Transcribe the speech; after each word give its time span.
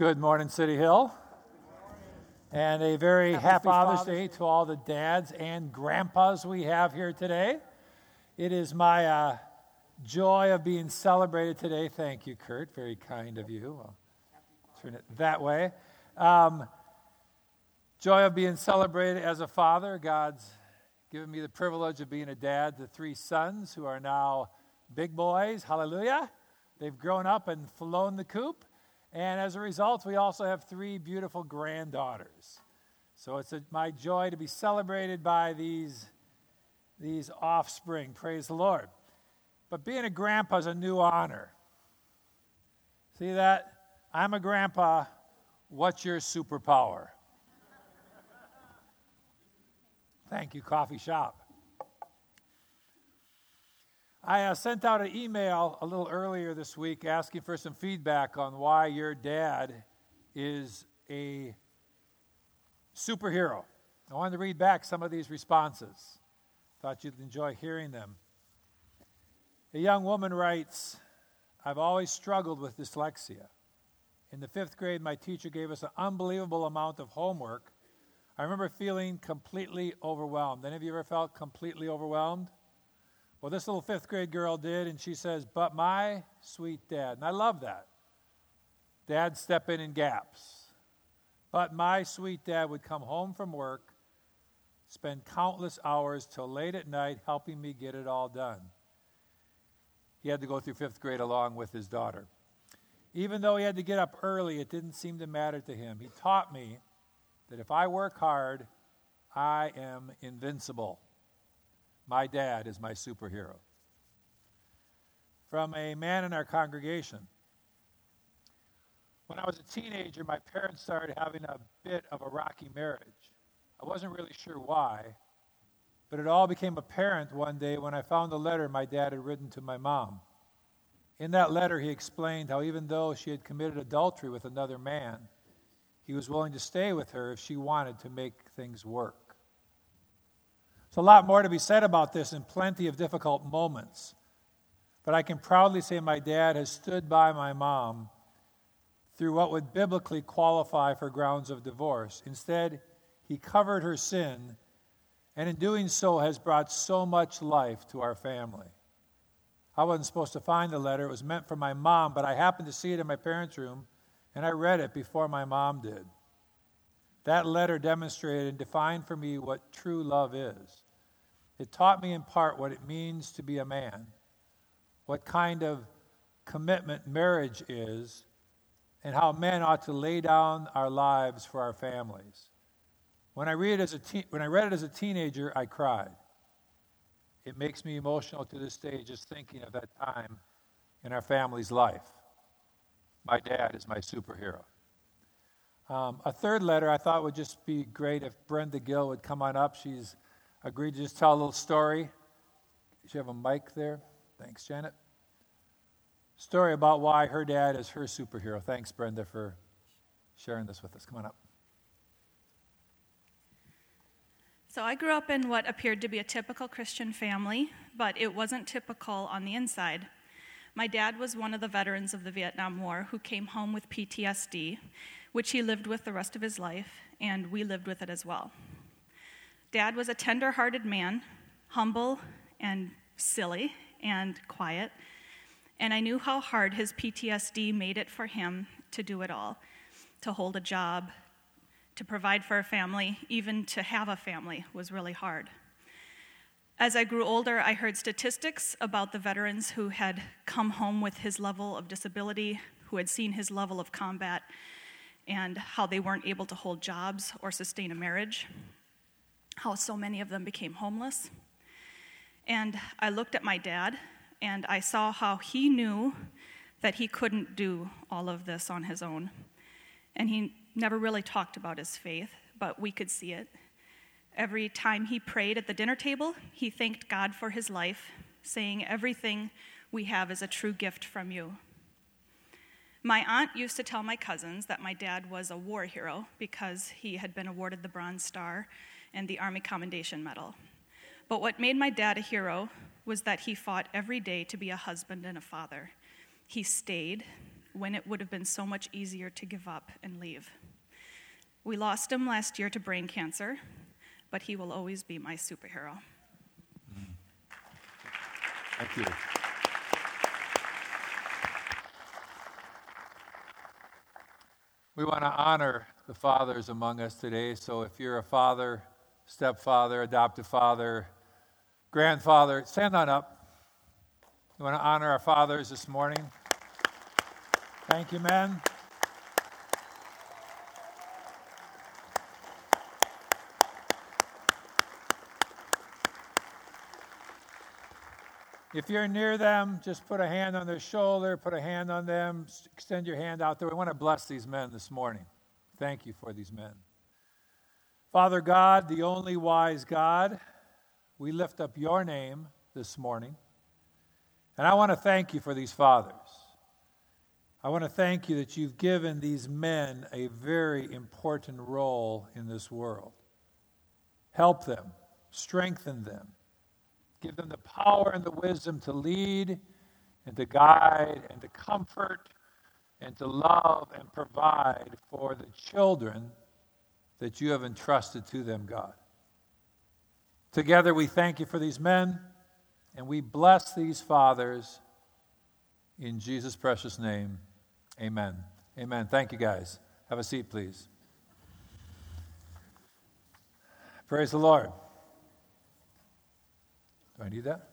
Good 0.00 0.16
morning, 0.16 0.48
City 0.48 0.76
Hill. 0.76 1.12
And 2.50 2.82
a 2.82 2.96
very 2.96 3.34
happy, 3.34 3.64
Father's, 3.64 4.06
Day 4.06 4.28
to 4.28 4.44
all 4.44 4.64
the 4.64 4.78
dads 4.86 5.30
and 5.32 5.70
grandpas 5.70 6.46
we 6.46 6.62
have 6.62 6.94
here 6.94 7.12
today. 7.12 7.58
It 8.38 8.50
is 8.50 8.72
my 8.72 9.04
uh, 9.04 9.36
joy 10.02 10.52
of 10.52 10.64
being 10.64 10.88
celebrated 10.88 11.58
today. 11.58 11.88
Thank 11.88 12.26
you, 12.26 12.34
Kurt. 12.34 12.74
Very 12.74 12.96
kind 12.96 13.36
of 13.36 13.50
you. 13.50 13.78
I'll 13.84 13.94
turn 14.80 14.94
it 14.94 15.04
that 15.18 15.42
way. 15.42 15.70
Um, 16.16 16.66
joy 18.00 18.22
of 18.22 18.34
being 18.34 18.56
celebrated 18.56 19.22
as 19.22 19.40
a 19.40 19.46
father. 19.46 19.98
God's 19.98 20.48
given 21.12 21.30
me 21.30 21.42
the 21.42 21.48
privilege 21.50 22.00
of 22.00 22.08
being 22.08 22.30
a 22.30 22.34
dad 22.34 22.78
to 22.78 22.86
three 22.86 23.12
sons 23.12 23.74
who 23.74 23.84
are 23.84 24.00
now 24.00 24.48
big 24.94 25.14
boys. 25.14 25.62
Hallelujah. 25.62 26.30
They've 26.78 26.96
grown 26.96 27.26
up 27.26 27.48
and 27.48 27.70
flown 27.72 28.16
the 28.16 28.24
coop. 28.24 28.64
And 29.12 29.40
as 29.40 29.56
a 29.56 29.60
result, 29.60 30.06
we 30.06 30.16
also 30.16 30.44
have 30.44 30.64
three 30.64 30.98
beautiful 30.98 31.42
granddaughters. 31.42 32.60
So 33.16 33.38
it's 33.38 33.52
a, 33.52 33.62
my 33.70 33.90
joy 33.90 34.30
to 34.30 34.36
be 34.36 34.46
celebrated 34.46 35.22
by 35.22 35.52
these, 35.52 36.06
these 36.98 37.30
offspring. 37.42 38.12
Praise 38.14 38.46
the 38.46 38.54
Lord. 38.54 38.88
But 39.68 39.84
being 39.84 40.04
a 40.04 40.10
grandpa 40.10 40.58
is 40.58 40.66
a 40.66 40.74
new 40.74 40.98
honor. 40.98 41.52
See 43.18 43.32
that? 43.32 43.72
I'm 44.14 44.32
a 44.32 44.40
grandpa. 44.40 45.04
What's 45.68 46.04
your 46.04 46.18
superpower? 46.18 47.08
Thank 50.30 50.54
you, 50.54 50.62
coffee 50.62 50.98
shop. 50.98 51.40
I 54.22 54.42
uh, 54.44 54.54
sent 54.54 54.84
out 54.84 55.00
an 55.00 55.16
email 55.16 55.78
a 55.80 55.86
little 55.86 56.06
earlier 56.10 56.52
this 56.52 56.76
week 56.76 57.06
asking 57.06 57.40
for 57.40 57.56
some 57.56 57.74
feedback 57.74 58.36
on 58.36 58.58
why 58.58 58.86
your 58.86 59.14
dad 59.14 59.82
is 60.34 60.84
a 61.08 61.54
superhero. 62.94 63.64
I 64.10 64.14
wanted 64.14 64.32
to 64.32 64.38
read 64.38 64.58
back 64.58 64.84
some 64.84 65.02
of 65.02 65.10
these 65.10 65.30
responses. 65.30 66.18
Thought 66.82 67.02
you'd 67.02 67.18
enjoy 67.18 67.54
hearing 67.54 67.92
them. 67.92 68.16
A 69.72 69.78
young 69.78 70.04
woman 70.04 70.34
writes 70.34 70.98
I've 71.64 71.78
always 71.78 72.10
struggled 72.10 72.60
with 72.60 72.76
dyslexia. 72.76 73.46
In 74.32 74.40
the 74.40 74.48
fifth 74.48 74.76
grade, 74.76 75.00
my 75.00 75.14
teacher 75.14 75.48
gave 75.48 75.70
us 75.70 75.82
an 75.82 75.90
unbelievable 75.96 76.66
amount 76.66 77.00
of 77.00 77.08
homework. 77.08 77.72
I 78.36 78.42
remember 78.42 78.68
feeling 78.68 79.16
completely 79.16 79.94
overwhelmed. 80.02 80.66
Any 80.66 80.76
of 80.76 80.82
you 80.82 80.90
ever 80.90 81.04
felt 81.04 81.34
completely 81.34 81.88
overwhelmed? 81.88 82.48
Well, 83.40 83.50
this 83.50 83.66
little 83.66 83.80
fifth 83.80 84.06
grade 84.06 84.30
girl 84.30 84.58
did, 84.58 84.86
and 84.86 85.00
she 85.00 85.14
says, 85.14 85.46
But 85.46 85.74
my 85.74 86.24
sweet 86.40 86.80
dad. 86.88 87.16
And 87.16 87.24
I 87.24 87.30
love 87.30 87.60
that. 87.60 87.86
Dad 89.06 89.36
step 89.36 89.68
in 89.70 89.80
in 89.80 89.92
gaps. 89.92 90.66
But 91.50 91.74
my 91.74 92.02
sweet 92.02 92.44
dad 92.44 92.70
would 92.70 92.82
come 92.82 93.02
home 93.02 93.34
from 93.34 93.52
work, 93.52 93.92
spend 94.88 95.24
countless 95.24 95.78
hours 95.84 96.26
till 96.26 96.48
late 96.48 96.74
at 96.74 96.86
night 96.86 97.18
helping 97.26 97.60
me 97.60 97.72
get 97.72 97.94
it 97.94 98.06
all 98.06 98.28
done. 98.28 98.60
He 100.22 100.28
had 100.28 100.40
to 100.42 100.46
go 100.46 100.60
through 100.60 100.74
fifth 100.74 101.00
grade 101.00 101.20
along 101.20 101.56
with 101.56 101.72
his 101.72 101.88
daughter. 101.88 102.28
Even 103.14 103.40
though 103.40 103.56
he 103.56 103.64
had 103.64 103.76
to 103.76 103.82
get 103.82 103.98
up 103.98 104.18
early, 104.22 104.60
it 104.60 104.68
didn't 104.68 104.92
seem 104.92 105.18
to 105.18 105.26
matter 105.26 105.60
to 105.60 105.74
him. 105.74 105.98
He 105.98 106.08
taught 106.20 106.52
me 106.52 106.78
that 107.48 107.58
if 107.58 107.70
I 107.70 107.88
work 107.88 108.18
hard, 108.18 108.66
I 109.34 109.72
am 109.76 110.12
invincible. 110.20 111.00
My 112.10 112.26
dad 112.26 112.66
is 112.66 112.80
my 112.80 112.90
superhero. 112.90 113.54
From 115.48 115.72
a 115.76 115.94
man 115.94 116.24
in 116.24 116.32
our 116.32 116.44
congregation. 116.44 117.20
When 119.28 119.38
I 119.38 119.44
was 119.46 119.60
a 119.60 119.72
teenager, 119.72 120.24
my 120.24 120.40
parents 120.52 120.82
started 120.82 121.16
having 121.16 121.44
a 121.44 121.58
bit 121.84 122.02
of 122.10 122.20
a 122.22 122.28
rocky 122.28 122.68
marriage. 122.74 123.30
I 123.80 123.86
wasn't 123.86 124.12
really 124.12 124.32
sure 124.32 124.58
why, 124.58 125.04
but 126.10 126.18
it 126.18 126.26
all 126.26 126.48
became 126.48 126.78
apparent 126.78 127.32
one 127.32 127.58
day 127.58 127.78
when 127.78 127.94
I 127.94 128.02
found 128.02 128.32
a 128.32 128.36
letter 128.36 128.68
my 128.68 128.86
dad 128.86 129.12
had 129.12 129.24
written 129.24 129.48
to 129.50 129.60
my 129.60 129.76
mom. 129.76 130.20
In 131.20 131.30
that 131.30 131.52
letter, 131.52 131.78
he 131.78 131.90
explained 131.90 132.50
how 132.50 132.60
even 132.62 132.88
though 132.88 133.14
she 133.14 133.30
had 133.30 133.44
committed 133.44 133.78
adultery 133.78 134.30
with 134.30 134.46
another 134.46 134.78
man, 134.78 135.18
he 136.08 136.12
was 136.12 136.28
willing 136.28 136.54
to 136.54 136.58
stay 136.58 136.92
with 136.92 137.12
her 137.12 137.30
if 137.30 137.38
she 137.38 137.56
wanted 137.56 138.00
to 138.00 138.10
make 138.10 138.34
things 138.56 138.84
work. 138.84 139.29
There's 140.90 141.02
a 141.02 141.06
lot 141.06 141.26
more 141.26 141.42
to 141.42 141.48
be 141.48 141.58
said 141.58 141.84
about 141.84 142.12
this 142.12 142.32
and 142.32 142.46
plenty 142.46 142.88
of 142.88 142.96
difficult 142.96 143.46
moments. 143.46 144.14
But 145.04 145.14
I 145.14 145.22
can 145.22 145.38
proudly 145.38 145.80
say 145.80 146.00
my 146.00 146.18
dad 146.18 146.56
has 146.56 146.68
stood 146.68 147.08
by 147.08 147.32
my 147.32 147.52
mom 147.52 148.08
through 149.16 149.32
what 149.32 149.52
would 149.52 149.72
biblically 149.72 150.20
qualify 150.20 150.94
for 150.94 151.08
grounds 151.08 151.48
of 151.48 151.62
divorce. 151.62 152.22
Instead, 152.26 152.80
he 153.22 153.36
covered 153.36 153.84
her 153.84 153.96
sin, 153.96 154.56
and 155.36 155.48
in 155.48 155.56
doing 155.56 155.86
so, 155.86 156.18
has 156.18 156.40
brought 156.40 156.72
so 156.72 157.06
much 157.06 157.40
life 157.40 157.86
to 157.88 158.00
our 158.00 158.16
family. 158.16 158.66
I 159.76 159.84
wasn't 159.84 160.06
supposed 160.06 160.32
to 160.32 160.40
find 160.40 160.72
the 160.72 160.78
letter. 160.80 161.04
It 161.04 161.10
was 161.10 161.22
meant 161.22 161.46
for 161.46 161.54
my 161.54 161.72
mom, 161.72 162.14
but 162.14 162.24
I 162.24 162.34
happened 162.34 162.66
to 162.66 162.72
see 162.72 162.92
it 162.92 162.98
in 162.98 163.06
my 163.06 163.16
parents' 163.16 163.56
room, 163.56 163.86
and 164.34 164.44
I 164.44 164.50
read 164.50 164.80
it 164.80 164.92
before 164.92 165.28
my 165.28 165.44
mom 165.44 165.82
did. 165.82 166.04
That 167.24 167.46
letter 167.46 167.78
demonstrated 167.78 168.48
and 168.48 168.58
defined 168.58 169.06
for 169.06 169.16
me 169.16 169.38
what 169.38 169.72
true 169.72 170.02
love 170.02 170.34
is. 170.34 170.84
It 171.58 171.70
taught 171.70 172.02
me 172.02 172.12
in 172.12 172.22
part 172.22 172.58
what 172.58 172.72
it 172.72 172.86
means 172.86 173.32
to 173.32 173.42
be 173.42 173.58
a 173.58 173.64
man, 173.64 174.06
what 175.06 175.24
kind 175.24 175.62
of 175.62 175.86
commitment 176.46 177.06
marriage 177.06 177.62
is, 177.68 178.24
and 179.04 179.14
how 179.14 179.32
men 179.32 179.62
ought 179.62 179.82
to 179.82 179.92
lay 179.92 180.20
down 180.20 180.68
our 180.74 180.90
lives 180.90 181.44
for 181.44 181.60
our 181.60 181.72
families. 181.74 182.48
When 183.34 183.48
I, 183.48 183.52
read 183.52 183.74
it 183.74 183.80
as 183.80 183.94
a 183.94 183.98
te- 183.98 184.26
when 184.30 184.42
I 184.42 184.46
read 184.46 184.66
it 184.66 184.72
as 184.72 184.82
a 184.82 184.88
teenager, 184.88 185.52
I 185.56 185.66
cried. 185.66 186.10
It 187.44 187.56
makes 187.56 187.84
me 187.84 187.96
emotional 187.96 188.44
to 188.46 188.58
this 188.58 188.76
day 188.76 189.02
just 189.04 189.28
thinking 189.28 189.62
of 189.62 189.72
that 189.72 189.88
time 189.98 190.38
in 191.04 191.12
our 191.12 191.22
family's 191.22 191.70
life. 191.70 192.12
My 193.24 193.40
dad 193.40 193.74
is 193.74 193.86
my 193.88 193.98
superhero. 193.98 194.62
Um, 195.90 196.20
a 196.24 196.30
third 196.30 196.62
letter 196.62 196.88
I 196.88 196.96
thought 196.98 197.24
would 197.24 197.34
just 197.34 197.66
be 197.66 197.82
great 197.82 198.22
if 198.22 198.32
Brenda 198.46 198.78
Gill 198.78 199.08
would 199.08 199.24
come 199.24 199.42
on 199.42 199.56
up. 199.56 199.74
She's 199.74 200.14
agreed 200.62 200.94
to 200.94 201.00
just 201.00 201.18
tell 201.18 201.32
a 201.32 201.34
little 201.34 201.50
story. 201.50 202.08
Does 203.02 203.10
she 203.10 203.18
have 203.18 203.26
a 203.26 203.34
mic 203.34 203.74
there? 203.74 204.00
Thanks, 204.40 204.64
Janet. 204.68 204.92
Story 206.36 206.74
about 206.74 207.00
why 207.00 207.26
her 207.26 207.44
dad 207.44 207.74
is 207.74 207.88
her 207.88 208.02
superhero. 208.02 208.62
Thanks, 208.62 208.92
Brenda, 208.92 209.24
for 209.24 209.56
sharing 210.36 210.64
this 210.64 210.80
with 210.80 210.94
us. 210.94 211.04
Come 211.04 211.18
on 211.18 211.26
up. 211.26 211.34
So, 214.68 214.82
I 214.82 214.94
grew 214.94 215.12
up 215.12 215.28
in 215.28 215.48
what 215.48 215.68
appeared 215.68 216.00
to 216.02 216.08
be 216.08 216.20
a 216.20 216.24
typical 216.24 216.68
Christian 216.68 217.12
family, 217.12 217.70
but 217.96 218.16
it 218.16 218.32
wasn't 218.32 218.68
typical 218.68 219.28
on 219.32 219.44
the 219.44 219.56
inside. 219.56 220.06
My 220.76 220.86
dad 220.86 221.18
was 221.18 221.34
one 221.34 221.52
of 221.52 221.60
the 221.60 221.66
veterans 221.66 222.14
of 222.14 222.22
the 222.22 222.30
Vietnam 222.30 222.80
War 222.80 223.08
who 223.10 223.18
came 223.18 223.48
home 223.48 223.72
with 223.72 223.90
PTSD, 223.90 224.78
which 225.32 225.50
he 225.50 225.62
lived 225.62 225.86
with 225.86 226.04
the 226.04 226.12
rest 226.12 226.34
of 226.36 226.42
his 226.42 226.58
life, 226.58 226.90
and 227.20 227.50
we 227.50 227.64
lived 227.64 227.86
with 227.86 228.02
it 228.02 228.10
as 228.10 228.24
well. 228.24 228.50
Dad 229.72 229.94
was 229.94 230.08
a 230.08 230.14
tender 230.14 230.52
hearted 230.52 230.84
man, 230.84 231.22
humble 231.68 232.18
and 232.58 232.90
silly 233.16 233.72
and 234.02 234.40
quiet, 234.48 234.90
and 235.78 235.94
I 235.94 236.00
knew 236.00 236.18
how 236.18 236.40
hard 236.40 236.74
his 236.74 236.92
PTSD 236.92 237.72
made 237.72 237.96
it 237.96 238.10
for 238.10 238.26
him 238.26 238.66
to 238.90 239.02
do 239.02 239.22
it 239.22 239.30
all 239.30 239.58
to 240.20 240.32
hold 240.32 240.56
a 240.56 240.60
job, 240.60 241.10
to 241.96 242.04
provide 242.04 242.44
for 242.44 242.58
a 242.58 242.64
family, 242.64 243.18
even 243.28 243.64
to 243.64 243.82
have 243.82 244.08
a 244.08 244.16
family 244.16 244.64
was 244.72 244.92
really 244.92 245.12
hard. 245.12 245.48
As 246.78 246.96
I 246.96 247.04
grew 247.04 247.24
older, 247.24 247.60
I 247.60 247.74
heard 247.74 247.96
statistics 247.96 248.76
about 248.80 249.12
the 249.12 249.18
veterans 249.18 249.70
who 249.70 249.90
had 249.90 250.22
come 250.46 250.70
home 250.70 251.00
with 251.00 251.18
his 251.18 251.38
level 251.38 251.76
of 251.76 251.88
disability, 251.88 252.60
who 252.86 252.96
had 252.96 253.08
seen 253.08 253.32
his 253.32 253.50
level 253.50 253.80
of 253.80 253.92
combat, 253.92 254.42
and 255.30 255.56
how 255.56 255.86
they 255.86 256.00
weren't 256.00 256.26
able 256.26 256.44
to 256.44 256.56
hold 256.56 256.82
jobs 256.82 257.32
or 257.40 257.52
sustain 257.52 257.92
a 257.92 257.94
marriage, 257.94 258.48
how 259.54 259.76
so 259.76 259.96
many 259.96 260.20
of 260.20 260.28
them 260.28 260.42
became 260.42 260.72
homeless. 260.72 261.30
And 262.48 262.78
I 262.98 263.10
looked 263.10 263.36
at 263.36 263.44
my 263.44 263.56
dad 263.56 263.96
and 264.42 264.66
I 264.66 264.80
saw 264.80 265.12
how 265.12 265.36
he 265.36 265.68
knew 265.68 266.14
that 266.80 266.96
he 266.96 267.06
couldn't 267.06 267.54
do 267.54 267.90
all 268.10 268.28
of 268.28 268.44
this 268.44 268.70
on 268.70 268.82
his 268.84 269.02
own. 269.02 269.30
And 270.16 270.28
he 270.28 270.52
never 270.74 270.98
really 270.98 271.22
talked 271.22 271.56
about 271.56 271.78
his 271.78 271.96
faith, 271.96 272.30
but 272.58 272.80
we 272.80 272.90
could 272.90 273.10
see 273.10 273.32
it. 273.32 273.46
Every 274.36 274.68
time 274.68 275.06
he 275.06 275.20
prayed 275.20 275.56
at 275.56 275.68
the 275.68 275.74
dinner 275.74 275.94
table, 275.94 276.34
he 276.52 276.70
thanked 276.70 277.08
God 277.08 277.36
for 277.36 277.50
his 277.50 277.70
life, 277.70 278.10
saying, 278.42 278.84
Everything 278.84 279.50
we 279.92 280.04
have 280.04 280.30
is 280.32 280.42
a 280.42 280.48
true 280.48 280.72
gift 280.72 281.04
from 281.04 281.30
you. 281.30 281.52
My 283.02 283.24
aunt 283.26 283.50
used 283.54 283.76
to 283.76 283.82
tell 283.82 284.02
my 284.02 284.16
cousins 284.16 284.66
that 284.66 284.82
my 284.82 284.92
dad 284.92 285.30
was 285.30 285.50
a 285.50 285.56
war 285.56 285.84
hero 285.84 286.26
because 286.38 286.88
he 286.88 287.16
had 287.16 287.34
been 287.34 287.46
awarded 287.46 287.82
the 287.82 287.88
Bronze 287.88 288.24
Star 288.24 288.68
and 289.14 289.26
the 289.26 289.38
Army 289.38 289.60
Commendation 289.60 290.22
Medal. 290.22 290.54
But 291.28 291.40
what 291.40 291.58
made 291.58 291.76
my 291.76 291.88
dad 291.88 292.18
a 292.18 292.20
hero 292.20 292.68
was 293.06 293.22
that 293.22 293.40
he 293.40 293.54
fought 293.54 293.88
every 293.94 294.20
day 294.20 294.44
to 294.44 294.56
be 294.56 294.70
a 294.70 294.76
husband 294.76 295.24
and 295.24 295.38
a 295.38 295.40
father. 295.40 295.92
He 296.46 296.62
stayed, 296.62 297.24
when 297.72 297.94
it 297.94 298.06
would 298.06 298.20
have 298.20 298.30
been 298.30 298.44
so 298.44 298.66
much 298.66 298.88
easier 298.92 299.30
to 299.30 299.46
give 299.46 299.66
up 299.68 299.90
and 300.02 300.20
leave. 300.20 300.50
We 301.64 301.76
lost 301.76 302.10
him 302.10 302.26
last 302.26 302.58
year 302.58 302.68
to 302.70 302.80
brain 302.80 303.06
cancer, 303.06 303.58
but 304.30 304.42
he 304.42 304.56
will 304.56 304.72
always 304.72 305.02
be 305.02 305.18
my 305.18 305.36
superhero. 305.36 305.98
Thank 308.78 308.96
you. 308.96 309.39
We 314.96 315.04
want 315.04 315.20
to 315.20 315.30
honor 315.30 315.86
the 316.06 316.14
fathers 316.14 316.68
among 316.68 317.00
us 317.00 317.14
today. 317.14 317.54
So 317.54 317.82
if 317.82 318.00
you're 318.00 318.18
a 318.18 318.22
father, 318.22 318.82
stepfather, 319.26 320.02
adoptive 320.02 320.46
father, 320.46 321.06
grandfather, 321.90 322.64
stand 322.66 322.96
on 322.96 323.08
up. 323.08 323.46
We 324.58 324.64
want 324.64 324.76
to 324.76 324.82
honor 324.82 325.10
our 325.10 325.20
fathers 325.20 325.70
this 325.70 325.86
morning. 325.86 326.30
Thank 327.88 328.12
you, 328.12 328.18
men. 328.18 328.60
If 338.72 338.88
you're 338.88 339.08
near 339.08 339.36
them, 339.36 339.80
just 339.84 340.06
put 340.06 340.20
a 340.20 340.28
hand 340.28 340.56
on 340.56 340.64
their 340.64 340.78
shoulder, 340.78 341.36
put 341.36 341.52
a 341.52 341.60
hand 341.60 341.90
on 341.90 342.06
them, 342.06 342.46
extend 342.72 343.04
your 343.04 343.16
hand 343.16 343.42
out 343.42 343.58
there. 343.58 343.68
We 343.68 343.74
want 343.74 343.90
to 343.90 343.94
bless 343.94 344.26
these 344.26 344.46
men 344.46 344.70
this 344.72 344.92
morning. 344.92 345.26
Thank 345.76 346.06
you 346.06 346.12
for 346.20 346.32
these 346.32 346.52
men. 346.52 346.70
Father 348.12 348.40
God, 348.40 348.86
the 348.86 349.02
only 349.02 349.36
wise 349.36 349.84
God, 349.84 350.38
we 351.18 351.32
lift 351.32 351.60
up 351.60 351.76
your 351.76 352.04
name 352.04 352.46
this 352.72 352.96
morning. 352.96 353.34
And 354.56 354.68
I 354.68 354.74
want 354.74 354.92
to 354.92 354.96
thank 354.96 355.34
you 355.34 355.40
for 355.40 355.52
these 355.52 355.72
fathers. 355.72 356.14
I 357.64 357.70
want 357.70 357.82
to 357.82 357.90
thank 357.90 358.28
you 358.28 358.36
that 358.36 358.56
you've 358.56 358.78
given 358.78 359.18
these 359.18 359.48
men 359.48 360.06
a 360.12 360.28
very 360.28 360.92
important 360.92 361.58
role 361.60 362.28
in 362.36 362.46
this 362.46 362.70
world. 362.70 363.12
Help 364.30 364.64
them, 364.64 364.92
strengthen 365.32 366.04
them 366.04 366.28
Give 367.20 367.36
them 367.36 367.48
the 367.48 367.58
power 367.58 368.12
and 368.14 368.24
the 368.24 368.30
wisdom 368.30 368.80
to 368.80 368.92
lead 368.92 369.58
and 370.26 370.36
to 370.36 370.46
guide 370.46 371.22
and 371.30 371.40
to 371.42 371.48
comfort 371.48 372.28
and 373.00 373.16
to 373.18 373.26
love 373.26 373.88
and 373.98 374.12
provide 374.12 374.90
for 375.10 375.34
the 375.34 375.46
children 375.56 376.30
that 377.18 377.40
you 377.40 377.50
have 377.50 377.64
entrusted 377.64 378.26
to 378.26 378.42
them, 378.42 378.66
God. 378.66 378.94
Together, 380.52 380.94
we 380.94 381.06
thank 381.06 381.38
you 381.38 381.46
for 381.46 381.58
these 381.58 381.78
men 381.78 382.18
and 382.96 383.06
we 383.06 383.20
bless 383.20 383.74
these 383.74 384.00
fathers 384.00 384.80
in 385.98 386.18
Jesus' 386.18 386.56
precious 386.56 386.98
name. 386.98 387.38
Amen. 388.00 388.36
Amen. 388.78 389.06
Thank 389.10 389.32
you, 389.32 389.38
guys. 389.38 389.78
Have 390.08 390.18
a 390.18 390.24
seat, 390.24 390.48
please. 390.48 390.88
Praise 394.08 394.30
the 394.32 394.38
Lord. 394.38 394.72
Do 397.20 397.26
I 397.26 397.28
need 397.28 397.44
that? 397.44 397.68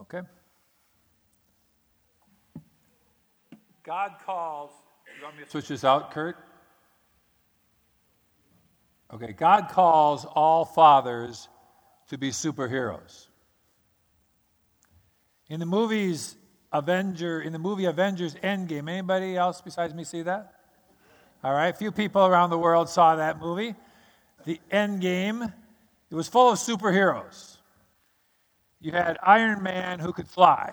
Okay. 0.00 0.22
God 3.84 4.12
calls. 4.26 4.70
You 5.16 5.24
want 5.24 5.36
me 5.36 5.44
to 5.44 5.50
switch 5.50 5.68
this 5.68 5.84
out, 5.84 6.10
Kurt? 6.10 6.36
Okay, 9.14 9.32
God 9.32 9.68
calls 9.70 10.24
all 10.24 10.64
fathers 10.64 11.48
to 12.08 12.18
be 12.18 12.30
superheroes. 12.30 13.28
In 15.48 15.60
the 15.60 15.66
movies 15.66 16.36
Avenger, 16.72 17.40
in 17.40 17.52
the 17.52 17.58
movie 17.60 17.84
Avengers 17.84 18.34
Endgame, 18.42 18.90
anybody 18.90 19.36
else 19.36 19.60
besides 19.60 19.94
me 19.94 20.02
see 20.02 20.22
that? 20.22 20.54
All 21.44 21.52
right, 21.52 21.68
a 21.68 21.76
few 21.76 21.92
people 21.92 22.26
around 22.26 22.50
the 22.50 22.58
world 22.58 22.88
saw 22.88 23.14
that 23.14 23.38
movie. 23.38 23.76
The 24.44 24.60
Endgame, 24.72 25.52
it 26.10 26.14
was 26.14 26.26
full 26.26 26.50
of 26.50 26.58
superheroes. 26.58 27.58
You 28.80 28.92
had 28.92 29.18
Iron 29.22 29.62
Man 29.62 29.98
who 29.98 30.12
could 30.12 30.28
fly. 30.28 30.72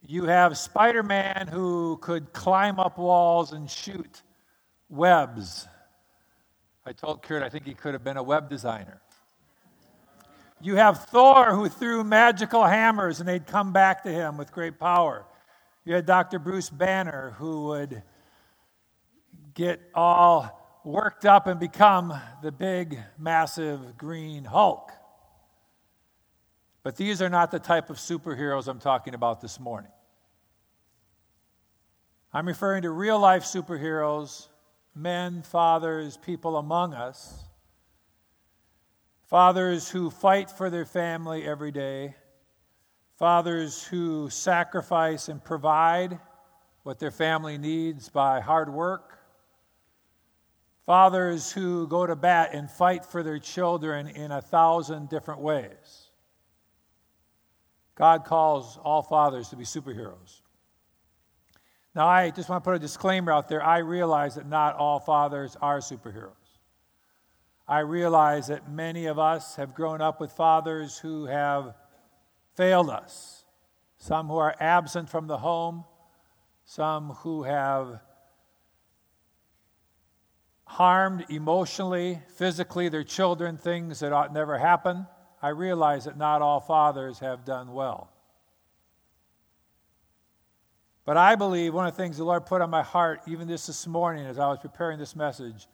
You 0.00 0.24
have 0.24 0.56
Spider 0.56 1.02
Man 1.02 1.46
who 1.46 1.98
could 1.98 2.32
climb 2.32 2.80
up 2.80 2.98
walls 2.98 3.52
and 3.52 3.70
shoot 3.70 4.22
webs. 4.88 5.68
I 6.86 6.92
told 6.92 7.22
Kurt 7.22 7.42
I 7.42 7.48
think 7.48 7.66
he 7.66 7.74
could 7.74 7.92
have 7.92 8.02
been 8.02 8.16
a 8.16 8.22
web 8.22 8.48
designer. 8.48 9.00
You 10.60 10.76
have 10.76 11.04
Thor 11.06 11.54
who 11.54 11.68
threw 11.68 12.02
magical 12.02 12.64
hammers 12.64 13.20
and 13.20 13.28
they'd 13.28 13.46
come 13.46 13.72
back 13.72 14.02
to 14.04 14.10
him 14.10 14.36
with 14.36 14.52
great 14.52 14.78
power. 14.78 15.24
You 15.84 15.94
had 15.94 16.06
Dr. 16.06 16.38
Bruce 16.38 16.70
Banner 16.70 17.34
who 17.36 17.66
would 17.66 18.02
get 19.54 19.80
all 19.94 20.80
worked 20.84 21.26
up 21.26 21.46
and 21.46 21.60
become 21.60 22.14
the 22.42 22.52
big, 22.52 22.98
massive 23.18 23.98
green 23.98 24.44
Hulk. 24.44 24.92
But 26.82 26.96
these 26.96 27.22
are 27.22 27.28
not 27.28 27.50
the 27.50 27.58
type 27.58 27.90
of 27.90 27.96
superheroes 27.96 28.66
I'm 28.66 28.80
talking 28.80 29.14
about 29.14 29.40
this 29.40 29.60
morning. 29.60 29.92
I'm 32.32 32.48
referring 32.48 32.82
to 32.82 32.90
real 32.90 33.18
life 33.18 33.44
superheroes, 33.44 34.48
men, 34.94 35.42
fathers, 35.42 36.16
people 36.16 36.56
among 36.56 36.94
us. 36.94 37.44
Fathers 39.28 39.88
who 39.88 40.10
fight 40.10 40.50
for 40.50 40.70
their 40.70 40.84
family 40.84 41.44
every 41.44 41.70
day. 41.70 42.16
Fathers 43.16 43.84
who 43.84 44.28
sacrifice 44.30 45.28
and 45.28 45.44
provide 45.44 46.18
what 46.82 46.98
their 46.98 47.10
family 47.10 47.58
needs 47.58 48.08
by 48.08 48.40
hard 48.40 48.72
work. 48.72 49.18
Fathers 50.84 51.52
who 51.52 51.86
go 51.86 52.06
to 52.06 52.16
bat 52.16 52.50
and 52.54 52.68
fight 52.68 53.04
for 53.04 53.22
their 53.22 53.38
children 53.38 54.08
in 54.08 54.32
a 54.32 54.42
thousand 54.42 55.08
different 55.08 55.40
ways. 55.40 56.01
God 57.94 58.24
calls 58.24 58.78
all 58.82 59.02
fathers 59.02 59.48
to 59.48 59.56
be 59.56 59.64
superheroes. 59.64 60.40
Now, 61.94 62.06
I 62.06 62.30
just 62.30 62.48
want 62.48 62.64
to 62.64 62.70
put 62.70 62.76
a 62.76 62.78
disclaimer 62.78 63.30
out 63.30 63.48
there. 63.48 63.62
I 63.62 63.78
realize 63.78 64.36
that 64.36 64.48
not 64.48 64.76
all 64.76 64.98
fathers 64.98 65.56
are 65.60 65.78
superheroes. 65.80 66.30
I 67.68 67.80
realize 67.80 68.48
that 68.48 68.70
many 68.70 69.06
of 69.06 69.18
us 69.18 69.56
have 69.56 69.74
grown 69.74 70.00
up 70.00 70.20
with 70.20 70.32
fathers 70.32 70.98
who 70.98 71.26
have 71.26 71.74
failed 72.54 72.90
us, 72.90 73.44
some 73.98 74.28
who 74.28 74.38
are 74.38 74.54
absent 74.58 75.10
from 75.10 75.26
the 75.26 75.38
home, 75.38 75.84
some 76.64 77.10
who 77.10 77.42
have 77.42 78.00
harmed 80.64 81.26
emotionally, 81.28 82.20
physically 82.36 82.88
their 82.88 83.04
children, 83.04 83.58
things 83.58 84.00
that 84.00 84.12
ought 84.12 84.32
never 84.32 84.58
happen. 84.58 85.06
I 85.42 85.48
realize 85.48 86.04
that 86.04 86.16
not 86.16 86.40
all 86.40 86.60
fathers 86.60 87.18
have 87.18 87.44
done 87.44 87.72
well. 87.72 88.10
But 91.04 91.16
I 91.16 91.34
believe 91.34 91.74
one 91.74 91.86
of 91.86 91.96
the 91.96 92.02
things 92.02 92.16
the 92.16 92.24
Lord 92.24 92.46
put 92.46 92.60
on 92.60 92.70
my 92.70 92.82
heart, 92.82 93.22
even 93.26 93.48
this 93.48 93.66
this 93.66 93.88
morning 93.88 94.24
as 94.24 94.38
I 94.38 94.46
was 94.46 94.58
preparing 94.60 95.00
this 95.00 95.16
message, 95.16 95.66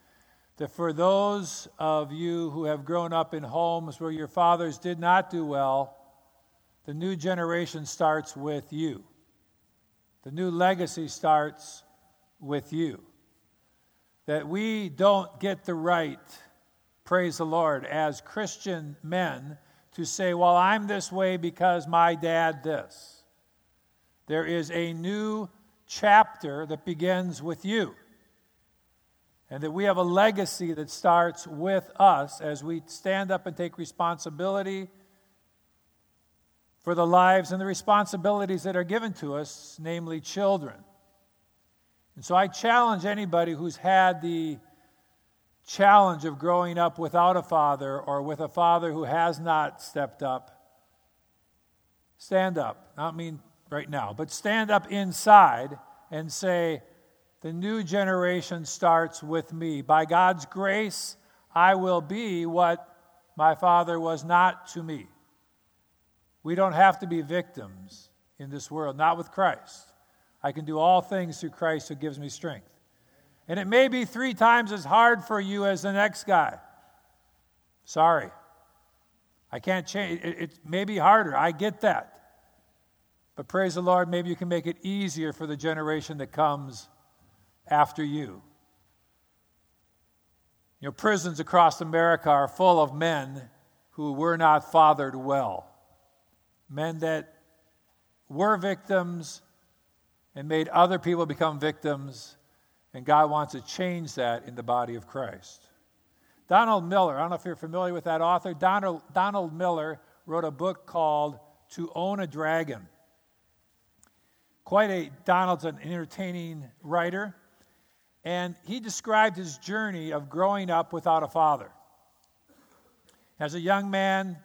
that 0.56 0.70
for 0.70 0.92
those 0.92 1.68
of 1.78 2.12
you 2.12 2.48
who 2.50 2.64
have 2.64 2.84
grown 2.84 3.12
up 3.12 3.34
in 3.34 3.42
homes 3.42 4.00
where 4.00 4.10
your 4.10 4.26
fathers 4.26 4.78
did 4.78 4.98
not 4.98 5.30
do 5.30 5.44
well, 5.44 5.96
the 6.86 6.94
new 6.94 7.14
generation 7.14 7.84
starts 7.84 8.34
with 8.34 8.72
you. 8.72 9.04
The 10.22 10.30
new 10.30 10.50
legacy 10.50 11.08
starts 11.08 11.82
with 12.40 12.72
you. 12.72 13.02
That 14.24 14.48
we 14.48 14.88
don't 14.88 15.38
get 15.38 15.64
the 15.64 15.74
right 15.74 16.18
praise 17.08 17.38
the 17.38 17.46
Lord, 17.46 17.86
as 17.86 18.20
Christian 18.20 18.94
men 19.02 19.56
to 19.92 20.04
say, 20.04 20.34
well, 20.34 20.54
I'm 20.54 20.86
this 20.86 21.10
way 21.10 21.38
because 21.38 21.88
my 21.88 22.14
dad 22.14 22.62
this. 22.62 23.22
There 24.26 24.44
is 24.44 24.70
a 24.70 24.92
new 24.92 25.48
chapter 25.86 26.66
that 26.66 26.84
begins 26.84 27.42
with 27.42 27.64
you. 27.64 27.94
And 29.48 29.62
that 29.62 29.70
we 29.70 29.84
have 29.84 29.96
a 29.96 30.02
legacy 30.02 30.74
that 30.74 30.90
starts 30.90 31.46
with 31.46 31.90
us 31.98 32.42
as 32.42 32.62
we 32.62 32.82
stand 32.84 33.30
up 33.30 33.46
and 33.46 33.56
take 33.56 33.78
responsibility 33.78 34.88
for 36.82 36.94
the 36.94 37.06
lives 37.06 37.52
and 37.52 37.60
the 37.60 37.64
responsibilities 37.64 38.64
that 38.64 38.76
are 38.76 38.84
given 38.84 39.14
to 39.14 39.36
us, 39.36 39.78
namely 39.80 40.20
children. 40.20 40.76
And 42.16 42.24
so 42.24 42.34
I 42.34 42.48
challenge 42.48 43.06
anybody 43.06 43.52
who's 43.54 43.78
had 43.78 44.20
the 44.20 44.58
challenge 45.68 46.24
of 46.24 46.38
growing 46.38 46.78
up 46.78 46.98
without 46.98 47.36
a 47.36 47.42
father 47.42 48.00
or 48.00 48.22
with 48.22 48.40
a 48.40 48.48
father 48.48 48.90
who 48.90 49.04
has 49.04 49.38
not 49.38 49.82
stepped 49.82 50.22
up, 50.22 50.50
stand 52.16 52.56
up. 52.56 52.92
Not 52.96 53.14
mean 53.14 53.38
right 53.70 53.88
now, 53.88 54.14
but 54.16 54.30
stand 54.30 54.70
up 54.70 54.90
inside 54.90 55.78
and 56.10 56.32
say, 56.32 56.82
The 57.42 57.52
new 57.52 57.84
generation 57.84 58.64
starts 58.64 59.22
with 59.22 59.52
me. 59.52 59.82
By 59.82 60.06
God's 60.06 60.46
grace, 60.46 61.16
I 61.54 61.74
will 61.74 62.00
be 62.00 62.46
what 62.46 62.88
my 63.36 63.54
father 63.54 64.00
was 64.00 64.24
not 64.24 64.68
to 64.68 64.82
me. 64.82 65.06
We 66.42 66.54
don't 66.54 66.72
have 66.72 66.98
to 67.00 67.06
be 67.06 67.20
victims 67.20 68.08
in 68.38 68.48
this 68.48 68.70
world, 68.70 68.96
not 68.96 69.18
with 69.18 69.30
Christ. 69.30 69.92
I 70.42 70.52
can 70.52 70.64
do 70.64 70.78
all 70.78 71.02
things 71.02 71.40
through 71.40 71.50
Christ 71.50 71.88
who 71.88 71.94
gives 71.94 72.18
me 72.18 72.30
strength. 72.30 72.77
And 73.48 73.58
it 73.58 73.66
may 73.66 73.88
be 73.88 74.04
three 74.04 74.34
times 74.34 74.72
as 74.72 74.84
hard 74.84 75.24
for 75.24 75.40
you 75.40 75.64
as 75.64 75.82
the 75.82 75.92
next 75.92 76.24
guy. 76.24 76.58
Sorry. 77.84 78.30
I 79.50 79.58
can't 79.58 79.86
change. 79.86 80.22
It, 80.22 80.38
it 80.38 80.58
may 80.64 80.84
be 80.84 80.98
harder. 80.98 81.34
I 81.34 81.52
get 81.52 81.80
that. 81.80 82.14
But 83.34 83.48
praise 83.48 83.76
the 83.76 83.82
Lord, 83.82 84.10
maybe 84.10 84.28
you 84.28 84.36
can 84.36 84.48
make 84.48 84.66
it 84.66 84.76
easier 84.82 85.32
for 85.32 85.46
the 85.46 85.56
generation 85.56 86.18
that 86.18 86.32
comes 86.32 86.88
after 87.66 88.04
you. 88.04 88.42
You 90.80 90.88
know, 90.88 90.92
prisons 90.92 91.40
across 91.40 91.80
America 91.80 92.30
are 92.30 92.48
full 92.48 92.80
of 92.80 92.94
men 92.94 93.48
who 93.92 94.12
were 94.12 94.36
not 94.36 94.70
fathered 94.70 95.16
well. 95.16 95.70
Men 96.68 96.98
that 96.98 97.34
were 98.28 98.56
victims 98.56 99.40
and 100.34 100.48
made 100.48 100.68
other 100.68 100.98
people 100.98 101.26
become 101.26 101.58
victims, 101.58 102.36
and 102.94 103.04
God 103.04 103.30
wants 103.30 103.52
to 103.52 103.60
change 103.60 104.14
that 104.14 104.46
in 104.46 104.54
the 104.54 104.62
body 104.62 104.94
of 104.94 105.06
Christ. 105.06 105.66
Donald 106.48 106.88
Miller, 106.88 107.16
I 107.16 107.20
don't 107.20 107.30
know 107.30 107.36
if 107.36 107.44
you're 107.44 107.56
familiar 107.56 107.92
with 107.92 108.04
that 108.04 108.20
author. 108.20 108.54
Donald, 108.54 109.02
Donald 109.12 109.52
Miller 109.52 110.00
wrote 110.24 110.44
a 110.44 110.50
book 110.50 110.86
called 110.86 111.38
To 111.70 111.90
Own 111.94 112.20
a 112.20 112.26
Dragon. 112.26 112.88
Quite 114.64 114.90
a, 114.90 115.10
Donald's 115.24 115.64
an 115.64 115.78
entertaining 115.82 116.64
writer, 116.82 117.34
and 118.24 118.54
he 118.66 118.80
described 118.80 119.36
his 119.36 119.58
journey 119.58 120.12
of 120.12 120.28
growing 120.28 120.70
up 120.70 120.92
without 120.92 121.22
a 121.22 121.28
father. 121.28 121.70
As 123.40 123.54
a 123.54 123.60
young 123.60 123.90
man, 123.90 124.38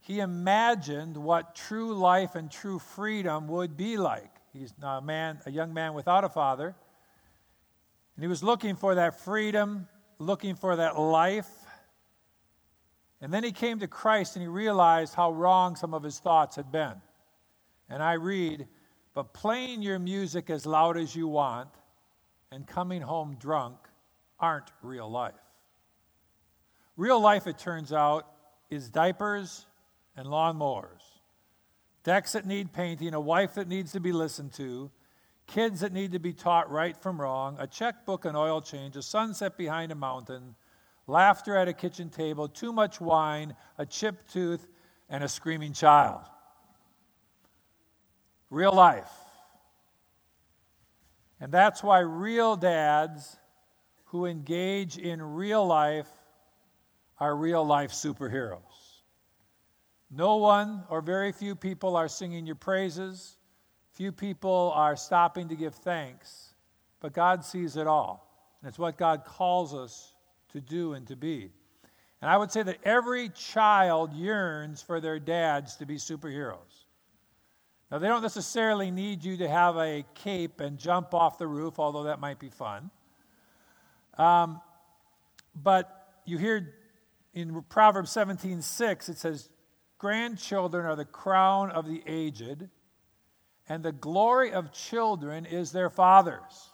he 0.00 0.20
imagined 0.20 1.16
what 1.16 1.54
true 1.54 1.94
life 1.94 2.34
and 2.34 2.50
true 2.50 2.78
freedom 2.78 3.48
would 3.48 3.76
be 3.76 3.96
like. 3.96 4.30
He's 4.52 4.72
a 4.82 5.00
man, 5.00 5.40
a 5.46 5.50
young 5.50 5.72
man 5.72 5.94
without 5.94 6.24
a 6.24 6.28
father. 6.28 6.74
And 8.16 8.24
he 8.24 8.28
was 8.28 8.42
looking 8.42 8.76
for 8.76 8.96
that 8.96 9.20
freedom, 9.20 9.88
looking 10.18 10.54
for 10.54 10.76
that 10.76 10.98
life. 10.98 11.48
And 13.20 13.32
then 13.32 13.44
he 13.44 13.52
came 13.52 13.78
to 13.80 13.86
Christ 13.86 14.36
and 14.36 14.42
he 14.42 14.48
realized 14.48 15.14
how 15.14 15.32
wrong 15.32 15.76
some 15.76 15.94
of 15.94 16.02
his 16.02 16.18
thoughts 16.18 16.56
had 16.56 16.70
been. 16.72 16.94
And 17.88 18.02
I 18.02 18.14
read, 18.14 18.66
but 19.14 19.32
playing 19.32 19.82
your 19.82 19.98
music 19.98 20.50
as 20.50 20.66
loud 20.66 20.96
as 20.96 21.14
you 21.14 21.28
want 21.28 21.68
and 22.50 22.66
coming 22.66 23.00
home 23.00 23.36
drunk 23.38 23.76
aren't 24.38 24.70
real 24.82 25.10
life. 25.10 25.34
Real 26.96 27.20
life, 27.20 27.46
it 27.46 27.58
turns 27.58 27.92
out, 27.92 28.26
is 28.70 28.90
diapers 28.90 29.66
and 30.16 30.26
lawnmowers, 30.26 31.02
decks 32.04 32.32
that 32.32 32.46
need 32.46 32.72
painting, 32.72 33.14
a 33.14 33.20
wife 33.20 33.54
that 33.54 33.68
needs 33.68 33.92
to 33.92 34.00
be 34.00 34.12
listened 34.12 34.52
to, 34.54 34.90
kids 35.52 35.80
that 35.80 35.92
need 35.92 36.12
to 36.12 36.18
be 36.18 36.32
taught 36.32 36.70
right 36.70 36.96
from 36.96 37.20
wrong, 37.20 37.56
a 37.60 37.66
checkbook 37.66 38.24
and 38.24 38.36
oil 38.36 38.62
change, 38.62 38.96
a 38.96 39.02
sunset 39.02 39.58
behind 39.58 39.92
a 39.92 39.94
mountain, 39.94 40.54
laughter 41.06 41.54
at 41.56 41.68
a 41.68 41.74
kitchen 41.74 42.08
table, 42.08 42.48
too 42.48 42.72
much 42.72 43.02
wine, 43.02 43.54
a 43.76 43.84
chipped 43.84 44.32
tooth, 44.32 44.66
and 45.10 45.22
a 45.22 45.28
screaming 45.28 45.74
child. 45.74 46.22
Real 48.48 48.72
life. 48.72 49.12
And 51.38 51.52
that's 51.52 51.82
why 51.82 51.98
real 51.98 52.56
dads 52.56 53.36
who 54.06 54.24
engage 54.24 54.96
in 54.96 55.20
real 55.20 55.66
life 55.66 56.08
are 57.18 57.36
real 57.36 57.64
life 57.64 57.92
superheroes. 57.92 59.02
No 60.10 60.36
one 60.36 60.84
or 60.88 61.02
very 61.02 61.30
few 61.30 61.54
people 61.54 61.94
are 61.94 62.08
singing 62.08 62.46
your 62.46 62.56
praises. 62.56 63.36
Few 63.92 64.12
people 64.12 64.72
are 64.74 64.96
stopping 64.96 65.48
to 65.48 65.54
give 65.54 65.74
thanks. 65.74 66.54
But 67.00 67.12
God 67.12 67.44
sees 67.44 67.76
it 67.76 67.86
all. 67.86 68.28
And 68.60 68.68
it's 68.68 68.78
what 68.78 68.96
God 68.96 69.24
calls 69.24 69.74
us 69.74 70.14
to 70.52 70.60
do 70.60 70.94
and 70.94 71.06
to 71.08 71.16
be. 71.16 71.50
And 72.20 72.30
I 72.30 72.36
would 72.36 72.52
say 72.52 72.62
that 72.62 72.78
every 72.84 73.28
child 73.30 74.12
yearns 74.12 74.80
for 74.80 75.00
their 75.00 75.18
dads 75.18 75.76
to 75.76 75.86
be 75.86 75.96
superheroes. 75.96 76.84
Now, 77.90 77.98
they 77.98 78.08
don't 78.08 78.22
necessarily 78.22 78.90
need 78.90 79.22
you 79.24 79.36
to 79.38 79.48
have 79.48 79.76
a 79.76 80.04
cape 80.14 80.60
and 80.60 80.78
jump 80.78 81.12
off 81.12 81.36
the 81.36 81.46
roof, 81.46 81.78
although 81.78 82.04
that 82.04 82.20
might 82.20 82.38
be 82.38 82.48
fun. 82.48 82.90
Um, 84.16 84.60
but 85.54 86.08
you 86.24 86.38
hear 86.38 86.74
in 87.34 87.62
Proverbs 87.68 88.10
17 88.12 88.62
6, 88.62 89.08
it 89.08 89.18
says, 89.18 89.50
Grandchildren 89.98 90.86
are 90.86 90.96
the 90.96 91.04
crown 91.04 91.70
of 91.70 91.86
the 91.86 92.02
aged, 92.06 92.68
and 93.68 93.82
the 93.82 93.92
glory 93.92 94.52
of 94.52 94.72
children 94.72 95.46
is 95.46 95.72
their 95.72 95.90
fathers. 95.90 96.70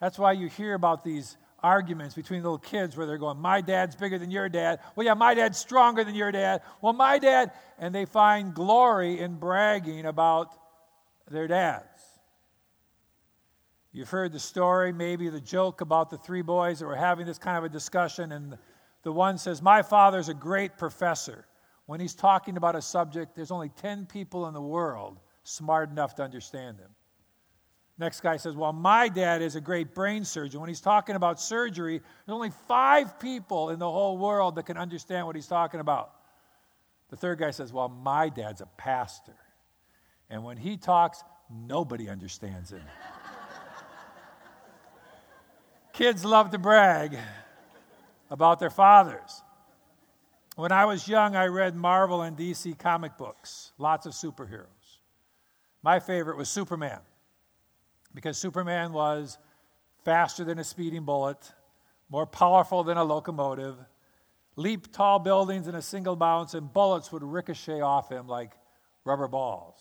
That's 0.00 0.18
why 0.18 0.32
you 0.32 0.48
hear 0.48 0.74
about 0.74 1.04
these 1.04 1.36
arguments 1.62 2.14
between 2.14 2.42
little 2.42 2.58
kids 2.58 2.96
where 2.96 3.06
they're 3.06 3.18
going, 3.18 3.38
My 3.38 3.60
dad's 3.60 3.96
bigger 3.96 4.18
than 4.18 4.30
your 4.30 4.48
dad. 4.48 4.80
Well, 4.94 5.06
yeah, 5.06 5.14
my 5.14 5.34
dad's 5.34 5.58
stronger 5.58 6.04
than 6.04 6.14
your 6.14 6.32
dad. 6.32 6.62
Well, 6.82 6.92
my 6.92 7.18
dad. 7.18 7.52
And 7.78 7.94
they 7.94 8.04
find 8.04 8.54
glory 8.54 9.18
in 9.18 9.36
bragging 9.36 10.06
about 10.06 10.52
their 11.30 11.46
dads. 11.46 11.84
You've 13.92 14.10
heard 14.10 14.32
the 14.32 14.38
story, 14.38 14.92
maybe 14.92 15.30
the 15.30 15.40
joke 15.40 15.80
about 15.80 16.10
the 16.10 16.18
three 16.18 16.42
boys 16.42 16.80
that 16.80 16.86
were 16.86 16.96
having 16.96 17.24
this 17.24 17.38
kind 17.38 17.56
of 17.56 17.64
a 17.64 17.68
discussion, 17.70 18.32
and 18.32 18.58
the 19.02 19.12
one 19.12 19.38
says, 19.38 19.62
My 19.62 19.80
father's 19.80 20.28
a 20.28 20.34
great 20.34 20.76
professor. 20.76 21.46
When 21.86 22.00
he's 22.00 22.14
talking 22.14 22.56
about 22.56 22.76
a 22.76 22.82
subject, 22.82 23.34
there's 23.34 23.52
only 23.52 23.70
10 23.70 24.06
people 24.06 24.48
in 24.48 24.54
the 24.54 24.60
world 24.60 25.18
smart 25.46 25.90
enough 25.90 26.14
to 26.16 26.22
understand 26.22 26.78
him. 26.78 26.90
Next 27.98 28.20
guy 28.20 28.36
says, 28.36 28.54
Well, 28.54 28.72
my 28.72 29.08
dad 29.08 29.40
is 29.40 29.56
a 29.56 29.60
great 29.60 29.94
brain 29.94 30.24
surgeon. 30.24 30.60
When 30.60 30.68
he's 30.68 30.80
talking 30.80 31.16
about 31.16 31.40
surgery, 31.40 31.98
there's 31.98 32.34
only 32.34 32.50
five 32.68 33.18
people 33.18 33.70
in 33.70 33.78
the 33.78 33.90
whole 33.90 34.18
world 34.18 34.56
that 34.56 34.66
can 34.66 34.76
understand 34.76 35.26
what 35.26 35.34
he's 35.34 35.46
talking 35.46 35.80
about. 35.80 36.12
The 37.08 37.16
third 37.16 37.38
guy 37.38 37.52
says, 37.52 37.72
Well, 37.72 37.88
my 37.88 38.28
dad's 38.28 38.60
a 38.60 38.68
pastor. 38.76 39.36
And 40.28 40.44
when 40.44 40.56
he 40.56 40.76
talks, 40.76 41.22
nobody 41.50 42.08
understands 42.08 42.72
him. 42.72 42.82
Kids 45.92 46.24
love 46.24 46.50
to 46.50 46.58
brag 46.58 47.16
about 48.28 48.58
their 48.58 48.70
fathers. 48.70 49.42
When 50.56 50.72
I 50.72 50.84
was 50.84 51.06
young, 51.06 51.36
I 51.36 51.46
read 51.46 51.76
Marvel 51.76 52.22
and 52.22 52.36
DC 52.36 52.78
comic 52.78 53.16
books, 53.16 53.72
lots 53.78 54.04
of 54.04 54.12
superheroes. 54.12 54.75
My 55.86 56.00
favorite 56.00 56.36
was 56.36 56.48
Superman, 56.48 56.98
because 58.12 58.36
Superman 58.36 58.92
was 58.92 59.38
faster 60.04 60.42
than 60.42 60.58
a 60.58 60.64
speeding 60.64 61.04
bullet, 61.04 61.38
more 62.08 62.26
powerful 62.26 62.82
than 62.82 62.96
a 62.96 63.04
locomotive, 63.04 63.76
leaped 64.56 64.92
tall 64.92 65.20
buildings 65.20 65.68
in 65.68 65.76
a 65.76 65.80
single 65.80 66.16
bounce, 66.16 66.54
and 66.54 66.72
bullets 66.72 67.12
would 67.12 67.22
ricochet 67.22 67.82
off 67.82 68.10
him 68.10 68.26
like 68.26 68.54
rubber 69.04 69.28
balls. 69.28 69.78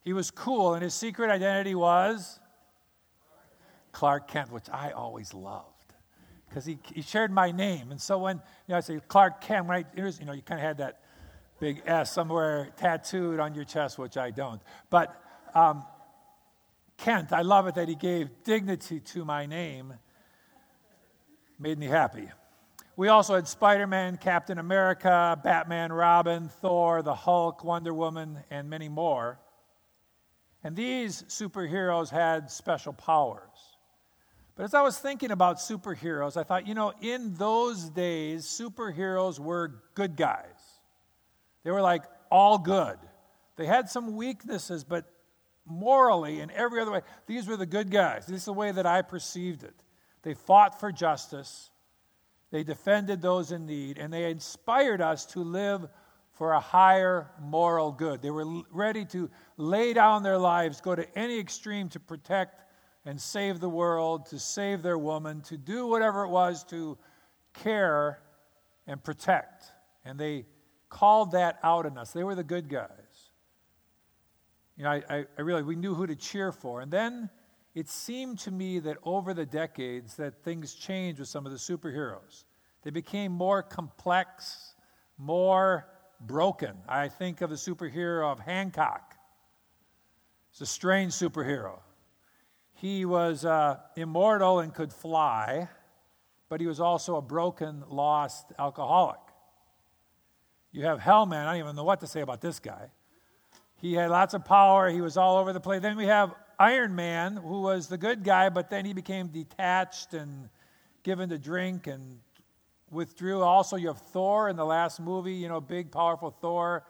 He 0.00 0.12
was 0.12 0.32
cool, 0.32 0.74
and 0.74 0.82
his 0.82 0.92
secret 0.92 1.30
identity 1.30 1.76
was 1.76 2.40
Clark 3.92 4.26
Kent, 4.26 4.50
which 4.50 4.68
I 4.72 4.90
always 4.90 5.32
loved 5.32 5.94
because 6.48 6.66
he, 6.66 6.80
he 6.92 7.02
shared 7.02 7.30
my 7.30 7.52
name. 7.52 7.92
And 7.92 8.00
so 8.00 8.18
when 8.18 8.38
you 8.66 8.72
know, 8.72 8.78
I 8.78 8.80
say 8.80 8.98
Clark 9.06 9.40
Kent, 9.40 9.66
when 9.66 9.76
I, 9.76 9.84
you 9.94 10.26
know, 10.26 10.32
you 10.32 10.42
kind 10.42 10.60
of 10.60 10.66
had 10.66 10.78
that 10.78 10.98
big 11.60 11.82
S 11.86 12.12
somewhere 12.12 12.70
tattooed 12.76 13.38
on 13.38 13.54
your 13.54 13.64
chest, 13.64 13.98
which 13.98 14.16
I 14.16 14.30
don't. 14.30 14.60
But 14.88 15.14
um, 15.54 15.84
Kent, 16.96 17.32
I 17.32 17.42
love 17.42 17.66
it 17.66 17.76
that 17.76 17.88
he 17.88 17.94
gave 17.94 18.30
dignity 18.42 19.00
to 19.00 19.24
my 19.24 19.46
name. 19.46 19.94
Made 21.58 21.78
me 21.78 21.86
happy. 21.86 22.28
We 22.96 23.08
also 23.08 23.34
had 23.34 23.46
Spider 23.46 23.86
Man, 23.86 24.16
Captain 24.16 24.58
America, 24.58 25.38
Batman, 25.42 25.92
Robin, 25.92 26.48
Thor, 26.60 27.02
the 27.02 27.14
Hulk, 27.14 27.64
Wonder 27.64 27.94
Woman, 27.94 28.40
and 28.50 28.68
many 28.68 28.88
more. 28.88 29.38
And 30.62 30.76
these 30.76 31.22
superheroes 31.24 32.10
had 32.10 32.50
special 32.50 32.92
powers. 32.92 33.48
But 34.54 34.64
as 34.64 34.74
I 34.74 34.82
was 34.82 34.98
thinking 34.98 35.30
about 35.30 35.56
superheroes, 35.56 36.36
I 36.36 36.42
thought, 36.42 36.66
you 36.66 36.74
know, 36.74 36.92
in 37.00 37.34
those 37.36 37.88
days, 37.88 38.44
superheroes 38.44 39.38
were 39.38 39.80
good 39.94 40.16
guys. 40.16 40.59
They 41.64 41.70
were 41.70 41.82
like 41.82 42.04
all 42.30 42.58
good. 42.58 42.98
They 43.56 43.66
had 43.66 43.88
some 43.88 44.16
weaknesses, 44.16 44.84
but 44.84 45.04
morally 45.66 46.40
and 46.40 46.50
every 46.52 46.80
other 46.80 46.90
way, 46.90 47.02
these 47.26 47.46
were 47.46 47.56
the 47.56 47.66
good 47.66 47.90
guys. 47.90 48.26
This 48.26 48.38
is 48.38 48.44
the 48.46 48.52
way 48.52 48.72
that 48.72 48.86
I 48.86 49.02
perceived 49.02 49.62
it. 49.62 49.74
They 50.22 50.34
fought 50.34 50.78
for 50.78 50.92
justice, 50.92 51.70
they 52.50 52.62
defended 52.62 53.22
those 53.22 53.52
in 53.52 53.66
need, 53.66 53.98
and 53.98 54.12
they 54.12 54.30
inspired 54.30 55.00
us 55.00 55.24
to 55.26 55.40
live 55.40 55.88
for 56.32 56.52
a 56.52 56.60
higher 56.60 57.30
moral 57.40 57.92
good. 57.92 58.22
They 58.22 58.30
were 58.30 58.62
ready 58.70 59.04
to 59.06 59.30
lay 59.56 59.92
down 59.92 60.22
their 60.22 60.38
lives, 60.38 60.80
go 60.80 60.94
to 60.94 61.06
any 61.18 61.38
extreme 61.38 61.88
to 61.90 62.00
protect 62.00 62.64
and 63.04 63.20
save 63.20 63.60
the 63.60 63.68
world, 63.68 64.26
to 64.26 64.38
save 64.38 64.82
their 64.82 64.98
woman, 64.98 65.42
to 65.42 65.56
do 65.56 65.86
whatever 65.86 66.24
it 66.24 66.28
was 66.28 66.64
to 66.64 66.98
care 67.54 68.20
and 68.86 69.02
protect. 69.02 69.64
And 70.04 70.18
they 70.18 70.46
called 70.90 71.32
that 71.32 71.58
out 71.62 71.86
in 71.86 71.96
us. 71.96 72.12
They 72.12 72.24
were 72.24 72.34
the 72.34 72.44
good 72.44 72.68
guys. 72.68 72.90
You 74.76 74.84
know, 74.84 74.90
I, 74.90 75.02
I, 75.08 75.24
I 75.38 75.62
we 75.62 75.76
knew 75.76 75.94
who 75.94 76.06
to 76.06 76.16
cheer 76.16 76.52
for. 76.52 76.80
And 76.80 76.90
then 76.90 77.30
it 77.74 77.88
seemed 77.88 78.40
to 78.40 78.50
me 78.50 78.80
that 78.80 78.98
over 79.04 79.32
the 79.32 79.46
decades 79.46 80.16
that 80.16 80.42
things 80.42 80.74
changed 80.74 81.20
with 81.20 81.28
some 81.28 81.46
of 81.46 81.52
the 81.52 81.58
superheroes. 81.58 82.44
They 82.82 82.90
became 82.90 83.32
more 83.32 83.62
complex, 83.62 84.74
more 85.16 85.86
broken. 86.20 86.76
I 86.88 87.08
think 87.08 87.40
of 87.40 87.50
the 87.50 87.56
superhero 87.56 88.30
of 88.32 88.40
Hancock. 88.40 89.14
It's 90.50 90.60
a 90.60 90.66
strange 90.66 91.12
superhero. 91.12 91.78
He 92.74 93.04
was 93.04 93.44
uh, 93.44 93.76
immortal 93.96 94.60
and 94.60 94.74
could 94.74 94.92
fly, 94.92 95.68
but 96.48 96.60
he 96.60 96.66
was 96.66 96.80
also 96.80 97.16
a 97.16 97.22
broken, 97.22 97.84
lost 97.88 98.52
alcoholic. 98.58 99.20
You 100.72 100.84
have 100.84 101.00
Hellman. 101.00 101.46
I 101.46 101.52
don't 101.52 101.62
even 101.62 101.76
know 101.76 101.84
what 101.84 102.00
to 102.00 102.06
say 102.06 102.20
about 102.20 102.40
this 102.40 102.60
guy. 102.60 102.90
He 103.80 103.94
had 103.94 104.10
lots 104.10 104.34
of 104.34 104.44
power. 104.44 104.88
He 104.88 105.00
was 105.00 105.16
all 105.16 105.38
over 105.38 105.52
the 105.52 105.60
place. 105.60 105.80
Then 105.80 105.96
we 105.96 106.06
have 106.06 106.34
Iron 106.58 106.94
Man, 106.94 107.36
who 107.36 107.62
was 107.62 107.88
the 107.88 107.98
good 107.98 108.22
guy, 108.22 108.50
but 108.50 108.68
then 108.70 108.84
he 108.84 108.92
became 108.92 109.28
detached 109.28 110.14
and 110.14 110.48
given 111.02 111.30
to 111.30 111.38
drink 111.38 111.86
and 111.86 112.20
withdrew. 112.90 113.42
Also, 113.42 113.76
you 113.76 113.88
have 113.88 113.98
Thor 113.98 114.48
in 114.48 114.56
the 114.56 114.64
last 114.64 115.00
movie, 115.00 115.32
you 115.32 115.48
know, 115.48 115.60
big, 115.60 115.90
powerful 115.90 116.30
Thor. 116.30 116.84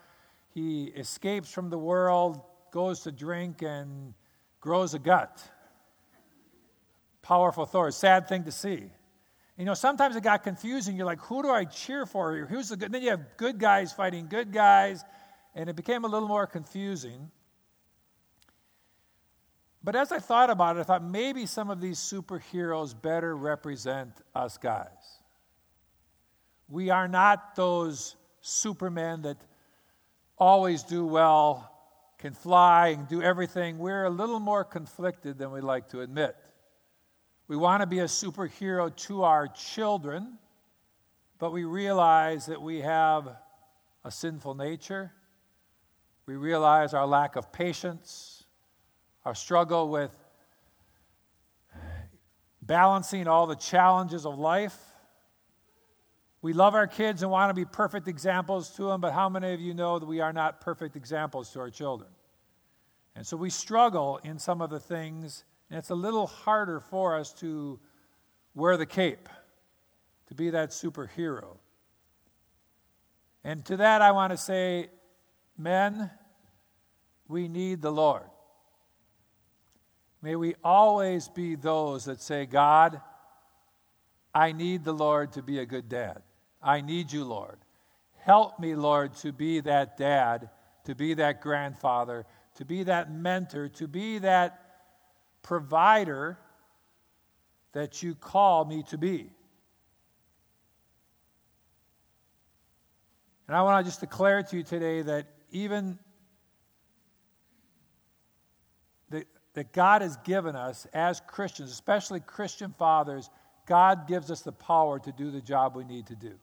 He 0.52 0.87
escapes 0.87 1.52
from 1.52 1.70
the 1.70 1.78
world, 1.78 2.40
goes 2.72 3.00
to 3.00 3.12
drink, 3.12 3.62
and 3.62 4.14
grows 4.60 4.94
a 4.94 4.99
gut. 4.99 5.40
Powerful 7.22 7.66
Thor. 7.66 7.90
Sad 7.92 8.28
thing 8.28 8.44
to 8.44 8.52
see. 8.52 8.90
You 9.61 9.67
know, 9.67 9.75
sometimes 9.75 10.17
it 10.17 10.23
got 10.23 10.43
confusing. 10.43 10.97
You're 10.97 11.05
like, 11.05 11.21
who 11.21 11.43
do 11.43 11.50
I 11.50 11.67
cheer 11.67 12.07
for 12.07 12.35
here? 12.35 12.47
Who's 12.47 12.71
the 12.71 12.79
good? 12.79 12.93
Then 12.93 13.02
you 13.02 13.11
have 13.11 13.37
good 13.37 13.59
guys 13.59 13.93
fighting 13.93 14.26
good 14.26 14.52
guys, 14.52 15.05
and 15.55 15.69
it 15.69 15.76
became 15.76 16.07
a 16.07 16.09
little 16.09 16.29
more 16.29 16.47
confusing. 16.47 17.31
But 19.85 19.97
as 19.97 20.12
I 20.12 20.19
thought 20.19 20.49
about 20.49 20.79
it, 20.79 20.81
I 20.81 20.83
thought 20.85 21.05
maybe 21.05 21.45
some 21.45 21.69
of 21.69 21.79
these 21.79 21.99
superheroes 21.99 22.95
better 22.99 23.37
represent 23.37 24.14
us 24.35 24.57
guys. 24.57 24.88
We 26.67 26.88
are 26.88 27.07
not 27.07 27.55
those 27.55 28.17
supermen 28.40 29.21
that 29.23 29.37
always 30.38 30.85
do 30.85 31.05
well, 31.05 31.71
can 32.17 32.33
fly, 32.33 32.88
and 32.88 33.07
do 33.07 33.21
everything. 33.21 33.76
We're 33.76 34.05
a 34.05 34.11
little 34.11 34.40
more 34.40 34.64
conflicted 34.64 35.37
than 35.37 35.50
we 35.50 35.61
like 35.61 35.90
to 35.90 36.00
admit. 36.00 36.35
We 37.50 37.57
want 37.57 37.80
to 37.80 37.87
be 37.88 37.99
a 37.99 38.04
superhero 38.04 38.95
to 39.09 39.25
our 39.25 39.49
children, 39.49 40.38
but 41.40 41.50
we 41.50 41.64
realize 41.64 42.47
that 42.47 42.62
we 42.62 42.80
have 42.83 43.28
a 44.04 44.11
sinful 44.12 44.54
nature. 44.54 45.11
We 46.26 46.37
realize 46.37 46.95
our 46.95 47.09
lack 47.09 47.35
of 47.35 47.50
patience 47.50 48.45
our 49.25 49.35
struggle 49.35 49.88
with 49.88 50.12
balancing 52.62 53.26
all 53.26 53.49
the 53.49 53.57
challenges 53.57 54.25
of 54.25 54.38
life. 54.38 54.78
We 56.42 56.52
love 56.52 56.76
our 56.76 56.87
kids 56.87 57.23
and 57.23 57.33
want 57.33 57.50
to 57.50 57.54
be 57.54 57.64
perfect 57.64 58.07
examples 58.07 58.71
to 58.76 58.85
them, 58.85 59.00
but 59.00 59.12
how 59.12 59.28
many 59.28 59.52
of 59.54 59.61
you 59.61 59.75
know 59.75 59.99
that 59.99 60.07
we 60.07 60.21
are 60.21 60.33
not 60.33 60.61
perfect 60.61 60.95
examples 60.95 61.50
to 61.54 61.59
our 61.59 61.71
children? 61.71 62.11
And 63.16 63.26
so 63.26 63.37
we 63.37 63.50
struggle 63.50 64.21
in 64.23 64.38
some 64.38 64.62
of 64.62 64.71
the 64.71 64.78
things, 64.78 65.42
and 65.70 65.78
it's 65.78 65.90
a 65.90 65.94
little 65.94 66.26
harder 66.26 66.80
for 66.80 67.16
us 67.16 67.32
to 67.34 67.78
wear 68.54 68.76
the 68.76 68.86
cape, 68.86 69.28
to 70.26 70.34
be 70.34 70.50
that 70.50 70.70
superhero. 70.70 71.56
And 73.44 73.64
to 73.66 73.76
that, 73.78 74.02
I 74.02 74.10
want 74.10 74.32
to 74.32 74.36
say, 74.36 74.90
men, 75.56 76.10
we 77.28 77.48
need 77.48 77.80
the 77.80 77.92
Lord. 77.92 78.24
May 80.20 80.36
we 80.36 80.56
always 80.62 81.28
be 81.28 81.54
those 81.54 82.04
that 82.04 82.20
say, 82.20 82.44
God, 82.44 83.00
I 84.34 84.52
need 84.52 84.84
the 84.84 84.92
Lord 84.92 85.32
to 85.32 85.42
be 85.42 85.61
a 85.61 85.66
good 85.66 85.88
dad. 85.88 86.22
I 86.62 86.83
need 86.83 87.12
you, 87.12 87.24
Lord. 87.24 87.59
Help 88.18 88.59
me, 88.59 88.74
Lord, 88.74 89.14
to 89.16 89.33
be 89.33 89.61
that 89.61 89.96
dad, 89.96 90.50
to 90.85 90.94
be 90.94 91.14
that 91.14 91.40
grandfather, 91.40 92.26
to 92.56 92.64
be 92.64 92.83
that 92.83 93.11
mentor, 93.11 93.68
to 93.70 93.88
be 93.88 94.18
that 94.18 94.69
provider 95.42 96.38
that 97.72 98.03
you 98.03 98.14
call 98.14 98.64
me 98.64 98.83
to 98.85 98.98
be. 98.98 99.31
And 103.46 103.57
I 103.57 103.62
want 103.62 103.85
to 103.85 103.88
just 103.88 104.00
declare 104.00 104.42
to 104.42 104.57
you 104.57 104.62
today 104.62 105.03
that 105.03 105.26
even 105.50 105.98
that 109.11 109.26
that 109.55 109.72
God 109.72 110.03
has 110.03 110.16
given 110.18 110.55
us 110.55 110.87
as 110.92 111.20
Christians, 111.26 111.72
especially 111.72 112.20
Christian 112.20 112.74
fathers, 112.79 113.31
God 113.66 114.07
gives 114.07 114.31
us 114.31 114.42
the 114.42 114.53
power 114.53 114.98
to 115.00 115.12
do 115.12 115.31
the 115.31 115.40
job 115.40 115.76
we 115.76 115.85
need 115.85 116.07
to 116.07 116.16
do. 116.16 116.35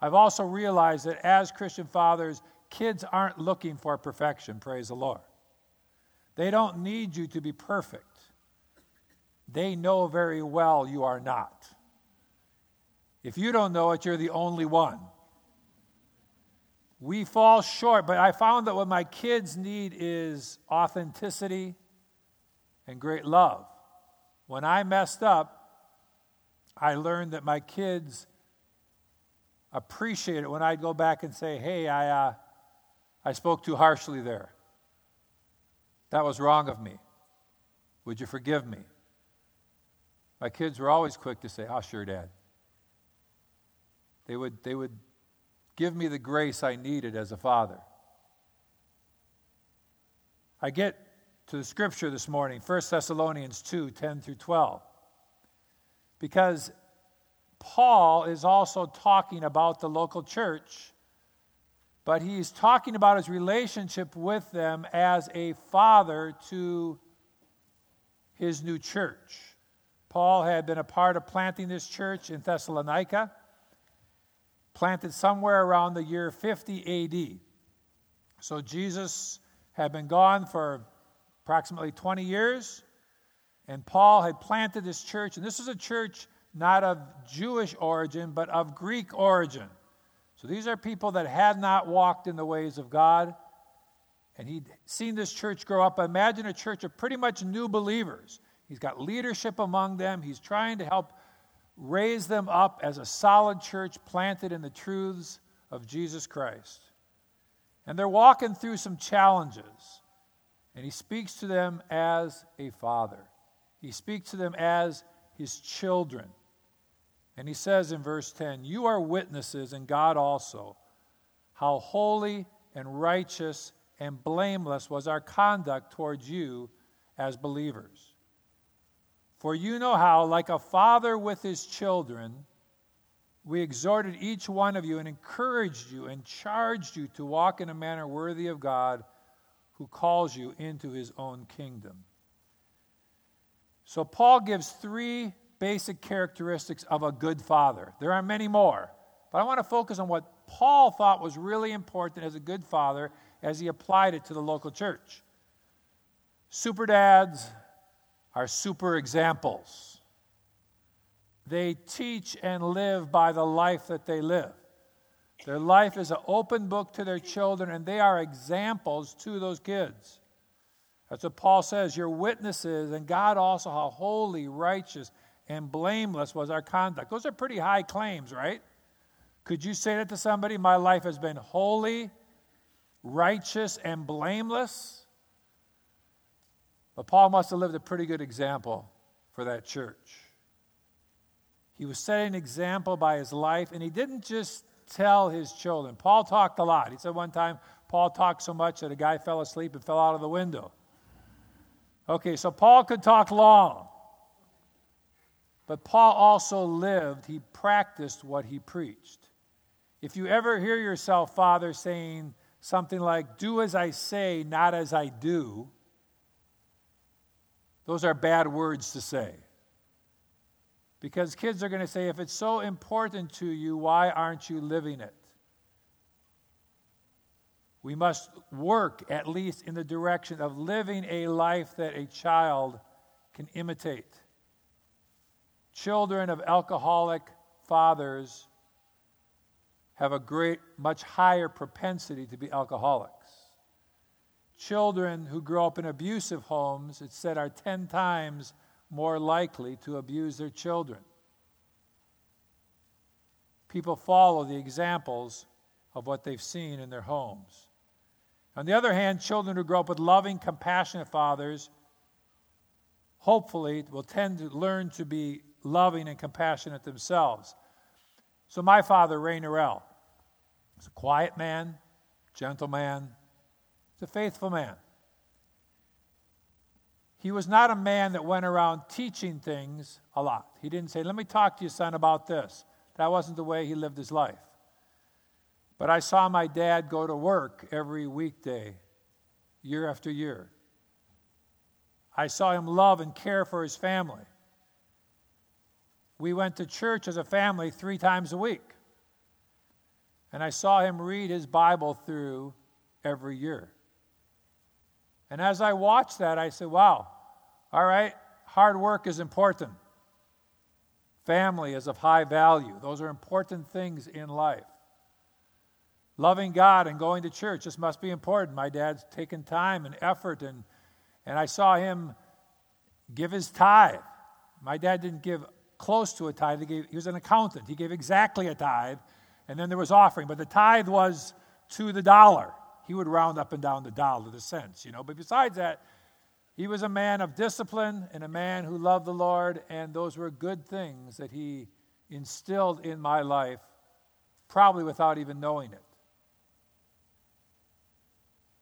I've 0.00 0.14
also 0.14 0.44
realized 0.44 1.06
that 1.06 1.24
as 1.24 1.52
Christian 1.52 1.86
fathers, 1.86 2.42
kids 2.70 3.04
aren't 3.04 3.38
looking 3.38 3.76
for 3.76 3.96
perfection, 3.98 4.58
praise 4.58 4.88
the 4.88 4.96
Lord. 4.96 5.20
They 6.36 6.50
don't 6.50 6.78
need 6.78 7.16
you 7.16 7.26
to 7.28 7.40
be 7.40 7.52
perfect. 7.52 8.04
They 9.52 9.76
know 9.76 10.06
very 10.06 10.42
well 10.42 10.86
you 10.86 11.04
are 11.04 11.20
not. 11.20 11.66
If 13.22 13.36
you 13.36 13.52
don't 13.52 13.72
know 13.72 13.90
it, 13.90 14.04
you're 14.04 14.16
the 14.16 14.30
only 14.30 14.64
one. 14.64 14.98
We 17.00 17.24
fall 17.24 17.62
short, 17.62 18.06
but 18.06 18.18
I 18.18 18.32
found 18.32 18.66
that 18.66 18.74
what 18.74 18.86
my 18.86 19.04
kids 19.04 19.56
need 19.56 19.94
is 19.98 20.58
authenticity 20.70 21.74
and 22.86 23.00
great 23.00 23.24
love. 23.24 23.66
When 24.46 24.64
I 24.64 24.82
messed 24.82 25.22
up, 25.22 25.56
I 26.76 26.94
learned 26.94 27.32
that 27.32 27.44
my 27.44 27.60
kids 27.60 28.26
appreciate 29.72 30.42
it 30.42 30.50
when 30.50 30.62
I'd 30.62 30.80
go 30.80 30.92
back 30.92 31.22
and 31.22 31.34
say, 31.34 31.58
hey, 31.58 31.88
I, 31.88 32.28
uh, 32.28 32.34
I 33.24 33.32
spoke 33.32 33.64
too 33.64 33.76
harshly 33.76 34.20
there. 34.20 34.52
That 36.10 36.24
was 36.24 36.40
wrong 36.40 36.68
of 36.68 36.80
me. 36.80 36.98
Would 38.04 38.20
you 38.20 38.26
forgive 38.26 38.66
me? 38.66 38.78
My 40.40 40.48
kids 40.48 40.80
were 40.80 40.90
always 40.90 41.16
quick 41.16 41.40
to 41.40 41.48
say, 41.48 41.66
Oh, 41.68 41.80
sure, 41.80 42.04
Dad. 42.04 42.30
They 44.26 44.36
would, 44.36 44.62
they 44.62 44.74
would 44.74 44.96
give 45.76 45.94
me 45.94 46.08
the 46.08 46.18
grace 46.18 46.62
I 46.62 46.76
needed 46.76 47.16
as 47.16 47.32
a 47.32 47.36
father. 47.36 47.78
I 50.62 50.70
get 50.70 50.96
to 51.48 51.56
the 51.56 51.64
scripture 51.64 52.10
this 52.10 52.28
morning, 52.28 52.60
1 52.64 52.82
Thessalonians 52.90 53.62
2 53.62 53.90
10 53.90 54.20
through 54.20 54.34
12. 54.36 54.82
Because 56.18 56.70
Paul 57.58 58.24
is 58.24 58.44
also 58.44 58.86
talking 58.86 59.44
about 59.44 59.80
the 59.80 59.88
local 59.88 60.22
church, 60.22 60.92
but 62.04 62.22
he's 62.22 62.50
talking 62.50 62.96
about 62.96 63.16
his 63.16 63.28
relationship 63.28 64.16
with 64.16 64.50
them 64.50 64.86
as 64.92 65.28
a 65.34 65.54
father 65.70 66.34
to 66.48 66.98
his 68.34 68.62
new 68.62 68.78
church. 68.78 69.38
Paul 70.08 70.42
had 70.44 70.66
been 70.66 70.78
a 70.78 70.84
part 70.84 71.16
of 71.16 71.26
planting 71.26 71.68
this 71.68 71.86
church 71.86 72.30
in 72.30 72.40
Thessalonica, 72.40 73.30
planted 74.74 75.12
somewhere 75.12 75.62
around 75.62 75.94
the 75.94 76.02
year 76.02 76.30
50 76.30 77.04
AD. 77.04 77.38
So 78.40 78.60
Jesus 78.60 79.38
had 79.72 79.92
been 79.92 80.08
gone 80.08 80.46
for 80.46 80.86
approximately 81.44 81.92
20 81.92 82.22
years. 82.24 82.82
And 83.68 83.84
Paul 83.86 84.22
had 84.22 84.40
planted 84.40 84.84
this 84.84 85.02
church, 85.02 85.36
and 85.36 85.46
this 85.46 85.60
is 85.60 85.68
a 85.68 85.76
church 85.76 86.26
not 86.54 86.82
of 86.82 86.98
Jewish 87.30 87.76
origin, 87.78 88.32
but 88.32 88.48
of 88.48 88.74
Greek 88.74 89.16
origin. 89.16 89.68
So 90.40 90.48
these 90.48 90.66
are 90.66 90.76
people 90.76 91.12
that 91.12 91.26
had 91.26 91.60
not 91.60 91.86
walked 91.86 92.26
in 92.26 92.36
the 92.36 92.46
ways 92.46 92.78
of 92.78 92.88
God. 92.88 93.34
And 94.38 94.48
he'd 94.48 94.70
seen 94.86 95.14
this 95.14 95.32
church 95.32 95.66
grow 95.66 95.84
up. 95.84 95.98
Imagine 95.98 96.46
a 96.46 96.52
church 96.52 96.82
of 96.82 96.96
pretty 96.96 97.16
much 97.16 97.44
new 97.44 97.68
believers. 97.68 98.40
He's 98.66 98.78
got 98.78 99.00
leadership 99.00 99.58
among 99.58 99.98
them. 99.98 100.22
He's 100.22 100.40
trying 100.40 100.78
to 100.78 100.86
help 100.86 101.12
raise 101.76 102.26
them 102.26 102.48
up 102.48 102.80
as 102.82 102.96
a 102.96 103.04
solid 103.04 103.60
church 103.60 103.98
planted 104.06 104.52
in 104.52 104.62
the 104.62 104.70
truths 104.70 105.40
of 105.70 105.86
Jesus 105.86 106.26
Christ. 106.26 106.80
And 107.86 107.98
they're 107.98 108.08
walking 108.08 108.54
through 108.54 108.78
some 108.78 108.96
challenges. 108.96 110.00
And 110.74 110.84
he 110.84 110.90
speaks 110.90 111.34
to 111.36 111.46
them 111.46 111.82
as 111.90 112.44
a 112.58 112.70
father, 112.70 113.24
he 113.80 113.92
speaks 113.92 114.30
to 114.30 114.36
them 114.36 114.54
as 114.56 115.04
his 115.36 115.60
children. 115.60 116.28
And 117.36 117.48
he 117.48 117.54
says 117.54 117.92
in 117.92 118.02
verse 118.02 118.32
10 118.32 118.64
You 118.64 118.86
are 118.86 119.00
witnesses, 119.00 119.72
and 119.72 119.86
God 119.86 120.16
also, 120.16 120.76
how 121.52 121.78
holy 121.78 122.46
and 122.74 123.00
righteous 123.00 123.72
and 123.98 124.22
blameless 124.22 124.88
was 124.88 125.06
our 125.06 125.20
conduct 125.20 125.92
towards 125.92 126.28
you 126.28 126.70
as 127.18 127.36
believers. 127.36 128.14
For 129.38 129.54
you 129.54 129.78
know 129.78 129.96
how, 129.96 130.24
like 130.24 130.48
a 130.48 130.58
father 130.58 131.16
with 131.16 131.42
his 131.42 131.64
children, 131.64 132.44
we 133.44 133.60
exhorted 133.62 134.16
each 134.20 134.48
one 134.48 134.76
of 134.76 134.84
you 134.84 134.98
and 134.98 135.08
encouraged 135.08 135.90
you 135.90 136.06
and 136.06 136.24
charged 136.24 136.96
you 136.96 137.08
to 137.14 137.24
walk 137.24 137.60
in 137.60 137.70
a 137.70 137.74
manner 137.74 138.06
worthy 138.06 138.48
of 138.48 138.60
God 138.60 139.02
who 139.72 139.86
calls 139.86 140.36
you 140.36 140.54
into 140.58 140.90
his 140.90 141.10
own 141.16 141.46
kingdom. 141.56 142.04
So, 143.84 144.04
Paul 144.04 144.40
gives 144.40 144.70
three 144.70 145.32
basic 145.60 146.00
characteristics 146.00 146.82
of 146.84 147.04
a 147.04 147.12
good 147.12 147.40
father. 147.40 147.92
There 148.00 148.12
are 148.12 148.22
many 148.22 148.48
more, 148.48 148.90
but 149.30 149.38
I 149.38 149.44
want 149.44 149.58
to 149.58 149.64
focus 149.64 150.00
on 150.00 150.08
what 150.08 150.24
Paul 150.48 150.90
thought 150.90 151.22
was 151.22 151.38
really 151.38 151.70
important 151.70 152.26
as 152.26 152.34
a 152.34 152.40
good 152.40 152.64
father 152.64 153.12
as 153.42 153.60
he 153.60 153.68
applied 153.68 154.14
it 154.14 154.24
to 154.24 154.34
the 154.34 154.42
local 154.42 154.72
church. 154.72 155.22
Super 156.48 156.86
dads 156.86 157.48
are 158.34 158.48
super 158.48 158.96
examples. 158.96 160.00
They 161.46 161.74
teach 161.74 162.36
and 162.42 162.62
live 162.62 163.12
by 163.12 163.32
the 163.32 163.46
life 163.46 163.86
that 163.86 164.06
they 164.06 164.20
live. 164.20 164.52
Their 165.46 165.58
life 165.58 165.96
is 165.96 166.10
an 166.10 166.18
open 166.26 166.68
book 166.68 166.92
to 166.94 167.04
their 167.04 167.18
children, 167.18 167.70
and 167.70 167.86
they 167.86 168.00
are 168.00 168.20
examples 168.20 169.14
to 169.20 169.38
those 169.38 169.58
kids. 169.58 170.20
That's 171.08 171.24
what 171.24 171.36
Paul 171.36 171.62
says. 171.62 171.96
You're 171.96 172.08
witnesses, 172.08 172.92
and 172.92 173.06
God 173.06 173.36
also, 173.36 173.70
how 173.70 173.90
holy, 173.90 174.48
righteous, 174.48 175.10
and 175.50 175.70
blameless 175.70 176.32
was 176.32 176.48
our 176.48 176.62
conduct. 176.62 177.10
Those 177.10 177.26
are 177.26 177.32
pretty 177.32 177.58
high 177.58 177.82
claims, 177.82 178.32
right? 178.32 178.62
Could 179.42 179.64
you 179.64 179.74
say 179.74 179.96
that 179.96 180.08
to 180.10 180.16
somebody? 180.16 180.56
My 180.56 180.76
life 180.76 181.02
has 181.02 181.18
been 181.18 181.34
holy, 181.34 182.08
righteous, 183.02 183.76
and 183.78 184.06
blameless? 184.06 185.04
But 186.94 187.08
Paul 187.08 187.30
must 187.30 187.50
have 187.50 187.58
lived 187.58 187.74
a 187.74 187.80
pretty 187.80 188.06
good 188.06 188.20
example 188.20 188.88
for 189.32 189.44
that 189.44 189.64
church. 189.64 190.20
He 191.76 191.84
was 191.84 191.98
setting 191.98 192.28
an 192.28 192.34
example 192.36 192.96
by 192.96 193.16
his 193.16 193.32
life, 193.32 193.72
and 193.72 193.82
he 193.82 193.90
didn't 193.90 194.24
just 194.24 194.64
tell 194.88 195.30
his 195.30 195.50
children. 195.50 195.96
Paul 195.96 196.22
talked 196.22 196.60
a 196.60 196.64
lot. 196.64 196.92
He 196.92 196.96
said 196.98 197.12
one 197.12 197.32
time, 197.32 197.58
Paul 197.88 198.10
talked 198.10 198.42
so 198.42 198.54
much 198.54 198.80
that 198.80 198.92
a 198.92 198.96
guy 198.96 199.18
fell 199.18 199.40
asleep 199.40 199.74
and 199.74 199.84
fell 199.84 199.98
out 199.98 200.14
of 200.14 200.20
the 200.20 200.28
window. 200.28 200.70
Okay, 202.08 202.36
so 202.36 202.52
Paul 202.52 202.84
could 202.84 203.02
talk 203.02 203.32
long. 203.32 203.88
But 205.70 205.84
Paul 205.84 206.14
also 206.14 206.64
lived, 206.64 207.26
he 207.26 207.38
practiced 207.52 208.24
what 208.24 208.44
he 208.44 208.58
preached. 208.58 209.28
If 210.02 210.16
you 210.16 210.26
ever 210.26 210.58
hear 210.58 210.76
yourself, 210.76 211.36
Father, 211.36 211.72
saying 211.72 212.34
something 212.60 212.98
like, 212.98 213.38
Do 213.38 213.62
as 213.62 213.76
I 213.76 213.90
say, 213.90 214.42
not 214.42 214.74
as 214.74 214.92
I 214.92 215.06
do, 215.06 215.68
those 217.86 218.02
are 218.02 218.14
bad 218.14 218.48
words 218.48 218.94
to 218.94 219.00
say. 219.00 219.32
Because 220.98 221.36
kids 221.36 221.62
are 221.62 221.68
going 221.68 221.82
to 221.82 221.86
say, 221.86 222.08
if 222.08 222.18
it's 222.18 222.32
so 222.32 222.58
important 222.58 223.32
to 223.34 223.46
you, 223.46 223.76
why 223.76 224.10
aren't 224.10 224.50
you 224.50 224.60
living 224.60 225.00
it? 225.00 225.14
We 227.84 227.94
must 227.94 228.28
work 228.50 229.04
at 229.08 229.28
least 229.28 229.62
in 229.68 229.74
the 229.74 229.84
direction 229.84 230.40
of 230.40 230.58
living 230.58 231.06
a 231.08 231.28
life 231.28 231.76
that 231.76 231.96
a 231.96 232.06
child 232.06 232.80
can 233.34 233.48
imitate. 233.54 234.16
Children 235.72 236.30
of 236.30 236.40
alcoholic 236.46 237.22
fathers 237.66 238.48
have 239.94 240.12
a 240.12 240.18
great, 240.18 240.60
much 240.78 241.02
higher 241.02 241.48
propensity 241.48 242.26
to 242.26 242.36
be 242.36 242.50
alcoholics. 242.50 243.30
Children 244.56 245.26
who 245.26 245.40
grow 245.40 245.66
up 245.66 245.78
in 245.78 245.86
abusive 245.86 246.42
homes, 246.42 247.00
it's 247.00 247.16
said, 247.16 247.38
are 247.38 247.48
10 247.48 247.86
times 247.86 248.52
more 248.90 249.18
likely 249.18 249.76
to 249.84 249.98
abuse 249.98 250.36
their 250.36 250.50
children. 250.50 251.00
People 253.68 253.94
follow 253.94 254.44
the 254.44 254.56
examples 254.56 255.46
of 255.94 256.06
what 256.06 256.24
they've 256.24 256.42
seen 256.42 256.80
in 256.80 256.90
their 256.90 257.00
homes. 257.00 257.68
On 258.56 258.66
the 258.66 258.72
other 258.72 258.92
hand, 258.92 259.20
children 259.20 259.56
who 259.56 259.64
grow 259.64 259.80
up 259.80 259.88
with 259.88 259.98
loving, 259.98 260.38
compassionate 260.38 261.08
fathers 261.08 261.70
hopefully 263.18 263.84
will 263.90 264.02
tend 264.02 264.38
to 264.38 264.48
learn 264.48 264.90
to 264.90 265.04
be 265.04 265.42
loving 265.62 266.08
and 266.08 266.18
compassionate 266.18 266.84
themselves. 266.84 267.54
So, 268.48 268.62
my 268.62 268.82
father, 268.82 269.20
Ray 269.20 269.40
Norell, 269.40 269.82
was 270.76 270.86
a 270.86 270.90
quiet 270.90 271.36
man, 271.36 271.76
gentle 272.34 272.68
man, 272.68 273.10
a 274.02 274.06
faithful 274.06 274.50
man. 274.50 274.74
He 277.18 277.32
was 277.32 277.46
not 277.46 277.70
a 277.70 277.76
man 277.76 278.12
that 278.12 278.24
went 278.24 278.46
around 278.46 278.82
teaching 278.88 279.40
things 279.40 280.00
a 280.16 280.22
lot. 280.22 280.46
He 280.62 280.70
didn't 280.70 280.90
say, 280.90 281.02
Let 281.02 281.14
me 281.14 281.24
talk 281.24 281.58
to 281.58 281.64
you, 281.64 281.68
son, 281.68 281.94
about 281.94 282.26
this. 282.26 282.64
That 282.96 283.10
wasn't 283.10 283.36
the 283.36 283.44
way 283.44 283.66
he 283.66 283.74
lived 283.74 283.98
his 283.98 284.10
life. 284.10 284.38
But 285.78 285.90
I 285.90 285.98
saw 285.98 286.28
my 286.28 286.46
dad 286.46 286.88
go 286.88 287.06
to 287.06 287.14
work 287.14 287.68
every 287.72 288.06
weekday, 288.06 288.74
year 289.62 289.88
after 289.88 290.10
year. 290.10 290.50
I 292.16 292.26
saw 292.26 292.52
him 292.52 292.66
love 292.66 293.00
and 293.00 293.14
care 293.14 293.44
for 293.44 293.62
his 293.62 293.76
family. 293.76 294.24
We 296.20 296.34
went 296.34 296.56
to 296.56 296.66
church 296.66 297.08
as 297.08 297.16
a 297.16 297.24
family 297.24 297.70
three 297.70 297.96
times 297.96 298.32
a 298.32 298.36
week. 298.36 298.62
And 300.32 300.42
I 300.42 300.50
saw 300.50 300.80
him 300.80 301.00
read 301.00 301.30
his 301.30 301.46
Bible 301.46 301.94
through 301.94 302.52
every 303.02 303.36
year. 303.36 303.70
And 305.30 305.40
as 305.40 305.60
I 305.60 305.72
watched 305.72 306.18
that, 306.18 306.38
I 306.38 306.50
said, 306.50 306.68
wow, 306.68 307.08
all 307.72 307.84
right, 307.84 308.12
hard 308.44 308.78
work 308.78 309.06
is 309.06 309.18
important. 309.18 309.72
Family 311.24 311.74
is 311.74 311.86
of 311.86 311.96
high 311.96 312.24
value. 312.24 312.74
Those 312.82 313.00
are 313.00 313.08
important 313.08 313.70
things 313.70 314.06
in 314.06 314.28
life. 314.28 314.64
Loving 316.16 316.52
God 316.52 316.86
and 316.86 316.98
going 316.98 317.22
to 317.22 317.30
church, 317.30 317.64
this 317.64 317.78
must 317.78 318.00
be 318.00 318.10
important. 318.10 318.54
My 318.54 318.68
dad's 318.68 319.04
taken 319.10 319.42
time 319.42 319.86
and 319.86 319.96
effort, 320.02 320.42
and, 320.42 320.64
and 321.24 321.38
I 321.38 321.46
saw 321.46 321.76
him 321.76 322.14
give 323.14 323.30
his 323.30 323.50
tithe. 323.50 324.00
My 324.62 324.76
dad 324.76 325.00
didn't 325.00 325.22
give 325.22 325.46
close 325.80 326.12
to 326.12 326.28
a 326.28 326.32
tithe, 326.32 326.60
he, 326.60 326.66
gave, 326.66 326.86
he 326.90 326.96
was 326.96 327.06
an 327.06 327.14
accountant. 327.14 327.66
He 327.66 327.74
gave 327.74 327.90
exactly 327.90 328.48
a 328.48 328.54
tithe, 328.54 328.98
and 329.48 329.58
then 329.58 329.70
there 329.70 329.78
was 329.78 329.90
offering. 329.90 330.28
But 330.28 330.36
the 330.36 330.44
tithe 330.44 330.88
was 330.88 331.32
to 331.70 331.90
the 331.90 332.02
dollar. 332.02 332.52
He 332.86 332.92
would 332.92 333.08
round 333.08 333.38
up 333.38 333.54
and 333.54 333.62
down 333.62 333.82
the 333.82 333.90
dollar, 333.90 334.30
the 334.30 334.42
cents, 334.42 334.84
you 334.84 334.92
know. 334.92 335.02
But 335.02 335.16
besides 335.16 335.56
that, 335.56 335.80
he 336.54 336.66
was 336.66 336.82
a 336.82 336.88
man 336.88 337.22
of 337.22 337.34
discipline 337.34 338.06
and 338.12 338.22
a 338.22 338.28
man 338.28 338.64
who 338.64 338.76
loved 338.76 339.06
the 339.06 339.14
Lord, 339.14 339.62
and 339.70 339.94
those 339.94 340.18
were 340.18 340.30
good 340.30 340.66
things 340.66 341.16
that 341.16 341.30
he 341.30 341.68
instilled 342.10 342.84
in 342.84 343.00
my 343.00 343.22
life, 343.22 343.60
probably 344.48 344.84
without 344.84 345.16
even 345.16 345.40
knowing 345.40 345.72
it. 345.72 345.82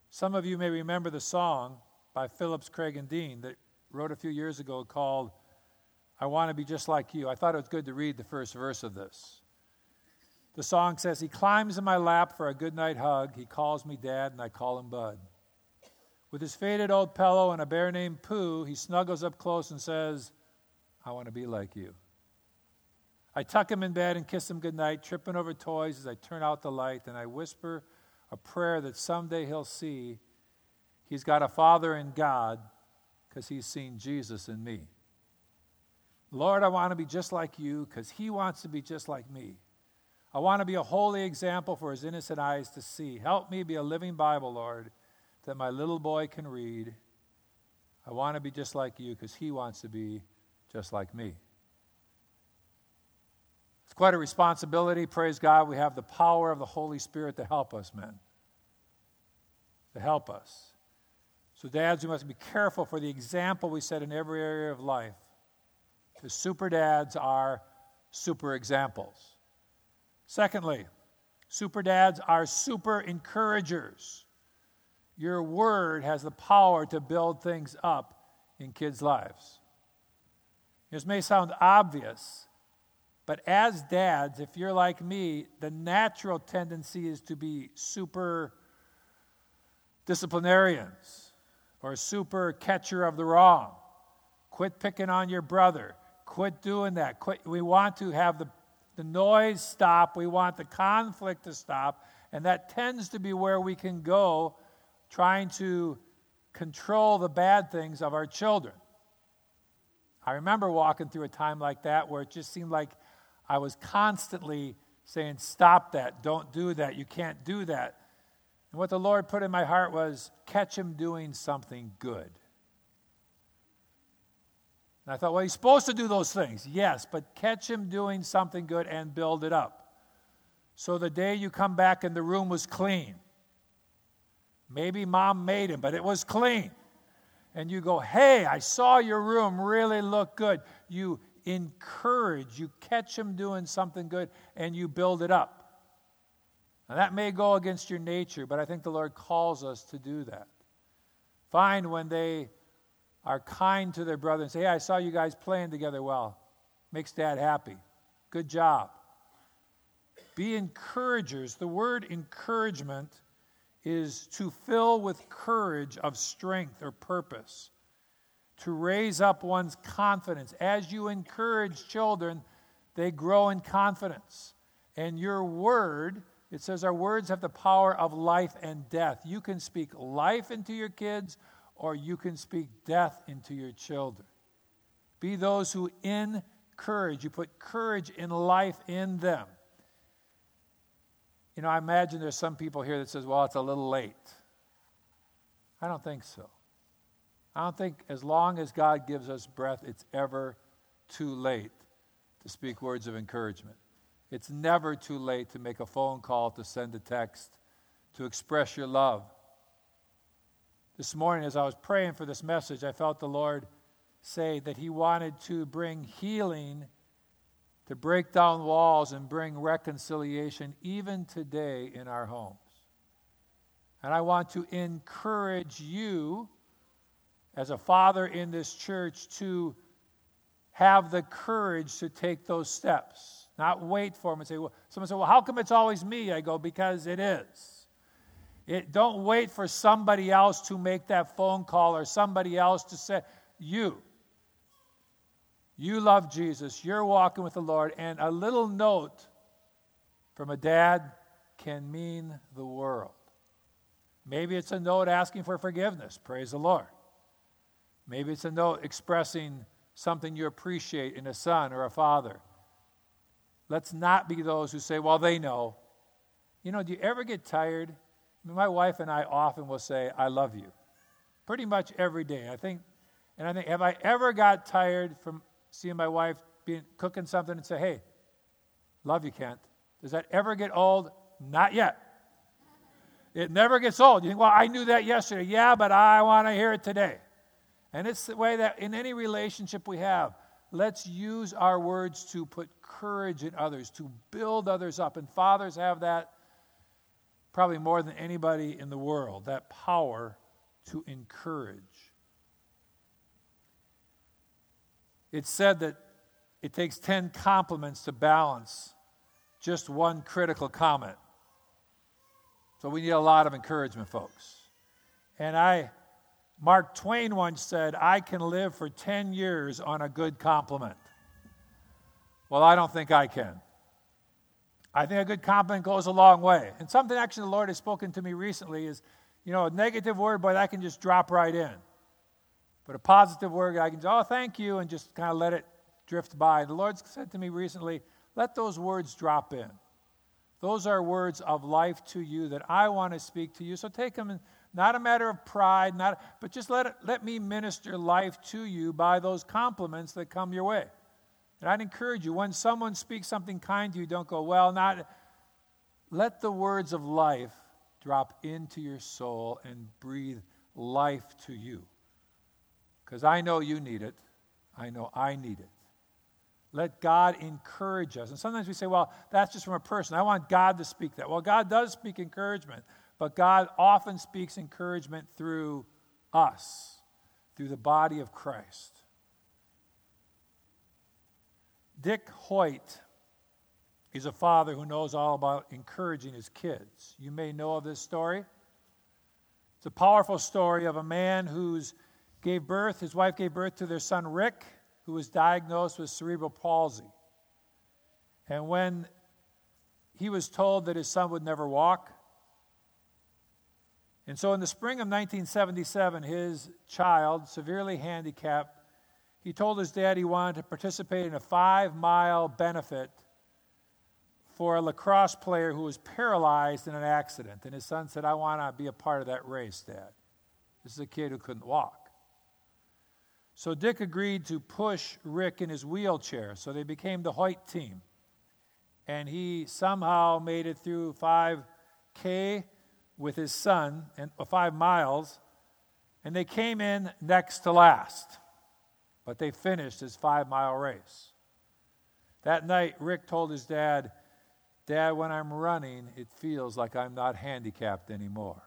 Some 0.09 0.35
of 0.35 0.45
you 0.45 0.57
may 0.57 0.69
remember 0.69 1.09
the 1.09 1.19
song 1.19 1.79
by 2.13 2.29
Phillips, 2.29 2.69
Craig, 2.69 2.95
and 2.95 3.09
Dean 3.09 3.41
that 3.41 3.55
wrote 3.91 4.13
a 4.13 4.15
few 4.15 4.29
years 4.29 4.61
ago 4.61 4.85
called 4.85 5.31
I 6.19 6.25
Want 6.25 6.49
to 6.49 6.53
Be 6.53 6.65
Just 6.65 6.87
Like 6.87 7.13
You. 7.13 7.29
I 7.29 7.35
thought 7.35 7.55
it 7.55 7.59
was 7.59 7.69
good 7.69 7.85
to 7.85 7.93
read 7.93 8.17
the 8.17 8.23
first 8.23 8.53
verse 8.53 8.83
of 8.83 8.93
this. 8.93 9.41
The 10.55 10.63
song 10.63 10.97
says, 10.97 11.19
He 11.19 11.29
climbs 11.29 11.77
in 11.77 11.83
my 11.83 11.97
lap 11.97 12.35
for 12.35 12.49
a 12.49 12.53
good 12.53 12.75
night 12.75 12.97
hug. 12.97 13.35
He 13.35 13.45
calls 13.45 13.85
me 13.85 13.97
dad, 14.01 14.33
and 14.33 14.41
I 14.41 14.49
call 14.49 14.79
him 14.79 14.89
bud. 14.89 15.17
With 16.31 16.41
his 16.41 16.55
faded 16.55 16.91
old 16.91 17.15
pillow 17.15 17.51
and 17.51 17.61
a 17.61 17.65
bear 17.65 17.91
named 17.91 18.21
Pooh, 18.21 18.65
he 18.65 18.75
snuggles 18.75 19.23
up 19.23 19.37
close 19.37 19.71
and 19.71 19.79
says, 19.79 20.31
I 21.05 21.11
want 21.11 21.27
to 21.27 21.31
be 21.31 21.45
like 21.45 21.75
you. 21.75 21.93
I 23.35 23.43
tuck 23.43 23.71
him 23.71 23.83
in 23.83 23.93
bed 23.93 24.17
and 24.17 24.27
kiss 24.27 24.49
him 24.49 24.59
goodnight, 24.59 25.01
tripping 25.01 25.35
over 25.35 25.53
toys 25.53 25.97
as 25.97 26.05
I 26.05 26.15
turn 26.15 26.43
out 26.43 26.61
the 26.61 26.71
light, 26.71 27.07
and 27.07 27.17
I 27.17 27.25
whisper 27.25 27.83
a 28.31 28.37
prayer 28.37 28.81
that 28.81 28.97
someday 28.97 29.45
he'll 29.45 29.63
see 29.63 30.19
he's 31.05 31.23
got 31.23 31.41
a 31.41 31.47
father 31.47 31.95
in 31.95 32.11
God 32.11 32.59
because 33.27 33.47
he's 33.47 33.65
seen 33.65 33.97
Jesus 33.97 34.49
in 34.49 34.63
me. 34.63 34.81
Lord, 36.31 36.63
I 36.63 36.67
want 36.67 36.91
to 36.91 36.95
be 36.95 37.05
just 37.05 37.31
like 37.31 37.57
you 37.57 37.87
because 37.89 38.09
he 38.11 38.29
wants 38.29 38.61
to 38.61 38.69
be 38.69 38.81
just 38.81 39.09
like 39.09 39.29
me. 39.31 39.55
I 40.33 40.39
want 40.39 40.59
to 40.59 40.65
be 40.65 40.75
a 40.75 40.83
holy 40.83 41.23
example 41.23 41.75
for 41.75 41.89
his 41.91 42.03
innocent 42.03 42.37
eyes 42.37 42.69
to 42.71 42.81
see. 42.81 43.17
Help 43.17 43.49
me 43.49 43.63
be 43.63 43.75
a 43.75 43.83
living 43.83 44.13
Bible, 44.13 44.53
Lord, 44.53 44.91
that 45.45 45.55
my 45.55 45.69
little 45.69 45.97
boy 45.97 46.27
can 46.27 46.47
read. 46.47 46.93
I 48.05 48.11
want 48.11 48.35
to 48.35 48.39
be 48.39 48.51
just 48.51 48.75
like 48.75 48.99
you 48.99 49.15
because 49.15 49.33
he 49.33 49.49
wants 49.49 49.81
to 49.81 49.89
be 49.89 50.21
just 50.71 50.93
like 50.93 51.15
me. 51.15 51.33
It's 53.85 53.93
quite 53.95 54.13
a 54.13 54.19
responsibility. 54.19 55.07
Praise 55.07 55.39
God, 55.39 55.67
we 55.67 55.77
have 55.77 55.95
the 55.95 56.03
power 56.03 56.51
of 56.51 56.59
the 56.59 56.65
Holy 56.65 56.99
Spirit 56.99 57.37
to 57.37 57.45
help 57.45 57.73
us, 57.73 57.91
men. 57.95 58.13
To 59.93 59.99
help 59.99 60.29
us. 60.29 60.73
So, 61.55 61.67
dads, 61.67 62.03
we 62.03 62.09
must 62.09 62.27
be 62.27 62.35
careful 62.53 62.85
for 62.85 62.99
the 62.99 63.09
example 63.09 63.71
we 63.71 63.81
set 63.81 64.03
in 64.03 64.11
every 64.11 64.41
area 64.41 64.71
of 64.71 64.79
life. 64.79 65.15
Because 66.19 66.33
super 66.33 66.69
dads 66.69 67.15
are 67.15 67.61
super 68.11 68.53
examples. 68.53 69.37
Secondly, 70.25 70.85
super 71.47 71.81
dads 71.81 72.19
are 72.27 72.45
super 72.45 72.99
encouragers. 72.99 74.25
Your 75.15 75.41
word 75.41 76.03
has 76.03 76.23
the 76.23 76.31
power 76.31 76.85
to 76.87 76.99
build 76.99 77.41
things 77.41 77.77
up 77.83 78.19
in 78.59 78.73
kids' 78.73 79.01
lives. 79.01 79.59
This 80.91 81.05
may 81.05 81.21
sound 81.21 81.53
obvious, 81.61 82.47
but 83.25 83.39
as 83.47 83.81
dads, 83.83 84.41
if 84.41 84.57
you're 84.57 84.73
like 84.73 85.01
me, 85.01 85.45
the 85.61 85.71
natural 85.71 86.37
tendency 86.37 87.07
is 87.07 87.21
to 87.21 87.37
be 87.37 87.69
super 87.75 88.53
disciplinarians 90.05 91.31
or 91.81 91.95
super 91.95 92.51
catcher 92.51 93.05
of 93.05 93.15
the 93.15 93.23
wrong. 93.23 93.71
Quit 94.49 94.79
picking 94.79 95.09
on 95.09 95.29
your 95.29 95.41
brother. 95.41 95.95
Quit 96.39 96.61
doing 96.61 96.93
that. 96.93 97.19
Quit. 97.19 97.41
We 97.45 97.59
want 97.59 97.97
to 97.97 98.11
have 98.11 98.39
the, 98.39 98.47
the 98.95 99.03
noise 99.03 99.61
stop. 99.61 100.15
We 100.15 100.25
want 100.25 100.55
the 100.55 100.63
conflict 100.63 101.43
to 101.43 101.53
stop. 101.53 102.05
And 102.31 102.45
that 102.45 102.69
tends 102.69 103.09
to 103.09 103.19
be 103.19 103.33
where 103.33 103.59
we 103.59 103.75
can 103.75 104.03
go 104.03 104.55
trying 105.09 105.49
to 105.57 105.97
control 106.53 107.17
the 107.17 107.27
bad 107.27 107.73
things 107.73 108.01
of 108.01 108.13
our 108.13 108.25
children. 108.25 108.73
I 110.25 110.35
remember 110.35 110.71
walking 110.71 111.09
through 111.09 111.23
a 111.23 111.27
time 111.27 111.59
like 111.59 111.83
that 111.83 112.07
where 112.07 112.21
it 112.21 112.31
just 112.31 112.53
seemed 112.53 112.71
like 112.71 112.91
I 113.49 113.57
was 113.57 113.75
constantly 113.75 114.77
saying, 115.03 115.39
Stop 115.39 115.91
that, 115.91 116.23
don't 116.23 116.53
do 116.53 116.73
that, 116.75 116.95
you 116.95 117.03
can't 117.03 117.43
do 117.43 117.65
that. 117.65 117.97
And 118.71 118.79
what 118.79 118.89
the 118.89 118.97
Lord 118.97 119.27
put 119.27 119.43
in 119.43 119.51
my 119.51 119.65
heart 119.65 119.91
was, 119.91 120.31
Catch 120.45 120.77
him 120.77 120.93
doing 120.93 121.33
something 121.33 121.91
good. 121.99 122.31
And 125.09 125.15
I 125.15 125.17
thought, 125.17 125.33
well, 125.33 125.41
he's 125.41 125.53
supposed 125.53 125.87
to 125.87 125.93
do 125.95 126.07
those 126.07 126.31
things. 126.31 126.67
Yes, 126.67 127.07
but 127.11 127.33
catch 127.33 127.67
him 127.67 127.89
doing 127.89 128.21
something 128.21 128.67
good 128.67 128.85
and 128.85 129.11
build 129.11 129.43
it 129.43 129.51
up. 129.51 129.87
So 130.75 130.99
the 130.99 131.09
day 131.09 131.33
you 131.33 131.49
come 131.49 131.75
back 131.75 132.03
and 132.03 132.15
the 132.15 132.21
room 132.21 132.47
was 132.47 132.67
clean, 132.67 133.15
maybe 134.69 135.05
mom 135.05 135.45
made 135.45 135.71
him, 135.71 135.81
but 135.81 135.95
it 135.95 136.03
was 136.03 136.23
clean. 136.23 136.69
And 137.55 137.71
you 137.71 137.81
go, 137.81 137.97
hey, 137.97 138.45
I 138.45 138.59
saw 138.59 138.99
your 138.99 139.19
room 139.19 139.59
really 139.59 140.03
look 140.03 140.37
good. 140.37 140.61
You 140.89 141.19
encourage, 141.43 142.59
you 142.59 142.69
catch 142.79 143.17
him 143.17 143.35
doing 143.35 143.65
something 143.65 144.09
good, 144.09 144.29
and 144.55 144.75
you 144.75 144.87
build 144.87 145.23
it 145.23 145.31
up. 145.31 145.81
Now, 146.87 146.97
that 146.97 147.15
may 147.15 147.31
go 147.31 147.55
against 147.55 147.89
your 147.89 147.97
nature, 147.97 148.45
but 148.45 148.59
I 148.59 148.65
think 148.65 148.83
the 148.83 148.91
Lord 148.91 149.15
calls 149.15 149.63
us 149.63 149.85
to 149.85 149.97
do 149.97 150.23
that. 150.25 150.45
Find 151.49 151.89
when 151.89 152.09
they 152.09 152.49
are 153.29 153.39
kind 153.41 153.93
to 153.93 154.03
their 154.03 154.17
brother 154.17 154.41
and 154.41 154.51
say, 154.51 154.61
Hey, 154.61 154.65
I 154.65 154.79
saw 154.79 154.97
you 154.97 155.11
guys 155.11 155.35
playing 155.35 155.69
together 155.69 156.01
well. 156.01 156.35
Makes 156.91 157.11
dad 157.11 157.37
happy. 157.37 157.77
Good 158.31 158.49
job. 158.49 158.89
Be 160.35 160.55
encouragers. 160.55 161.53
The 161.53 161.67
word 161.67 162.07
encouragement 162.09 163.13
is 163.85 164.25
to 164.31 164.49
fill 164.65 164.99
with 165.01 165.29
courage 165.29 165.95
of 165.99 166.17
strength 166.17 166.81
or 166.81 166.91
purpose, 166.91 167.69
to 168.63 168.71
raise 168.71 169.21
up 169.21 169.43
one's 169.43 169.75
confidence. 169.83 170.55
As 170.59 170.91
you 170.91 171.09
encourage 171.09 171.87
children, 171.87 172.41
they 172.95 173.11
grow 173.11 173.49
in 173.49 173.59
confidence. 173.59 174.55
And 174.97 175.19
your 175.19 175.43
word, 175.43 176.23
it 176.51 176.61
says 176.61 176.83
our 176.83 176.93
words 176.93 177.29
have 177.29 177.41
the 177.41 177.49
power 177.49 177.95
of 177.95 178.11
life 178.11 178.55
and 178.63 178.89
death. 178.89 179.21
You 179.23 179.39
can 179.39 179.59
speak 179.59 179.91
life 179.93 180.49
into 180.49 180.73
your 180.73 180.89
kids 180.89 181.37
or 181.79 181.95
you 181.95 182.17
can 182.17 182.35
speak 182.35 182.67
death 182.85 183.19
into 183.27 183.55
your 183.55 183.71
children. 183.71 184.27
Be 185.21 185.37
those 185.37 185.71
who 185.71 185.89
encourage. 186.03 187.23
You 187.23 187.29
put 187.29 187.57
courage 187.57 188.09
in 188.11 188.29
life 188.29 188.77
in 188.87 189.17
them. 189.17 189.47
You 191.55 191.63
know, 191.63 191.69
I 191.69 191.77
imagine 191.77 192.19
there's 192.19 192.37
some 192.37 192.57
people 192.57 192.81
here 192.81 192.99
that 192.99 193.09
says, 193.09 193.25
well, 193.25 193.43
it's 193.45 193.55
a 193.55 193.61
little 193.61 193.89
late. 193.89 194.13
I 195.81 195.87
don't 195.87 196.03
think 196.03 196.23
so. 196.23 196.49
I 197.55 197.63
don't 197.63 197.77
think 197.77 197.95
as 198.09 198.23
long 198.23 198.59
as 198.59 198.71
God 198.71 199.07
gives 199.07 199.29
us 199.29 199.47
breath, 199.47 199.83
it's 199.87 200.05
ever 200.13 200.57
too 201.07 201.33
late 201.33 201.71
to 202.43 202.49
speak 202.49 202.81
words 202.81 203.07
of 203.07 203.15
encouragement. 203.15 203.77
It's 204.31 204.49
never 204.49 204.95
too 204.95 205.17
late 205.17 205.49
to 205.51 205.59
make 205.59 205.79
a 205.79 205.85
phone 205.85 206.19
call, 206.19 206.51
to 206.51 206.63
send 206.63 206.93
a 206.95 206.99
text, 206.99 207.51
to 208.15 208.25
express 208.25 208.77
your 208.77 208.87
love 208.87 209.23
this 210.99 211.15
morning, 211.15 211.45
as 211.45 211.55
I 211.55 211.63
was 211.63 211.75
praying 211.75 212.15
for 212.15 212.25
this 212.25 212.43
message, 212.43 212.83
I 212.83 212.91
felt 212.91 213.21
the 213.21 213.27
Lord 213.29 213.65
say 214.21 214.59
that 214.65 214.75
He 214.75 214.89
wanted 214.89 215.39
to 215.45 215.65
bring 215.65 216.03
healing, 216.03 216.83
to 217.85 217.95
break 217.95 218.33
down 218.33 218.65
walls, 218.65 219.13
and 219.13 219.29
bring 219.29 219.57
reconciliation 219.57 220.75
even 220.81 221.23
today 221.23 221.89
in 221.95 222.09
our 222.09 222.25
homes. 222.25 222.57
And 224.03 224.13
I 224.13 224.19
want 224.19 224.49
to 224.49 224.67
encourage 224.71 225.79
you, 225.79 226.49
as 227.55 227.69
a 227.69 227.77
father 227.77 228.25
in 228.25 228.51
this 228.51 228.73
church, 228.73 229.29
to 229.37 229.77
have 230.71 231.11
the 231.11 231.21
courage 231.21 231.97
to 231.99 232.09
take 232.09 232.45
those 232.45 232.69
steps, 232.69 233.47
not 233.57 233.81
wait 233.81 234.17
for 234.17 234.33
them 234.33 234.41
and 234.41 234.47
say, 234.49 234.57
well, 234.57 234.73
someone 234.89 235.07
said, 235.07 235.15
well, 235.15 235.27
how 235.27 235.39
come 235.39 235.59
it's 235.59 235.71
always 235.71 236.03
me? 236.03 236.33
I 236.33 236.41
go, 236.41 236.57
because 236.57 237.07
it 237.07 237.21
is. 237.21 237.78
It, 238.69 238.91
don't 238.91 239.23
wait 239.23 239.49
for 239.49 239.67
somebody 239.67 240.29
else 240.29 240.61
to 240.67 240.77
make 240.77 241.07
that 241.07 241.35
phone 241.35 241.63
call 241.63 241.97
or 241.97 242.05
somebody 242.05 242.55
else 242.55 242.83
to 242.83 242.97
say, 242.97 243.21
You. 243.57 243.97
You 245.75 245.99
love 245.99 246.31
Jesus. 246.31 246.85
You're 246.85 247.03
walking 247.03 247.43
with 247.43 247.55
the 247.55 247.63
Lord. 247.63 247.95
And 247.97 248.19
a 248.19 248.29
little 248.29 248.67
note 248.67 249.25
from 250.35 250.51
a 250.51 250.57
dad 250.57 251.13
can 251.57 251.91
mean 251.91 252.39
the 252.55 252.63
world. 252.63 253.13
Maybe 254.23 254.55
it's 254.55 254.71
a 254.71 254.79
note 254.79 255.07
asking 255.07 255.45
for 255.45 255.57
forgiveness. 255.57 256.19
Praise 256.23 256.51
the 256.51 256.59
Lord. 256.59 256.85
Maybe 258.07 258.33
it's 258.33 258.45
a 258.45 258.51
note 258.51 258.81
expressing 258.83 259.65
something 259.95 260.35
you 260.35 260.45
appreciate 260.45 261.15
in 261.15 261.25
a 261.25 261.33
son 261.33 261.73
or 261.73 261.85
a 261.85 261.89
father. 261.89 262.39
Let's 263.67 263.93
not 263.93 264.29
be 264.29 264.43
those 264.43 264.71
who 264.71 264.79
say, 264.79 264.99
well, 264.99 265.17
they 265.17 265.39
know. 265.39 265.75
You 266.61 266.71
know, 266.71 266.83
do 266.83 266.93
you 266.93 266.99
ever 267.01 267.23
get 267.23 267.45
tired 267.45 267.95
my 268.45 268.67
wife 268.67 268.99
and 268.99 269.11
I 269.11 269.23
often 269.23 269.67
will 269.67 269.79
say, 269.79 270.11
I 270.17 270.27
love 270.27 270.55
you. 270.55 270.71
Pretty 271.45 271.65
much 271.65 271.91
every 271.97 272.23
day. 272.23 272.49
I 272.51 272.55
think, 272.55 272.81
and 273.37 273.47
I 273.47 273.53
think, 273.53 273.67
have 273.67 273.81
I 273.81 273.95
ever 274.01 274.33
got 274.33 274.65
tired 274.65 275.15
from 275.23 275.41
seeing 275.71 275.95
my 275.95 276.07
wife 276.07 276.37
being, 276.65 276.83
cooking 276.97 277.25
something 277.25 277.55
and 277.55 277.65
say, 277.65 277.77
hey, 277.77 278.01
love 279.03 279.25
you, 279.25 279.31
Kent? 279.31 279.59
Does 280.01 280.11
that 280.11 280.25
ever 280.31 280.55
get 280.55 280.75
old? 280.75 281.11
Not 281.39 281.73
yet. 281.73 281.97
It 283.33 283.51
never 283.51 283.79
gets 283.79 283.99
old. 283.99 284.23
You 284.23 284.31
think, 284.31 284.39
well, 284.39 284.51
I 284.53 284.67
knew 284.67 284.85
that 284.85 285.05
yesterday. 285.05 285.43
Yeah, 285.43 285.75
but 285.75 285.91
I 285.91 286.21
want 286.21 286.47
to 286.47 286.53
hear 286.53 286.73
it 286.73 286.83
today. 286.83 287.17
And 287.93 288.07
it's 288.07 288.25
the 288.25 288.35
way 288.35 288.57
that 288.57 288.79
in 288.79 288.93
any 288.93 289.13
relationship 289.13 289.87
we 289.87 289.97
have, 289.97 290.35
let's 290.71 291.07
use 291.07 291.53
our 291.53 291.79
words 291.79 292.25
to 292.31 292.45
put 292.45 292.69
courage 292.81 293.43
in 293.43 293.55
others, 293.55 293.89
to 293.91 294.11
build 294.31 294.67
others 294.67 294.99
up. 294.99 295.17
And 295.17 295.29
fathers 295.29 295.75
have 295.75 296.01
that 296.01 296.31
probably 297.51 297.77
more 297.77 298.03
than 298.03 298.15
anybody 298.15 298.77
in 298.77 298.89
the 298.89 298.97
world, 298.97 299.45
that 299.45 299.69
power 299.69 300.37
to 300.91 301.03
encourage. 301.07 302.13
It's 305.31 305.49
said 305.49 305.79
that 305.81 305.95
it 306.61 306.73
takes 306.73 306.99
10 306.99 307.31
compliments 307.31 308.03
to 308.03 308.11
balance 308.11 308.93
just 309.61 309.89
one 309.89 310.21
critical 310.21 310.69
comment. 310.69 311.17
So 312.81 312.89
we 312.89 313.01
need 313.01 313.09
a 313.09 313.19
lot 313.19 313.45
of 313.45 313.53
encouragement, 313.53 314.09
folks. 314.09 314.57
And 315.37 315.55
I, 315.55 315.91
Mark 316.61 316.95
Twain 316.95 317.35
once 317.35 317.61
said, 317.61 317.93
I 317.95 318.21
can 318.21 318.41
live 318.41 318.73
for 318.75 318.89
10 318.89 319.33
years 319.33 319.79
on 319.79 320.01
a 320.01 320.09
good 320.09 320.39
compliment. 320.39 320.95
Well, 322.49 322.63
I 322.63 322.75
don't 322.75 322.91
think 322.91 323.11
I 323.11 323.27
can. 323.27 323.61
I 324.93 325.05
think 325.05 325.21
a 325.21 325.25
good 325.25 325.43
compliment 325.43 325.85
goes 325.85 326.07
a 326.07 326.11
long 326.11 326.41
way. 326.41 326.71
And 326.79 326.89
something 326.89 327.17
actually 327.17 327.43
the 327.43 327.51
Lord 327.51 327.69
has 327.69 327.77
spoken 327.77 328.11
to 328.13 328.21
me 328.21 328.33
recently 328.33 328.85
is, 328.85 329.01
you 329.45 329.53
know, 329.53 329.65
a 329.65 329.69
negative 329.69 330.17
word, 330.17 330.41
but 330.41 330.55
I 330.55 330.67
can 330.67 330.81
just 330.81 330.99
drop 330.99 331.31
right 331.31 331.53
in. 331.53 331.71
But 332.85 332.95
a 332.95 332.99
positive 332.99 333.51
word, 333.51 333.77
I 333.77 333.91
can 333.91 334.01
say, 334.01 334.07
oh, 334.09 334.23
thank 334.23 334.57
you, 334.57 334.79
and 334.79 334.89
just 334.89 335.13
kind 335.13 335.29
of 335.29 335.37
let 335.37 335.53
it 335.53 335.65
drift 336.07 336.37
by. 336.37 336.65
The 336.65 336.73
Lord 336.73 336.97
said 336.97 337.31
to 337.31 337.37
me 337.37 337.49
recently, 337.49 338.01
let 338.35 338.55
those 338.55 338.79
words 338.79 339.13
drop 339.13 339.53
in. 339.53 339.69
Those 340.61 340.87
are 340.87 341.01
words 341.01 341.39
of 341.41 341.63
life 341.63 342.03
to 342.05 342.19
you 342.19 342.49
that 342.49 342.63
I 342.67 342.89
want 342.89 343.13
to 343.13 343.19
speak 343.19 343.53
to 343.55 343.63
you. 343.63 343.75
So 343.75 343.87
take 343.89 344.15
them, 344.15 344.31
in, 344.31 344.39
not 344.73 344.95
a 344.95 344.99
matter 344.99 345.29
of 345.29 345.45
pride, 345.45 345.95
not, 345.95 346.21
but 346.41 346.51
just 346.51 346.69
let, 346.69 346.87
it, 346.87 346.95
let 347.05 347.23
me 347.23 347.39
minister 347.39 347.97
life 347.97 348.41
to 348.49 348.63
you 348.63 348.91
by 348.91 349.19
those 349.19 349.43
compliments 349.43 350.13
that 350.13 350.29
come 350.29 350.51
your 350.51 350.63
way. 350.65 350.85
And 351.61 351.69
I'd 351.69 351.81
encourage 351.81 352.25
you 352.25 352.33
when 352.33 352.53
someone 352.53 352.95
speaks 352.95 353.27
something 353.27 353.59
kind 353.59 353.91
to 353.93 353.99
you, 353.99 354.05
don't 354.05 354.27
go, 354.27 354.41
well, 354.41 354.71
not. 354.71 355.07
Let 356.11 356.41
the 356.41 356.51
words 356.51 356.93
of 356.93 357.03
life 357.03 357.53
drop 358.01 358.39
into 358.43 358.81
your 358.81 358.99
soul 358.99 359.59
and 359.63 359.87
breathe 359.99 360.39
life 360.75 361.25
to 361.45 361.53
you. 361.53 361.83
Because 363.05 363.23
I 363.23 363.41
know 363.41 363.59
you 363.59 363.79
need 363.79 364.01
it. 364.01 364.15
I 364.77 364.89
know 364.89 365.09
I 365.13 365.35
need 365.35 365.59
it. 365.59 365.69
Let 366.71 367.01
God 367.01 367.35
encourage 367.41 368.17
us. 368.17 368.29
And 368.29 368.37
sometimes 368.37 368.67
we 368.67 368.73
say, 368.73 368.85
well, 368.85 369.11
that's 369.31 369.51
just 369.53 369.65
from 369.65 369.73
a 369.73 369.79
person. 369.79 370.15
I 370.15 370.21
want 370.21 370.49
God 370.49 370.77
to 370.77 370.85
speak 370.85 371.15
that. 371.15 371.29
Well, 371.29 371.41
God 371.41 371.69
does 371.69 371.91
speak 371.91 372.19
encouragement, 372.19 372.83
but 373.17 373.35
God 373.35 373.67
often 373.77 374.17
speaks 374.17 374.57
encouragement 374.57 375.27
through 375.35 375.85
us, 376.31 376.99
through 377.55 377.69
the 377.69 377.77
body 377.77 378.19
of 378.19 378.31
Christ. 378.31 378.98
Dick 382.01 382.29
Hoyt 382.29 382.99
is 384.13 384.25
a 384.25 384.31
father 384.31 384.73
who 384.73 384.85
knows 384.85 385.13
all 385.13 385.35
about 385.35 385.67
encouraging 385.71 386.33
his 386.33 386.49
kids. 386.49 387.15
You 387.19 387.31
may 387.31 387.51
know 387.51 387.75
of 387.75 387.83
this 387.83 387.99
story. 387.99 388.45
It's 389.77 389.85
a 389.85 389.91
powerful 389.91 390.39
story 390.39 390.85
of 390.85 390.95
a 390.95 391.03
man 391.03 391.45
who's 391.45 391.93
gave 392.41 392.65
birth, 392.65 393.01
his 393.01 393.13
wife 393.13 393.35
gave 393.35 393.53
birth 393.53 393.75
to 393.77 393.85
their 393.85 393.99
son 393.99 394.27
Rick, 394.27 394.63
who 395.05 395.13
was 395.13 395.27
diagnosed 395.29 395.99
with 395.99 396.09
cerebral 396.09 396.49
palsy. 396.49 397.03
And 398.47 398.67
when 398.67 399.07
he 400.17 400.29
was 400.29 400.49
told 400.49 400.85
that 400.85 400.95
his 400.95 401.07
son 401.07 401.29
would 401.31 401.43
never 401.43 401.67
walk, 401.67 402.09
and 404.29 404.37
so 404.37 404.53
in 404.53 404.59
the 404.59 404.67
spring 404.67 404.99
of 404.99 405.07
1977, 405.07 406.21
his 406.21 406.69
child, 406.87 407.47
severely 407.47 407.97
handicapped, 407.97 408.78
he 409.41 409.53
told 409.53 409.79
his 409.79 409.91
dad 409.91 410.17
he 410.17 410.23
wanted 410.23 410.57
to 410.57 410.63
participate 410.63 411.25
in 411.25 411.33
a 411.33 411.39
five 411.39 411.95
mile 411.95 412.47
benefit 412.47 413.09
for 414.59 414.75
a 414.75 414.81
lacrosse 414.81 415.35
player 415.35 415.71
who 415.71 415.83
was 415.83 415.97
paralyzed 415.99 416.87
in 416.87 416.95
an 416.95 417.03
accident. 417.03 417.61
And 417.63 417.73
his 417.73 417.85
son 417.85 418.09
said, 418.09 418.25
I 418.25 418.33
want 418.33 418.61
to 418.61 418.77
be 418.77 418.87
a 418.87 418.91
part 418.91 419.21
of 419.21 419.27
that 419.27 419.47
race, 419.47 419.83
Dad. 419.87 420.09
This 420.83 420.93
is 420.93 420.99
a 420.99 421.05
kid 421.05 421.31
who 421.31 421.37
couldn't 421.37 421.65
walk. 421.65 422.09
So 423.55 423.73
Dick 423.73 424.01
agreed 424.01 424.45
to 424.47 424.59
push 424.59 425.17
Rick 425.23 425.61
in 425.61 425.69
his 425.69 425.85
wheelchair. 425.85 426.55
So 426.55 426.73
they 426.73 426.83
became 426.83 427.23
the 427.23 427.31
Hoyt 427.31 427.67
team. 427.67 428.01
And 429.07 429.27
he 429.27 429.65
somehow 429.65 430.39
made 430.39 430.67
it 430.67 430.77
through 430.77 431.13
5K 431.13 432.63
with 433.17 433.35
his 433.35 433.53
son, 433.53 434.05
and 434.17 434.31
uh, 434.39 434.45
five 434.45 434.73
miles, 434.73 435.39
and 436.23 436.35
they 436.35 436.45
came 436.45 436.79
in 436.79 437.11
next 437.21 437.59
to 437.59 437.71
last. 437.71 438.37
But 439.29 439.37
they 439.37 439.51
finished 439.51 439.99
his 439.99 440.15
five 440.15 440.49
mile 440.49 440.73
race. 440.73 441.33
That 442.41 442.65
night, 442.65 442.95
Rick 442.97 443.27
told 443.27 443.51
his 443.51 443.63
dad, 443.63 444.11
Dad, 444.87 445.11
when 445.11 445.31
I'm 445.31 445.53
running, 445.53 446.07
it 446.17 446.27
feels 446.39 446.75
like 446.75 446.95
I'm 446.95 447.13
not 447.13 447.35
handicapped 447.35 448.09
anymore. 448.09 448.63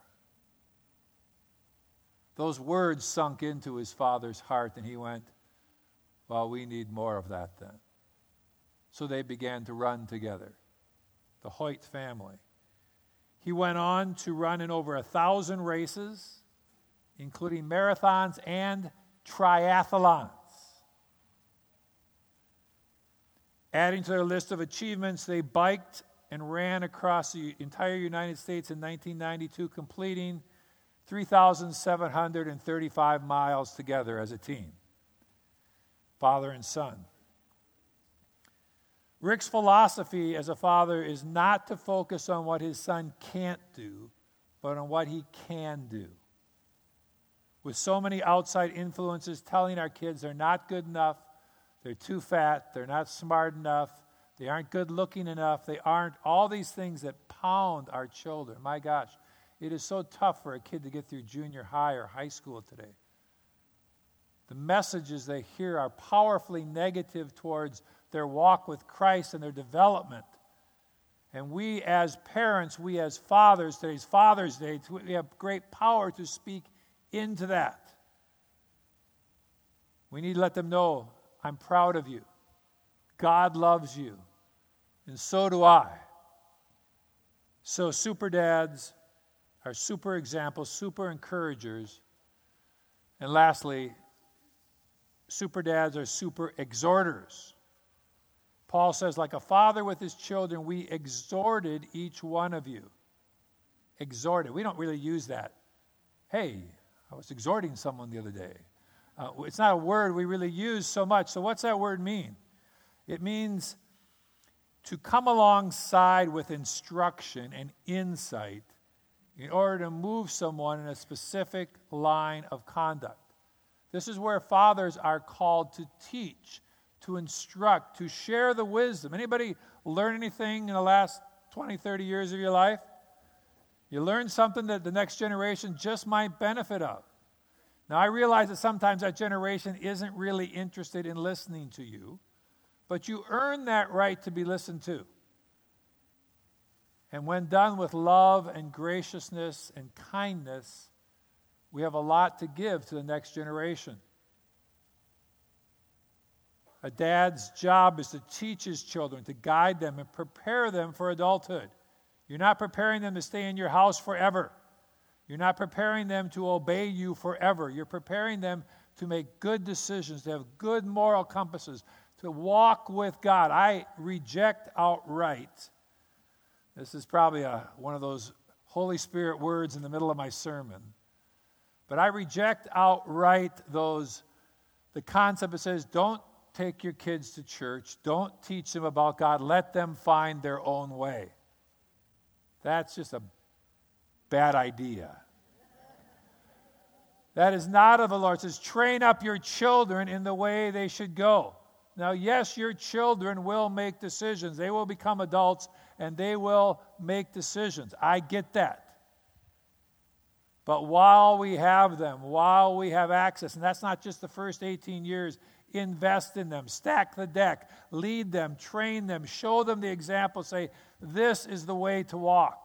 Those 2.36 2.60
words 2.60 3.04
sunk 3.04 3.42
into 3.42 3.74
his 3.74 3.92
father's 3.92 4.38
heart, 4.38 4.74
and 4.76 4.86
he 4.86 4.96
went, 4.96 5.24
Well, 6.28 6.48
we 6.48 6.64
need 6.64 6.92
more 6.92 7.16
of 7.16 7.30
that 7.30 7.58
then. 7.58 7.80
So 8.92 9.08
they 9.08 9.22
began 9.22 9.64
to 9.64 9.72
run 9.72 10.06
together, 10.06 10.52
the 11.42 11.50
Hoyt 11.50 11.82
family. 11.82 12.36
He 13.40 13.50
went 13.50 13.78
on 13.78 14.14
to 14.14 14.32
run 14.32 14.60
in 14.60 14.70
over 14.70 14.94
a 14.94 15.02
thousand 15.02 15.62
races, 15.62 16.44
including 17.18 17.64
marathons 17.64 18.38
and 18.46 18.92
triathlons. 19.26 20.30
Adding 23.74 24.02
to 24.02 24.10
their 24.10 24.24
list 24.24 24.52
of 24.52 24.60
achievements, 24.60 25.24
they 25.24 25.40
biked 25.40 26.02
and 26.30 26.52
ran 26.52 26.82
across 26.82 27.32
the 27.32 27.54
entire 27.58 27.96
United 27.96 28.38
States 28.38 28.70
in 28.70 28.80
1992, 28.80 29.68
completing 29.68 30.42
3,735 31.06 33.24
miles 33.24 33.72
together 33.72 34.18
as 34.18 34.32
a 34.32 34.38
team, 34.38 34.72
father 36.18 36.50
and 36.50 36.64
son. 36.64 37.04
Rick's 39.20 39.48
philosophy 39.48 40.36
as 40.36 40.48
a 40.48 40.56
father 40.56 41.02
is 41.02 41.24
not 41.24 41.68
to 41.68 41.76
focus 41.76 42.28
on 42.28 42.44
what 42.44 42.60
his 42.60 42.78
son 42.78 43.12
can't 43.32 43.60
do, 43.74 44.10
but 44.60 44.76
on 44.76 44.88
what 44.88 45.06
he 45.06 45.24
can 45.48 45.86
do. 45.88 46.08
With 47.62 47.76
so 47.76 48.00
many 48.00 48.22
outside 48.22 48.72
influences 48.74 49.40
telling 49.40 49.78
our 49.78 49.88
kids 49.88 50.20
they're 50.20 50.34
not 50.34 50.68
good 50.68 50.86
enough, 50.86 51.16
they're 51.82 51.94
too 51.94 52.20
fat, 52.20 52.72
they're 52.74 52.86
not 52.86 53.08
smart 53.08 53.54
enough, 53.54 53.90
they 54.38 54.48
aren't 54.48 54.70
good 54.70 54.90
looking 54.90 55.28
enough, 55.28 55.66
they 55.66 55.78
aren't 55.84 56.14
all 56.24 56.48
these 56.48 56.70
things 56.70 57.02
that 57.02 57.28
pound 57.28 57.88
our 57.92 58.06
children. 58.06 58.58
My 58.62 58.78
gosh, 58.78 59.10
it 59.60 59.72
is 59.72 59.82
so 59.82 60.02
tough 60.02 60.42
for 60.42 60.54
a 60.54 60.60
kid 60.60 60.82
to 60.84 60.90
get 60.90 61.08
through 61.08 61.22
junior 61.22 61.62
high 61.62 61.94
or 61.94 62.06
high 62.06 62.28
school 62.28 62.62
today. 62.62 62.94
The 64.48 64.54
messages 64.54 65.26
they 65.26 65.42
hear 65.56 65.78
are 65.78 65.90
powerfully 65.90 66.64
negative 66.64 67.34
towards 67.34 67.82
their 68.10 68.26
walk 68.26 68.68
with 68.68 68.86
Christ 68.86 69.34
and 69.34 69.42
their 69.42 69.52
development. 69.52 70.24
And 71.32 71.50
we, 71.50 71.80
as 71.82 72.16
parents, 72.34 72.78
we, 72.78 73.00
as 73.00 73.16
fathers, 73.16 73.78
today's 73.78 74.04
Father's 74.04 74.56
Day, 74.56 74.80
we 74.90 75.12
have 75.12 75.26
great 75.38 75.70
power 75.70 76.10
to 76.10 76.26
speak 76.26 76.64
into 77.12 77.46
that. 77.46 77.94
We 80.10 80.20
need 80.20 80.34
to 80.34 80.40
let 80.40 80.52
them 80.52 80.68
know 80.68 81.08
I'm 81.42 81.56
proud 81.56 81.96
of 81.96 82.08
you. 82.08 82.20
God 83.18 83.56
loves 83.56 83.96
you. 83.96 84.16
And 85.06 85.18
so 85.18 85.48
do 85.48 85.64
I. 85.64 85.88
So, 87.64 87.90
super 87.90 88.28
dads 88.28 88.92
are 89.64 89.74
super 89.74 90.16
examples, 90.16 90.68
super 90.68 91.10
encouragers. 91.10 92.00
And 93.20 93.32
lastly, 93.32 93.92
super 95.28 95.62
dads 95.62 95.96
are 95.96 96.06
super 96.06 96.52
exhorters. 96.58 97.54
Paul 98.66 98.92
says, 98.92 99.18
like 99.18 99.34
a 99.34 99.40
father 99.40 99.84
with 99.84 100.00
his 100.00 100.14
children, 100.14 100.64
we 100.64 100.88
exhorted 100.88 101.86
each 101.92 102.22
one 102.22 102.54
of 102.54 102.66
you. 102.66 102.82
Exhorted. 104.00 104.52
We 104.52 104.62
don't 104.62 104.78
really 104.78 104.96
use 104.96 105.26
that. 105.26 105.52
Hey, 106.30 106.62
I 107.12 107.14
was 107.14 107.30
exhorting 107.30 107.76
someone 107.76 108.10
the 108.10 108.18
other 108.18 108.30
day. 108.30 108.54
Uh, 109.18 109.30
it's 109.40 109.58
not 109.58 109.74
a 109.74 109.76
word 109.76 110.14
we 110.14 110.24
really 110.24 110.50
use 110.50 110.86
so 110.86 111.04
much. 111.04 111.30
So, 111.30 111.40
what's 111.40 111.62
that 111.62 111.78
word 111.78 112.00
mean? 112.00 112.36
It 113.06 113.20
means 113.20 113.76
to 114.84 114.96
come 114.96 115.26
alongside 115.26 116.28
with 116.28 116.50
instruction 116.50 117.52
and 117.52 117.72
insight 117.86 118.64
in 119.36 119.50
order 119.50 119.84
to 119.84 119.90
move 119.90 120.30
someone 120.30 120.80
in 120.80 120.86
a 120.88 120.94
specific 120.94 121.68
line 121.90 122.44
of 122.50 122.66
conduct. 122.66 123.16
This 123.92 124.08
is 124.08 124.18
where 124.18 124.40
fathers 124.40 124.96
are 124.96 125.20
called 125.20 125.74
to 125.74 125.86
teach 126.10 126.62
to 127.02 127.16
instruct, 127.16 127.98
to 127.98 128.08
share 128.08 128.54
the 128.54 128.64
wisdom. 128.64 129.14
Anybody 129.14 129.56
learn 129.84 130.14
anything 130.14 130.68
in 130.68 130.74
the 130.74 130.82
last 130.82 131.20
20, 131.52 131.76
30 131.76 132.04
years 132.04 132.32
of 132.32 132.40
your 132.40 132.50
life? 132.50 132.80
You 133.90 134.02
learn 134.02 134.28
something 134.28 134.68
that 134.68 134.84
the 134.84 134.92
next 134.92 135.16
generation 135.16 135.76
just 135.78 136.06
might 136.06 136.38
benefit 136.38 136.80
of. 136.80 137.02
Now, 137.92 137.98
I 137.98 138.06
realize 138.06 138.48
that 138.48 138.56
sometimes 138.56 139.02
that 139.02 139.16
generation 139.16 139.76
isn't 139.82 140.16
really 140.16 140.46
interested 140.46 141.04
in 141.04 141.14
listening 141.14 141.68
to 141.74 141.84
you, 141.84 142.18
but 142.88 143.06
you 143.06 143.22
earn 143.28 143.66
that 143.66 143.90
right 143.90 144.20
to 144.22 144.30
be 144.30 144.44
listened 144.44 144.80
to. 144.84 145.04
And 147.12 147.26
when 147.26 147.48
done 147.48 147.76
with 147.76 147.92
love 147.92 148.46
and 148.46 148.72
graciousness 148.72 149.70
and 149.76 149.94
kindness, 150.10 150.88
we 151.70 151.82
have 151.82 151.92
a 151.92 152.00
lot 152.00 152.38
to 152.38 152.46
give 152.46 152.86
to 152.86 152.94
the 152.94 153.02
next 153.02 153.34
generation. 153.34 153.98
A 156.82 156.90
dad's 156.90 157.50
job 157.50 158.00
is 158.00 158.08
to 158.08 158.22
teach 158.32 158.64
his 158.64 158.82
children, 158.82 159.22
to 159.24 159.34
guide 159.34 159.80
them, 159.80 159.98
and 159.98 160.10
prepare 160.14 160.70
them 160.70 160.94
for 160.94 161.10
adulthood. 161.10 161.68
You're 162.26 162.38
not 162.38 162.58
preparing 162.58 163.02
them 163.02 163.16
to 163.16 163.20
stay 163.20 163.50
in 163.50 163.58
your 163.58 163.68
house 163.68 164.00
forever. 164.00 164.50
You're 165.32 165.38
not 165.38 165.56
preparing 165.56 166.08
them 166.08 166.28
to 166.34 166.46
obey 166.46 166.88
you 166.88 167.14
forever. 167.14 167.70
You're 167.70 167.86
preparing 167.86 168.42
them 168.42 168.64
to 168.98 169.06
make 169.06 169.40
good 169.40 169.64
decisions, 169.64 170.24
to 170.24 170.30
have 170.32 170.44
good 170.58 170.84
moral 170.84 171.24
compasses, 171.24 171.84
to 172.18 172.30
walk 172.30 172.90
with 172.90 173.16
God. 173.22 173.50
I 173.50 173.86
reject 173.96 174.68
outright. 174.76 175.70
This 176.76 176.94
is 176.94 177.06
probably 177.06 177.44
a, 177.44 177.66
one 177.78 177.94
of 177.94 178.02
those 178.02 178.34
Holy 178.64 178.98
Spirit 178.98 179.40
words 179.40 179.74
in 179.74 179.80
the 179.80 179.88
middle 179.88 180.10
of 180.10 180.18
my 180.18 180.28
sermon. 180.28 180.82
But 181.88 181.98
I 181.98 182.08
reject 182.08 182.68
outright 182.74 183.52
those 183.72 184.24
the 184.92 185.00
concept 185.00 185.52
that 185.52 185.60
says 185.60 185.86
don't 185.86 186.20
take 186.52 186.84
your 186.84 186.92
kids 186.92 187.30
to 187.36 187.42
church. 187.42 187.96
Don't 188.02 188.34
teach 188.42 188.70
them 188.74 188.84
about 188.84 189.16
God. 189.16 189.40
Let 189.40 189.72
them 189.72 189.94
find 189.94 190.42
their 190.42 190.60
own 190.60 190.90
way. 190.90 191.30
That's 192.62 192.94
just 192.94 193.14
a 193.14 193.22
bad 194.28 194.54
idea. 194.54 195.21
That 197.34 197.54
is 197.54 197.66
not 197.66 198.00
of 198.00 198.10
the 198.10 198.18
Lord. 198.18 198.38
It 198.38 198.42
says, 198.42 198.58
train 198.58 199.02
up 199.02 199.22
your 199.22 199.38
children 199.38 200.08
in 200.08 200.22
the 200.22 200.34
way 200.34 200.70
they 200.70 200.88
should 200.88 201.14
go. 201.14 201.56
Now, 201.96 202.12
yes, 202.12 202.56
your 202.56 202.72
children 202.72 203.44
will 203.44 203.68
make 203.68 204.00
decisions. 204.00 204.56
They 204.56 204.70
will 204.70 204.86
become 204.86 205.20
adults 205.20 205.68
and 205.98 206.16
they 206.16 206.36
will 206.36 206.80
make 207.00 207.32
decisions. 207.32 207.94
I 208.00 208.20
get 208.20 208.52
that. 208.54 208.84
But 210.64 210.86
while 210.86 211.38
we 211.38 211.56
have 211.56 211.98
them, 211.98 212.22
while 212.22 212.76
we 212.76 212.90
have 212.90 213.10
access, 213.10 213.54
and 213.54 213.62
that's 213.62 213.82
not 213.82 214.00
just 214.00 214.20
the 214.20 214.28
first 214.28 214.62
18 214.62 215.04
years, 215.04 215.38
invest 215.72 216.36
in 216.36 216.48
them, 216.48 216.68
stack 216.68 217.16
the 217.16 217.26
deck, 217.26 217.68
lead 217.90 218.30
them, 218.30 218.56
train 218.56 219.06
them, 219.06 219.24
show 219.24 219.64
them 219.64 219.80
the 219.80 219.90
example, 219.90 220.42
say, 220.42 220.70
this 221.00 221.46
is 221.46 221.66
the 221.66 221.74
way 221.74 222.04
to 222.04 222.16
walk. 222.16 222.61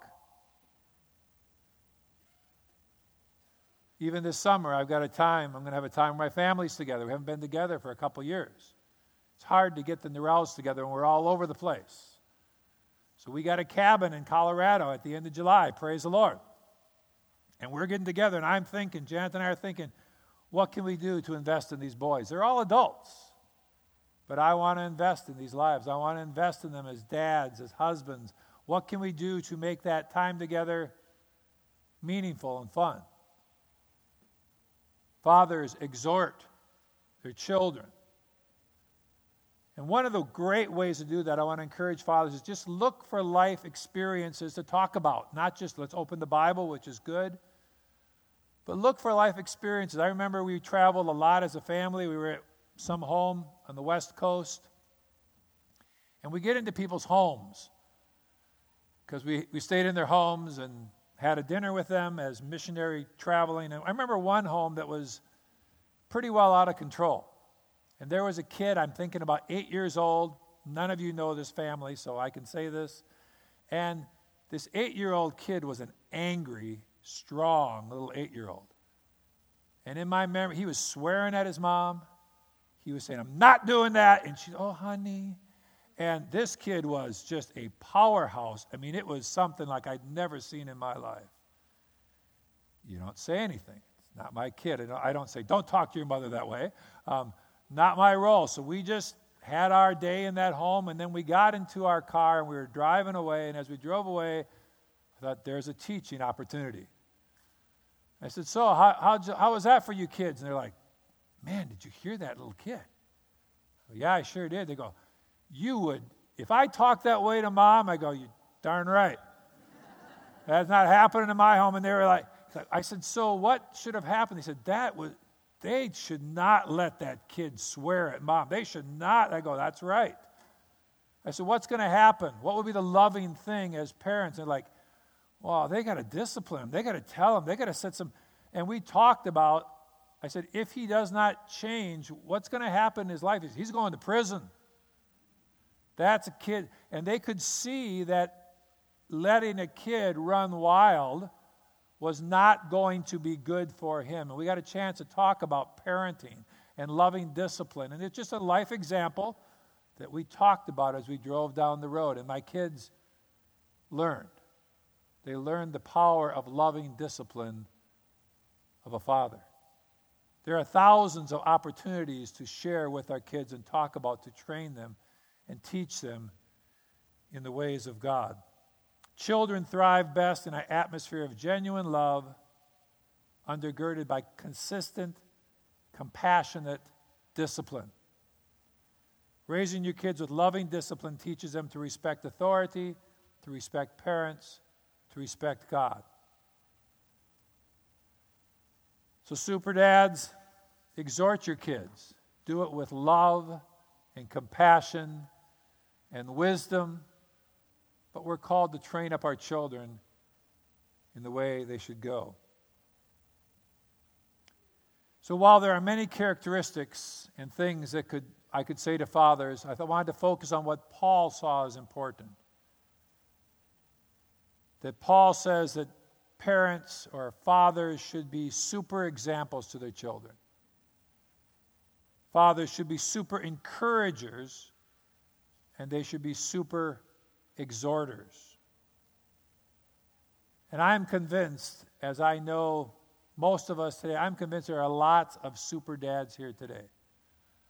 Even 3.99 4.23
this 4.23 4.37
summer, 4.37 4.73
I've 4.73 4.87
got 4.87 5.01
a 5.01 5.07
time, 5.07 5.55
I'm 5.55 5.63
going 5.63 5.71
to 5.71 5.75
have 5.75 5.83
a 5.83 5.89
time 5.89 6.17
where 6.17 6.27
my 6.27 6.33
family's 6.33 6.75
together. 6.75 7.05
We 7.05 7.11
haven't 7.11 7.25
been 7.25 7.41
together 7.41 7.79
for 7.79 7.91
a 7.91 7.95
couple 7.95 8.21
years. 8.21 8.75
It's 9.35 9.43
hard 9.43 9.75
to 9.75 9.83
get 9.83 10.01
the 10.01 10.09
Neurals 10.09 10.53
together, 10.53 10.83
and 10.83 10.91
we're 10.91 11.05
all 11.05 11.27
over 11.27 11.47
the 11.47 11.55
place. 11.55 12.19
So 13.17 13.31
we 13.31 13.41
got 13.41 13.59
a 13.59 13.65
cabin 13.65 14.13
in 14.13 14.23
Colorado 14.23 14.91
at 14.91 15.03
the 15.03 15.15
end 15.15 15.25
of 15.25 15.33
July. 15.33 15.71
Praise 15.71 16.03
the 16.03 16.09
Lord. 16.09 16.37
And 17.59 17.71
we're 17.71 17.87
getting 17.87 18.05
together, 18.05 18.37
and 18.37 18.45
I'm 18.45 18.63
thinking, 18.63 19.05
Janet 19.05 19.33
and 19.33 19.43
I 19.43 19.47
are 19.47 19.55
thinking, 19.55 19.91
what 20.51 20.71
can 20.71 20.83
we 20.83 20.95
do 20.95 21.19
to 21.21 21.33
invest 21.33 21.71
in 21.71 21.79
these 21.79 21.95
boys? 21.95 22.29
They're 22.29 22.43
all 22.43 22.61
adults, 22.61 23.11
but 24.27 24.37
I 24.37 24.53
want 24.53 24.77
to 24.77 24.83
invest 24.83 25.27
in 25.27 25.37
these 25.37 25.55
lives. 25.55 25.87
I 25.87 25.95
want 25.95 26.19
to 26.19 26.21
invest 26.21 26.63
in 26.63 26.71
them 26.71 26.85
as 26.85 27.03
dads, 27.03 27.59
as 27.59 27.71
husbands. 27.71 28.33
What 28.65 28.87
can 28.87 28.99
we 28.99 29.11
do 29.11 29.41
to 29.41 29.57
make 29.57 29.81
that 29.83 30.13
time 30.13 30.37
together 30.37 30.93
meaningful 32.03 32.61
and 32.61 32.71
fun? 32.71 33.01
Fathers 35.27 35.75
exhort 35.81 36.45
their 37.21 37.33
children. 37.33 37.85
And 39.75 39.89
one 39.89 40.05
of 40.05 40.13
the 40.13 40.23
great 40.23 40.71
ways 40.71 40.99
to 40.99 41.03
do 41.03 41.21
that, 41.23 41.37
I 41.37 41.43
want 41.43 41.59
to 41.59 41.63
encourage 41.63 42.01
fathers, 42.01 42.33
is 42.33 42.41
just 42.41 42.65
look 42.65 43.03
for 43.09 43.21
life 43.21 43.65
experiences 43.65 44.53
to 44.53 44.63
talk 44.63 44.95
about. 44.95 45.35
Not 45.35 45.59
just 45.59 45.77
let's 45.77 45.93
open 45.93 46.19
the 46.19 46.25
Bible, 46.25 46.69
which 46.69 46.87
is 46.87 46.99
good, 46.99 47.37
but 48.63 48.77
look 48.77 49.01
for 49.01 49.13
life 49.13 49.37
experiences. 49.37 49.99
I 49.99 50.07
remember 50.07 50.45
we 50.45 50.61
traveled 50.61 51.07
a 51.07 51.11
lot 51.11 51.43
as 51.43 51.55
a 51.55 51.61
family. 51.61 52.07
We 52.07 52.15
were 52.15 52.31
at 52.31 52.43
some 52.77 53.01
home 53.01 53.43
on 53.67 53.75
the 53.75 53.83
West 53.83 54.15
Coast. 54.15 54.69
And 56.23 56.31
we 56.31 56.39
get 56.39 56.55
into 56.55 56.71
people's 56.71 57.03
homes 57.03 57.69
because 59.05 59.25
we, 59.25 59.45
we 59.51 59.59
stayed 59.59 59.87
in 59.87 59.93
their 59.93 60.05
homes 60.05 60.57
and 60.57 60.87
had 61.17 61.39
a 61.39 61.43
dinner 61.43 61.73
with 61.73 61.87
them 61.87 62.19
as 62.19 62.41
missionary 62.41 63.05
traveling. 63.17 63.73
And 63.73 63.83
I 63.83 63.89
remember 63.89 64.17
one 64.17 64.45
home 64.45 64.75
that 64.75 64.87
was 64.87 65.19
pretty 66.09 66.29
well 66.29 66.53
out 66.53 66.69
of 66.69 66.77
control. 66.77 67.27
And 67.99 68.09
there 68.09 68.23
was 68.23 68.37
a 68.37 68.43
kid, 68.43 68.77
I'm 68.77 68.91
thinking 68.91 69.21
about 69.21 69.41
eight 69.49 69.71
years 69.71 69.97
old. 69.97 70.35
None 70.65 70.91
of 70.91 71.01
you 71.01 71.13
know 71.13 71.33
this 71.33 71.49
family, 71.49 71.95
so 71.95 72.17
I 72.17 72.29
can 72.29 72.45
say 72.45 72.69
this. 72.69 73.03
And 73.71 74.05
this 74.49 74.69
eight 74.73 74.95
year 74.95 75.13
old 75.13 75.37
kid 75.37 75.63
was 75.63 75.79
an 75.79 75.91
angry, 76.13 76.83
strong 77.01 77.89
little 77.89 78.11
eight 78.15 78.33
year 78.33 78.49
old. 78.49 78.67
And 79.85 79.97
in 79.97 80.07
my 80.07 80.27
memory, 80.27 80.55
he 80.55 80.65
was 80.65 80.77
swearing 80.77 81.33
at 81.33 81.45
his 81.45 81.59
mom. 81.59 82.01
He 82.85 82.93
was 82.93 83.03
saying, 83.03 83.19
I'm 83.19 83.37
not 83.37 83.65
doing 83.65 83.93
that. 83.93 84.25
And 84.25 84.37
she, 84.37 84.51
oh, 84.53 84.71
honey. 84.71 85.35
And 85.97 86.29
this 86.29 86.55
kid 86.55 86.85
was 86.85 87.23
just 87.23 87.51
a 87.55 87.69
powerhouse. 87.79 88.67
I 88.71 88.77
mean, 88.77 88.93
it 88.93 89.05
was 89.05 89.25
something 89.25 89.67
like 89.67 89.87
I'd 89.87 90.01
never 90.11 90.39
seen 90.39 90.69
in 90.69 90.77
my 90.77 90.95
life. 90.95 91.23
You 92.87 92.99
don't 92.99 93.17
say 93.17 93.39
anything. 93.39 93.81
It's 94.07 94.15
not 94.15 94.33
my 94.33 94.51
kid. 94.51 94.89
I 94.91 95.11
don't 95.11 95.29
say, 95.29 95.41
don't 95.41 95.67
talk 95.67 95.91
to 95.93 95.99
your 95.99 96.05
mother 96.05 96.29
that 96.29 96.47
way. 96.47 96.71
Um, 97.07 97.33
not 97.69 97.97
my 97.97 98.13
role. 98.15 98.47
So 98.47 98.61
we 98.61 98.83
just 98.83 99.15
had 99.41 99.71
our 99.71 99.95
day 99.95 100.25
in 100.25 100.35
that 100.35 100.53
home, 100.53 100.87
and 100.87 100.99
then 100.99 101.11
we 101.11 101.23
got 101.23 101.55
into 101.55 101.85
our 101.85 102.01
car 102.01 102.39
and 102.39 102.47
we 102.47 102.55
were 102.55 102.69
driving 102.71 103.15
away. 103.15 103.49
And 103.49 103.57
as 103.57 103.69
we 103.69 103.77
drove 103.77 104.05
away, 104.05 104.39
I 104.39 105.21
thought, 105.21 105.45
there's 105.45 105.67
a 105.67 105.73
teaching 105.73 106.21
opportunity. 106.21 106.87
I 108.21 108.27
said, 108.27 108.47
So, 108.47 108.67
how, 108.67 108.95
how, 108.99 109.35
how 109.35 109.53
was 109.53 109.63
that 109.63 109.85
for 109.85 109.93
you 109.93 110.07
kids? 110.07 110.41
And 110.41 110.47
they're 110.47 110.55
like, 110.55 110.73
Man, 111.43 111.67
did 111.67 111.83
you 111.85 111.91
hear 112.03 112.17
that 112.17 112.37
little 112.37 112.55
kid? 112.57 112.79
yeah, 113.93 114.13
I 114.13 114.21
sure 114.21 114.49
did. 114.49 114.67
They 114.67 114.75
go, 114.75 114.93
You 115.51 115.79
would, 115.79 116.01
if 116.37 116.51
I 116.51 116.67
talk 116.67 117.03
that 117.03 117.21
way 117.21 117.41
to 117.41 117.49
mom, 117.49 117.89
I 117.89 117.97
go, 117.97 118.11
You 118.11 118.27
darn 118.61 118.87
right. 118.87 119.17
That's 120.47 120.69
not 120.69 120.87
happening 120.87 121.29
in 121.29 121.37
my 121.37 121.57
home. 121.57 121.75
And 121.75 121.83
they 121.83 121.91
were 121.91 122.05
like, 122.05 122.25
I 122.71 122.81
said, 122.81 123.03
So 123.03 123.33
what 123.35 123.75
should 123.79 123.95
have 123.95 124.05
happened? 124.05 124.39
They 124.39 124.43
said, 124.43 124.59
That 124.65 124.95
was, 124.95 125.11
they 125.61 125.91
should 125.93 126.23
not 126.23 126.71
let 126.71 126.99
that 126.99 127.27
kid 127.29 127.59
swear 127.59 128.13
at 128.13 128.21
mom. 128.21 128.47
They 128.49 128.63
should 128.63 128.87
not. 128.87 129.33
I 129.33 129.41
go, 129.41 129.55
That's 129.55 129.83
right. 129.83 130.15
I 131.25 131.31
said, 131.31 131.45
What's 131.45 131.67
going 131.67 131.81
to 131.81 131.89
happen? 131.89 132.33
What 132.41 132.55
would 132.55 132.65
be 132.65 132.71
the 132.71 132.81
loving 132.81 133.35
thing 133.35 133.75
as 133.75 133.91
parents? 133.91 134.37
They're 134.37 134.45
like, 134.45 134.65
well, 135.41 135.67
they 135.67 135.83
got 135.83 135.95
to 135.95 136.03
discipline 136.03 136.63
him. 136.63 136.71
They 136.71 136.83
got 136.83 136.93
to 136.93 137.01
tell 137.01 137.37
him. 137.37 137.45
They 137.45 137.55
got 137.55 137.65
to 137.65 137.73
set 137.73 137.95
some. 137.95 138.11
And 138.53 138.67
we 138.67 138.79
talked 138.79 139.27
about, 139.27 139.67
I 140.23 140.27
said, 140.27 140.47
if 140.53 140.71
he 140.71 140.87
does 140.87 141.11
not 141.11 141.49
change, 141.49 142.09
what's 142.09 142.49
going 142.49 142.63
to 142.63 142.69
happen 142.69 143.07
in 143.07 143.09
his 143.09 143.21
life 143.21 143.43
is 143.43 143.53
he's 143.53 143.71
going 143.71 143.91
to 143.91 143.97
prison. 143.97 144.41
That's 145.97 146.27
a 146.27 146.31
kid. 146.31 146.69
And 146.91 147.05
they 147.05 147.19
could 147.19 147.41
see 147.41 148.03
that 148.05 148.53
letting 149.09 149.59
a 149.59 149.67
kid 149.67 150.17
run 150.17 150.51
wild 150.51 151.29
was 151.99 152.21
not 152.21 152.69
going 152.69 153.03
to 153.03 153.19
be 153.19 153.35
good 153.35 153.71
for 153.71 154.03
him. 154.03 154.29
And 154.29 154.37
we 154.37 154.45
got 154.45 154.59
a 154.59 154.63
chance 154.63 154.99
to 154.99 155.05
talk 155.05 155.41
about 155.41 155.83
parenting 155.83 156.45
and 156.77 156.91
loving 156.91 157.33
discipline. 157.33 157.91
And 157.91 158.03
it's 158.03 158.15
just 158.15 158.31
a 158.31 158.37
life 158.37 158.71
example 158.71 159.37
that 159.97 160.11
we 160.11 160.23
talked 160.23 160.69
about 160.69 160.95
as 160.95 161.07
we 161.07 161.17
drove 161.17 161.55
down 161.55 161.81
the 161.81 161.89
road. 161.89 162.17
And 162.17 162.27
my 162.27 162.39
kids 162.39 162.91
learned. 163.89 164.27
They 165.25 165.35
learned 165.35 165.73
the 165.73 165.79
power 165.79 166.31
of 166.31 166.47
loving 166.47 166.93
discipline 166.97 167.65
of 168.85 168.93
a 168.93 168.99
father. 168.99 169.39
There 170.45 170.57
are 170.57 170.63
thousands 170.63 171.33
of 171.33 171.41
opportunities 171.45 172.31
to 172.33 172.45
share 172.45 172.89
with 172.89 173.09
our 173.09 173.19
kids 173.19 173.51
and 173.51 173.65
talk 173.65 173.95
about 173.95 174.23
to 174.23 174.31
train 174.31 174.75
them 174.75 174.95
and 175.49 175.61
teach 175.63 176.01
them 176.01 176.31
in 177.31 177.43
the 177.43 177.51
ways 177.51 177.87
of 177.87 177.99
God. 177.99 178.35
Children 179.15 179.65
thrive 179.65 180.13
best 180.13 180.47
in 180.47 180.53
an 180.53 180.63
atmosphere 180.69 181.23
of 181.23 181.35
genuine 181.35 181.91
love, 181.91 182.25
undergirded 183.47 184.07
by 184.07 184.21
consistent, 184.37 185.17
compassionate 185.95 186.81
discipline. 187.33 187.91
Raising 189.47 189.83
your 189.83 189.93
kids 189.93 190.19
with 190.19 190.29
loving 190.29 190.67
discipline 190.67 191.17
teaches 191.17 191.53
them 191.53 191.69
to 191.69 191.79
respect 191.79 192.25
authority, 192.25 192.95
to 193.43 193.51
respect 193.51 194.03
parents, 194.03 194.59
to 195.13 195.19
respect 195.19 195.69
God. 195.71 196.03
So, 199.23 199.35
super 199.35 199.73
dads, 199.73 200.33
exhort 200.95 201.47
your 201.47 201.55
kids. 201.55 202.13
Do 202.45 202.63
it 202.63 202.71
with 202.71 202.91
love 202.91 203.61
and 204.15 204.29
compassion 204.29 205.23
and 206.17 206.35
wisdom. 206.35 207.01
But 208.13 208.25
we're 208.25 208.37
called 208.37 208.73
to 208.73 208.79
train 208.79 209.13
up 209.13 209.25
our 209.25 209.35
children 209.35 209.99
in 211.15 211.23
the 211.23 211.31
way 211.31 211.63
they 211.63 211.77
should 211.77 212.01
go. 212.01 212.35
So 215.21 215.35
while 215.35 215.59
there 215.59 215.73
are 215.73 215.81
many 215.81 216.07
characteristics 216.07 217.29
and 217.37 217.53
things 217.53 217.91
that 217.91 218.07
could 218.07 218.23
I 218.53 218.63
could 218.63 218.79
say 218.79 218.97
to 218.97 219.05
fathers, 219.05 219.65
I 219.65 219.83
wanted 219.83 220.07
to 220.07 220.17
focus 220.17 220.53
on 220.53 220.63
what 220.63 220.89
Paul 220.89 221.29
saw 221.29 221.65
as 221.65 221.75
important 221.75 222.29
that 224.81 224.99
Paul 224.99 225.33
says 225.33 225.73
that 225.73 225.87
parents 226.37 227.07
or 227.11 227.33
fathers 227.43 227.99
should 227.99 228.29
be 228.29 228.49
super 228.49 229.05
examples 229.05 229.67
to 229.67 229.79
their 229.79 229.91
children. 229.91 230.33
Fathers 232.31 232.71
should 232.71 232.87
be 232.87 232.97
super 232.97 233.39
encouragers, 233.39 234.71
and 235.79 235.89
they 235.89 236.03
should 236.03 236.21
be 236.21 236.33
super 236.33 237.01
exhorters. 237.57 238.57
And 240.71 240.81
I'm 240.81 241.05
convinced, 241.05 241.85
as 242.01 242.19
I 242.19 242.39
know 242.39 242.93
most 243.37 243.69
of 243.69 243.79
us 243.79 244.01
today, 244.01 244.15
I'm 244.15 244.35
convinced 244.35 244.67
there 244.67 244.81
are 244.81 244.89
lots 244.89 245.37
of 245.43 245.57
super 245.57 245.95
dads 245.95 246.35
here 246.35 246.53
today. 246.53 246.89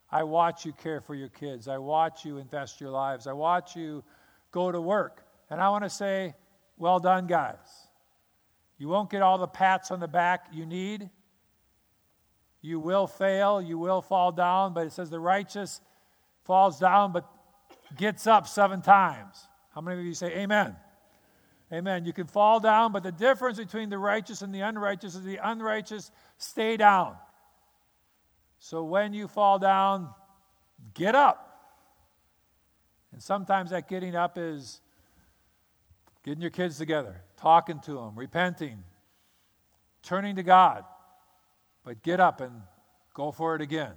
I 0.09 0.23
watch 0.23 0.65
you 0.65 0.71
care 0.71 1.01
for 1.01 1.15
your 1.15 1.27
kids. 1.29 1.67
I 1.67 1.77
watch 1.77 2.23
you 2.25 2.37
invest 2.37 2.79
your 2.79 2.89
lives. 2.89 3.27
I 3.27 3.33
watch 3.33 3.75
you 3.75 4.03
go 4.51 4.71
to 4.71 4.79
work. 4.79 5.23
And 5.49 5.61
I 5.61 5.69
want 5.69 5.83
to 5.83 5.89
say, 5.89 6.33
well 6.77 6.99
done, 6.99 7.27
guys. 7.27 7.87
You 8.77 8.87
won't 8.87 9.09
get 9.09 9.21
all 9.21 9.37
the 9.37 9.47
pats 9.47 9.91
on 9.91 9.99
the 9.99 10.07
back 10.07 10.47
you 10.53 10.65
need. 10.65 11.09
You 12.61 12.79
will 12.79 13.07
fail, 13.07 13.61
you 13.61 13.77
will 13.77 14.01
fall 14.01 14.31
down, 14.31 14.73
but 14.73 14.85
it 14.87 14.91
says 14.91 15.09
the 15.09 15.19
righteous 15.19 15.81
falls 16.43 16.79
down 16.79 17.11
but 17.11 17.29
gets 17.95 18.27
up 18.27 18.47
seven 18.47 18.81
times. 18.81 19.47
How 19.73 19.81
many 19.81 19.99
of 19.99 20.05
you 20.05 20.13
say 20.13 20.27
amen? 20.39 20.75
Amen. 21.71 22.05
You 22.05 22.13
can 22.13 22.27
fall 22.27 22.59
down, 22.59 22.91
but 22.93 23.03
the 23.03 23.11
difference 23.11 23.57
between 23.57 23.89
the 23.89 23.97
righteous 23.97 24.41
and 24.41 24.53
the 24.53 24.61
unrighteous 24.61 25.15
is 25.15 25.23
the 25.23 25.39
unrighteous 25.43 26.11
stay 26.37 26.77
down. 26.77 27.15
So 28.59 28.83
when 28.83 29.13
you 29.13 29.27
fall 29.27 29.59
down, 29.59 30.09
get 30.93 31.13
up. 31.13 31.43
And 33.11 33.21
sometimes 33.21 33.71
that 33.71 33.87
getting 33.87 34.15
up 34.15 34.37
is 34.37 34.81
getting 36.23 36.41
your 36.41 36.51
kids 36.51 36.77
together, 36.77 37.21
talking 37.37 37.79
to 37.81 37.93
them, 37.93 38.13
repenting, 38.15 38.83
turning 40.03 40.37
to 40.37 40.43
God. 40.43 40.83
But 41.83 42.01
get 42.01 42.19
up 42.19 42.41
and 42.41 42.61
go 43.13 43.31
for 43.31 43.55
it 43.55 43.61
again. 43.61 43.93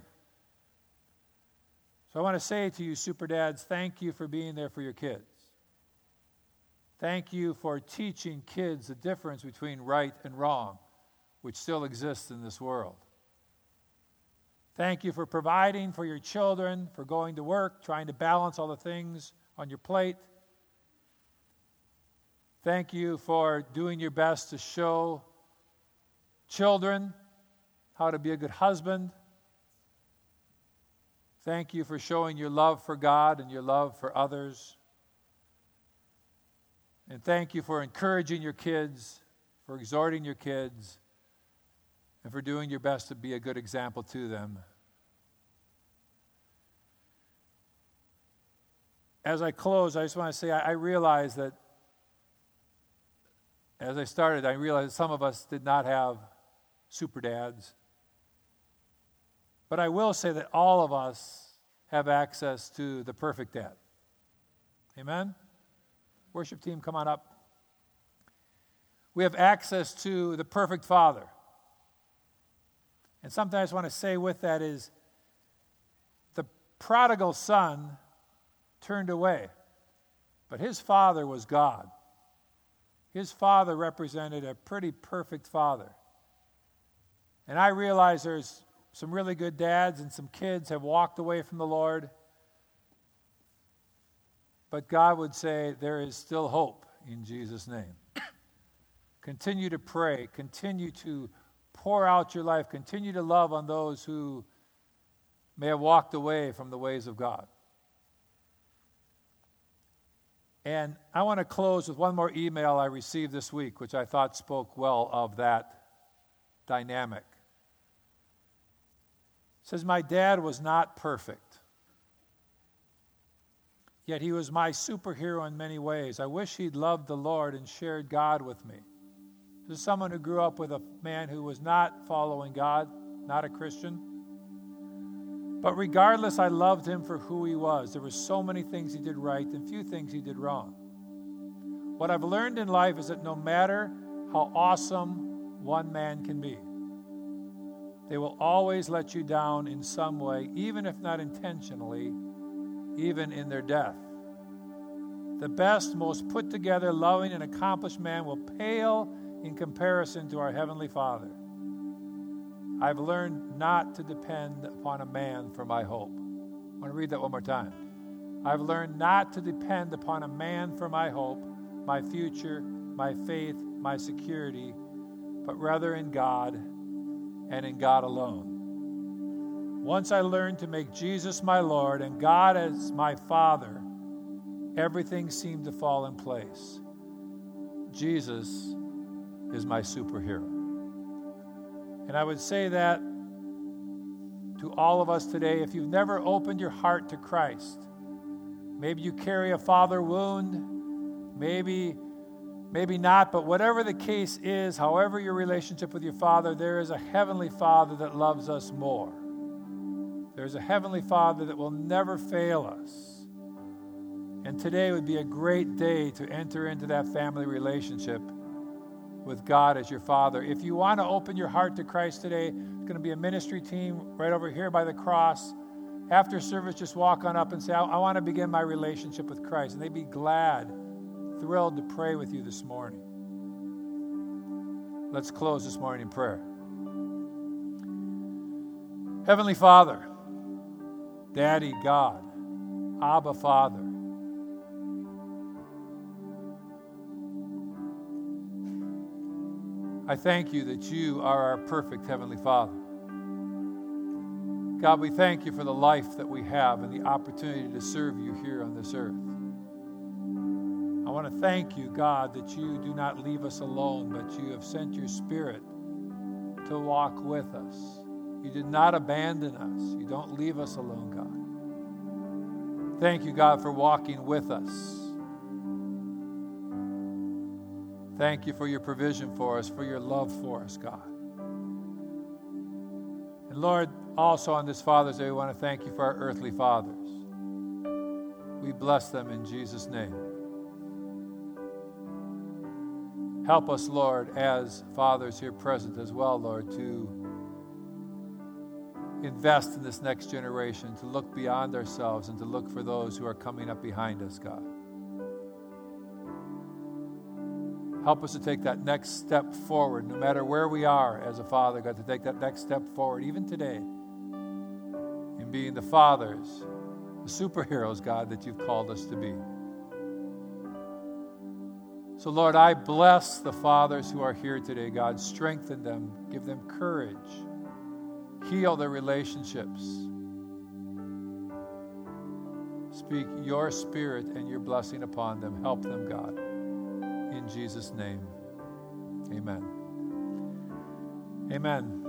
So 2.11 2.19
I 2.19 2.23
want 2.23 2.35
to 2.35 2.41
say 2.41 2.69
to 2.71 2.83
you, 2.83 2.95
super 2.95 3.25
dads, 3.25 3.63
thank 3.63 4.01
you 4.01 4.11
for 4.11 4.27
being 4.27 4.53
there 4.53 4.69
for 4.69 4.81
your 4.81 4.93
kids. 4.93 5.23
Thank 6.99 7.31
you 7.31 7.53
for 7.53 7.79
teaching 7.79 8.43
kids 8.45 8.87
the 8.87 8.95
difference 8.95 9.43
between 9.43 9.79
right 9.79 10.13
and 10.23 10.37
wrong, 10.37 10.77
which 11.41 11.55
still 11.55 11.85
exists 11.85 12.29
in 12.29 12.43
this 12.43 12.59
world. 12.59 12.95
Thank 14.75 15.03
you 15.03 15.11
for 15.11 15.25
providing 15.25 15.93
for 15.93 16.05
your 16.05 16.19
children, 16.19 16.89
for 16.95 17.05
going 17.05 17.35
to 17.35 17.43
work, 17.43 17.83
trying 17.83 18.07
to 18.07 18.13
balance 18.13 18.59
all 18.59 18.67
the 18.67 18.75
things 18.75 19.31
on 19.57 19.69
your 19.69 19.77
plate. 19.77 20.17
Thank 22.63 22.93
you 22.93 23.17
for 23.19 23.63
doing 23.73 23.99
your 23.99 24.11
best 24.11 24.49
to 24.51 24.57
show 24.57 25.23
children, 26.47 27.13
how 27.93 28.11
to 28.11 28.19
be 28.19 28.31
a 28.31 28.37
good 28.37 28.51
husband. 28.51 29.11
Thank 31.43 31.73
you 31.73 31.83
for 31.83 31.97
showing 31.97 32.37
your 32.37 32.51
love 32.51 32.85
for 32.85 32.95
God 32.95 33.39
and 33.39 33.51
your 33.51 33.63
love 33.63 33.99
for 33.99 34.15
others. 34.15 34.77
And 37.09 37.23
thank 37.23 37.55
you 37.55 37.63
for 37.63 37.81
encouraging 37.81 38.41
your 38.41 38.53
kids, 38.53 39.21
for 39.65 39.75
exhorting 39.75 40.23
your 40.23 40.35
kids, 40.35 40.99
and 42.23 42.31
for 42.31 42.41
doing 42.41 42.69
your 42.69 42.79
best 42.79 43.07
to 43.07 43.15
be 43.15 43.33
a 43.33 43.39
good 43.39 43.57
example 43.57 44.03
to 44.03 44.27
them. 44.27 44.59
As 49.25 49.41
I 49.41 49.51
close, 49.51 49.95
I 49.95 50.03
just 50.03 50.15
want 50.15 50.31
to 50.31 50.37
say 50.37 50.51
I, 50.51 50.71
realize 50.71 51.35
that 51.35 51.53
as 53.79 53.97
I 53.97 54.03
started, 54.03 54.45
I 54.45 54.53
realized 54.53 54.93
some 54.93 55.11
of 55.11 55.21
us 55.23 55.45
did 55.45 55.63
not 55.63 55.85
have 55.85 56.17
super 56.89 57.21
dads. 57.21 57.73
But 59.71 59.79
I 59.79 59.87
will 59.87 60.13
say 60.13 60.33
that 60.33 60.49
all 60.51 60.83
of 60.83 60.91
us 60.91 61.47
have 61.91 62.09
access 62.09 62.69
to 62.71 63.03
the 63.03 63.13
perfect 63.13 63.53
dad. 63.53 63.71
Amen? 64.99 65.33
Worship 66.33 66.59
team, 66.61 66.81
come 66.81 66.93
on 66.93 67.07
up. 67.07 67.25
We 69.13 69.23
have 69.23 69.33
access 69.33 69.93
to 70.03 70.35
the 70.35 70.43
perfect 70.43 70.83
father. 70.83 71.23
And 73.23 73.31
something 73.31 73.57
I 73.57 73.63
just 73.63 73.71
want 73.71 73.85
to 73.85 73.91
say 73.91 74.17
with 74.17 74.41
that 74.41 74.61
is 74.61 74.91
the 76.33 76.43
prodigal 76.77 77.31
son 77.31 77.91
turned 78.81 79.09
away, 79.09 79.47
but 80.49 80.59
his 80.59 80.81
father 80.81 81.25
was 81.25 81.45
God. 81.45 81.89
His 83.13 83.31
father 83.31 83.77
represented 83.77 84.43
a 84.43 84.53
pretty 84.53 84.91
perfect 84.91 85.47
father. 85.47 85.93
And 87.47 87.57
I 87.57 87.69
realize 87.69 88.23
there's 88.23 88.63
some 88.93 89.11
really 89.11 89.35
good 89.35 89.57
dads 89.57 89.99
and 90.01 90.11
some 90.11 90.27
kids 90.27 90.69
have 90.69 90.81
walked 90.81 91.19
away 91.19 91.41
from 91.41 91.57
the 91.57 91.65
Lord. 91.65 92.09
But 94.69 94.87
God 94.87 95.17
would 95.17 95.35
say 95.35 95.75
there 95.79 96.01
is 96.01 96.15
still 96.15 96.47
hope 96.47 96.85
in 97.09 97.23
Jesus' 97.23 97.67
name. 97.67 97.95
continue 99.21 99.69
to 99.69 99.79
pray, 99.79 100.27
continue 100.33 100.91
to 100.91 101.29
pour 101.73 102.05
out 102.05 102.35
your 102.35 102.43
life, 102.43 102.69
continue 102.69 103.13
to 103.13 103.21
love 103.21 103.53
on 103.53 103.67
those 103.67 104.03
who 104.03 104.43
may 105.57 105.67
have 105.67 105.79
walked 105.79 106.13
away 106.13 106.51
from 106.51 106.69
the 106.69 106.77
ways 106.77 107.07
of 107.07 107.17
God. 107.17 107.47
And 110.63 110.95
I 111.13 111.23
want 111.23 111.39
to 111.39 111.45
close 111.45 111.89
with 111.89 111.97
one 111.97 112.15
more 112.15 112.31
email 112.35 112.77
I 112.77 112.85
received 112.85 113.31
this 113.31 113.51
week, 113.51 113.79
which 113.79 113.95
I 113.95 114.05
thought 114.05 114.35
spoke 114.35 114.77
well 114.77 115.09
of 115.11 115.37
that 115.37 115.81
dynamic. 116.67 117.23
Says, 119.63 119.85
My 119.85 120.01
dad 120.01 120.41
was 120.41 120.59
not 120.59 120.95
perfect, 120.95 121.59
yet 124.05 124.21
he 124.21 124.31
was 124.31 124.51
my 124.51 124.71
superhero 124.71 125.47
in 125.47 125.55
many 125.57 125.79
ways. 125.79 126.19
I 126.19 126.25
wish 126.25 126.57
he'd 126.57 126.75
loved 126.75 127.07
the 127.07 127.17
Lord 127.17 127.53
and 127.53 127.67
shared 127.67 128.09
God 128.09 128.41
with 128.41 128.63
me. 128.65 128.75
This 129.67 129.77
is 129.77 129.83
someone 129.83 130.11
who 130.11 130.19
grew 130.19 130.41
up 130.41 130.59
with 130.59 130.71
a 130.71 130.81
man 131.03 131.29
who 131.29 131.43
was 131.43 131.61
not 131.61 132.07
following 132.07 132.53
God, 132.53 132.89
not 133.25 133.45
a 133.45 133.49
Christian. 133.49 133.99
But 135.61 135.77
regardless, 135.77 136.39
I 136.39 136.47
loved 136.47 136.87
him 136.87 137.03
for 137.03 137.19
who 137.19 137.45
he 137.45 137.55
was. 137.55 137.93
There 137.93 138.01
were 138.01 138.09
so 138.09 138.41
many 138.41 138.63
things 138.63 138.93
he 138.93 138.99
did 138.99 139.15
right 139.15 139.45
and 139.45 139.69
few 139.69 139.83
things 139.83 140.11
he 140.11 140.21
did 140.21 140.37
wrong. 140.37 140.73
What 141.97 142.09
I've 142.09 142.23
learned 142.23 142.57
in 142.57 142.67
life 142.67 142.97
is 142.97 143.09
that 143.09 143.23
no 143.23 143.35
matter 143.35 143.91
how 144.33 144.51
awesome 144.55 145.63
one 145.63 145.91
man 145.91 146.25
can 146.25 146.41
be, 146.41 146.57
they 148.11 148.17
will 148.17 148.35
always 148.41 148.89
let 148.89 149.15
you 149.15 149.23
down 149.23 149.69
in 149.69 149.81
some 149.81 150.19
way, 150.19 150.49
even 150.53 150.85
if 150.85 150.99
not 150.99 151.21
intentionally, 151.21 152.11
even 152.97 153.31
in 153.31 153.47
their 153.47 153.61
death. 153.61 153.95
The 155.39 155.47
best, 155.47 155.95
most 155.95 156.27
put 156.27 156.49
together, 156.49 156.91
loving, 156.91 157.31
and 157.31 157.41
accomplished 157.41 158.01
man 158.01 158.25
will 158.25 158.35
pale 158.35 159.09
in 159.45 159.55
comparison 159.55 160.27
to 160.27 160.39
our 160.39 160.51
Heavenly 160.51 160.89
Father. 160.89 161.29
I've 162.81 162.99
learned 162.99 163.57
not 163.57 163.95
to 163.95 164.03
depend 164.03 164.65
upon 164.65 164.99
a 164.99 165.05
man 165.05 165.49
for 165.49 165.63
my 165.63 165.83
hope. 165.83 166.11
I 166.11 166.79
want 166.79 166.91
to 166.91 166.97
read 166.97 167.11
that 167.11 167.21
one 167.21 167.31
more 167.31 167.39
time. 167.39 167.71
I've 168.45 168.59
learned 168.59 168.97
not 168.97 169.31
to 169.33 169.41
depend 169.41 169.93
upon 169.93 170.23
a 170.23 170.27
man 170.27 170.75
for 170.75 170.89
my 170.89 171.09
hope, 171.09 171.41
my 171.85 172.01
future, 172.01 172.59
my 172.59 173.13
faith, 173.25 173.55
my 173.55 173.95
security, 173.95 174.73
but 175.45 175.57
rather 175.57 175.95
in 175.95 176.11
God 176.11 176.61
and 177.51 177.65
in 177.65 177.77
God 177.77 178.03
alone. 178.03 179.83
Once 179.83 180.11
I 180.11 180.21
learned 180.21 180.59
to 180.59 180.67
make 180.67 180.93
Jesus 180.93 181.43
my 181.43 181.59
Lord 181.59 182.01
and 182.01 182.19
God 182.19 182.55
as 182.55 182.91
my 182.91 183.15
Father, 183.15 183.81
everything 184.77 185.29
seemed 185.29 185.65
to 185.65 185.71
fall 185.71 186.05
in 186.05 186.15
place. 186.15 186.79
Jesus 187.91 188.47
is 189.53 189.65
my 189.65 189.81
superhero. 189.81 190.47
And 192.07 192.15
I 192.15 192.23
would 192.23 192.39
say 192.39 192.69
that 192.69 193.01
to 194.59 194.71
all 194.77 195.01
of 195.01 195.09
us 195.09 195.25
today 195.25 195.61
if 195.61 195.73
you've 195.73 195.89
never 195.89 196.19
opened 196.19 196.59
your 196.61 196.69
heart 196.69 197.09
to 197.09 197.17
Christ, 197.17 197.79
maybe 198.79 199.01
you 199.01 199.11
carry 199.11 199.51
a 199.51 199.57
father 199.57 200.01
wound, 200.01 201.37
maybe 201.37 201.95
maybe 202.71 202.97
not, 202.97 203.31
but 203.31 203.45
whatever 203.45 203.83
the 203.83 203.93
case 203.93 204.39
is, 204.43 204.77
however 204.77 205.19
your 205.19 205.33
relationship 205.33 205.93
with 205.93 206.03
your 206.03 206.13
father, 206.13 206.55
there 206.55 206.79
is 206.79 206.89
a 206.89 206.97
heavenly 206.97 207.49
father 207.49 207.95
that 207.97 208.15
loves 208.15 208.49
us 208.49 208.71
more. 208.71 209.13
There's 210.35 210.55
a 210.55 210.61
heavenly 210.61 211.01
father 211.01 211.45
that 211.45 211.57
will 211.57 211.71
never 211.71 212.17
fail 212.17 212.65
us. 212.81 213.27
And 214.43 214.59
today 214.59 214.91
would 214.91 215.05
be 215.05 215.17
a 215.17 215.23
great 215.23 215.75
day 215.75 216.09
to 216.11 216.27
enter 216.29 216.67
into 216.67 216.87
that 216.87 217.07
family 217.07 217.45
relationship 217.45 218.21
with 219.23 219.45
God 219.45 219.77
as 219.77 219.91
your 219.91 219.99
Father. 219.99 220.41
If 220.41 220.63
you 220.63 220.75
want 220.75 220.99
to 220.99 221.05
open 221.05 221.37
your 221.37 221.47
heart 221.47 221.75
to 221.75 221.83
Christ 221.83 222.21
today, 222.21 222.47
it's 222.47 222.85
going 222.85 222.95
to 222.95 222.99
be 222.99 223.11
a 223.11 223.15
ministry 223.15 223.61
team 223.61 223.99
right 224.17 224.31
over 224.31 224.49
here 224.49 224.71
by 224.71 224.83
the 224.83 224.93
cross. 224.93 225.53
After 226.09 226.39
service, 226.39 226.73
just 226.73 226.95
walk 226.95 227.23
on 227.23 227.35
up 227.35 227.53
and 227.53 227.61
say, 227.61 227.73
I, 227.73 227.83
I 227.83 227.97
want 227.97 228.15
to 228.15 228.21
begin 228.21 228.49
my 228.49 228.61
relationship 228.61 229.27
with 229.27 229.43
Christ. 229.43 229.73
And 229.73 229.81
they'd 229.81 229.93
be 229.93 230.05
glad, 230.05 230.73
thrilled 231.41 231.75
to 231.75 231.81
pray 231.95 232.15
with 232.15 232.31
you 232.31 232.43
this 232.43 232.63
morning. 232.63 233.01
Let's 235.11 235.31
close 235.31 235.65
this 235.65 235.75
morning 235.75 236.03
in 236.03 236.09
prayer. 236.09 236.39
Heavenly 239.25 239.55
Father, 239.55 240.05
Daddy 241.33 241.73
God, 241.83 242.23
Abba 243.01 243.33
Father, 243.33 243.81
I 250.07 250.15
thank 250.15 250.53
you 250.53 250.63
that 250.65 250.91
you 250.91 251.21
are 251.21 251.51
our 251.51 251.57
perfect 251.57 252.05
Heavenly 252.05 252.37
Father. 252.37 252.73
God, 254.79 254.99
we 254.99 255.09
thank 255.09 255.45
you 255.45 255.51
for 255.51 255.63
the 255.63 255.73
life 255.73 256.17
that 256.17 256.27
we 256.27 256.43
have 256.43 256.83
and 256.83 256.93
the 256.93 257.07
opportunity 257.07 257.67
to 257.73 257.81
serve 257.81 258.19
you 258.19 258.33
here 258.43 258.61
on 258.61 258.75
this 258.75 258.93
earth. 258.93 259.30
I 261.11 261.13
want 261.13 261.29
to 261.29 261.41
thank 261.41 261.77
you, 261.77 261.87
God, 261.87 262.33
that 262.35 262.55
you 262.55 262.77
do 262.81 262.93
not 262.93 263.21
leave 263.21 263.43
us 263.43 263.59
alone, 263.59 264.07
but 264.07 264.31
you 264.41 264.53
have 264.53 264.63
sent 264.63 264.93
your 264.93 265.09
Spirit 265.09 265.61
to 266.69 266.79
walk 266.79 267.21
with 267.21 267.53
us. 267.53 267.75
You 268.41 268.49
did 268.49 268.65
not 268.65 268.95
abandon 268.95 269.57
us. 269.57 269.81
You 269.99 270.07
don't 270.07 270.39
leave 270.39 270.57
us 270.57 270.77
alone, 270.77 271.09
God. 271.11 273.01
Thank 273.01 273.25
you, 273.25 273.33
God, 273.33 273.61
for 273.61 273.73
walking 273.73 274.23
with 274.23 274.49
us. 274.51 274.69
Thank 278.17 278.47
you 278.47 278.53
for 278.53 278.67
your 278.67 278.79
provision 278.79 279.35
for 279.35 279.59
us, 279.59 279.67
for 279.67 279.83
your 279.83 279.99
love 279.99 280.31
for 280.41 280.63
us, 280.63 280.77
God. 280.77 281.03
And 283.49 283.57
Lord, 283.57 283.89
also 284.17 284.53
on 284.53 284.65
this 284.65 284.81
Father's 284.81 285.17
Day, 285.17 285.25
we 285.25 285.31
want 285.33 285.53
to 285.53 285.59
thank 285.59 285.83
you 285.85 285.91
for 285.93 286.05
our 286.05 286.15
earthly 286.15 286.51
fathers. 286.51 287.09
We 288.61 288.71
bless 288.71 289.09
them 289.09 289.29
in 289.29 289.43
Jesus' 289.45 289.87
name. 289.87 290.30
Help 293.51 293.69
us, 293.69 293.89
Lord, 293.89 294.37
as 294.37 294.85
fathers 294.95 295.37
here 295.37 295.51
present 295.51 295.97
as 295.97 296.13
well, 296.13 296.39
Lord, 296.39 296.71
to 296.71 297.09
invest 299.25 299.75
in 299.75 299.83
this 299.83 300.01
next 300.01 300.31
generation, 300.31 300.95
to 300.95 301.05
look 301.05 301.35
beyond 301.35 301.75
ourselves 301.75 302.29
and 302.29 302.39
to 302.39 302.45
look 302.45 302.71
for 302.71 302.81
those 302.81 303.17
who 303.17 303.25
are 303.25 303.33
coming 303.33 303.69
up 303.69 303.83
behind 303.83 304.21
us, 304.21 304.39
God. 304.39 304.63
Help 308.05 308.23
us 308.23 308.31
to 308.31 308.39
take 308.39 308.63
that 308.63 308.85
next 308.85 309.19
step 309.19 309.53
forward, 309.53 310.07
no 310.07 310.15
matter 310.15 310.45
where 310.45 310.69
we 310.69 310.85
are 310.85 311.21
as 311.21 311.39
a 311.39 311.43
father, 311.43 311.81
God, 311.81 311.97
to 311.97 312.03
take 312.03 312.23
that 312.23 312.39
next 312.39 312.61
step 312.61 312.87
forward, 312.95 313.21
even 313.21 313.45
today, 313.45 313.81
in 315.41 315.49
being 315.51 315.73
the 315.73 315.81
fathers, 315.81 316.47
the 317.25 317.29
superheroes, 317.29 318.01
God, 318.01 318.29
that 318.29 318.45
you've 318.45 318.65
called 318.65 318.89
us 318.89 319.03
to 319.07 319.17
be. 319.17 319.33
So, 322.21 322.29
Lord, 322.29 322.55
I 322.55 322.75
bless 322.75 323.39
the 323.39 323.51
fathers 323.51 324.11
who 324.11 324.21
are 324.21 324.31
here 324.31 324.59
today, 324.59 324.91
God. 324.91 325.19
Strengthen 325.19 325.81
them, 325.81 326.11
give 326.31 326.45
them 326.45 326.59
courage, 326.67 327.17
heal 328.47 328.75
their 328.75 328.91
relationships. 328.91 329.81
Speak 332.91 333.25
your 333.41 333.71
spirit 333.71 334.27
and 334.27 334.47
your 334.47 334.59
blessing 334.59 335.01
upon 335.01 335.39
them. 335.39 335.63
Help 335.63 335.81
them, 335.81 336.07
God. 336.07 336.37
In 336.37 337.49
Jesus' 337.51 337.91
name, 337.91 338.21
amen. 339.33 339.65
Amen. 341.51 342.05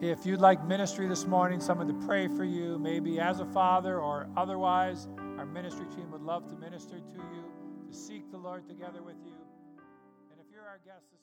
If 0.00 0.24
you'd 0.24 0.40
like 0.40 0.64
ministry 0.64 1.08
this 1.08 1.26
morning, 1.26 1.58
someone 1.58 1.88
to 1.88 2.06
pray 2.06 2.28
for 2.28 2.44
you, 2.44 2.78
maybe 2.78 3.18
as 3.18 3.40
a 3.40 3.46
father 3.46 3.98
or 3.98 4.28
otherwise, 4.36 5.08
our 5.38 5.46
ministry 5.46 5.86
team 5.96 6.08
would 6.12 6.22
love 6.22 6.48
to 6.50 6.54
minister 6.54 7.00
to 7.00 7.16
you, 7.16 7.45
to 7.86 7.94
seek 7.94 8.30
the 8.30 8.38
Lord 8.38 8.66
together 8.68 9.02
with 9.02 9.16
you. 9.24 9.38
And 10.30 10.40
if 10.40 10.46
you're 10.52 10.66
our 10.66 10.80
guest 10.84 11.15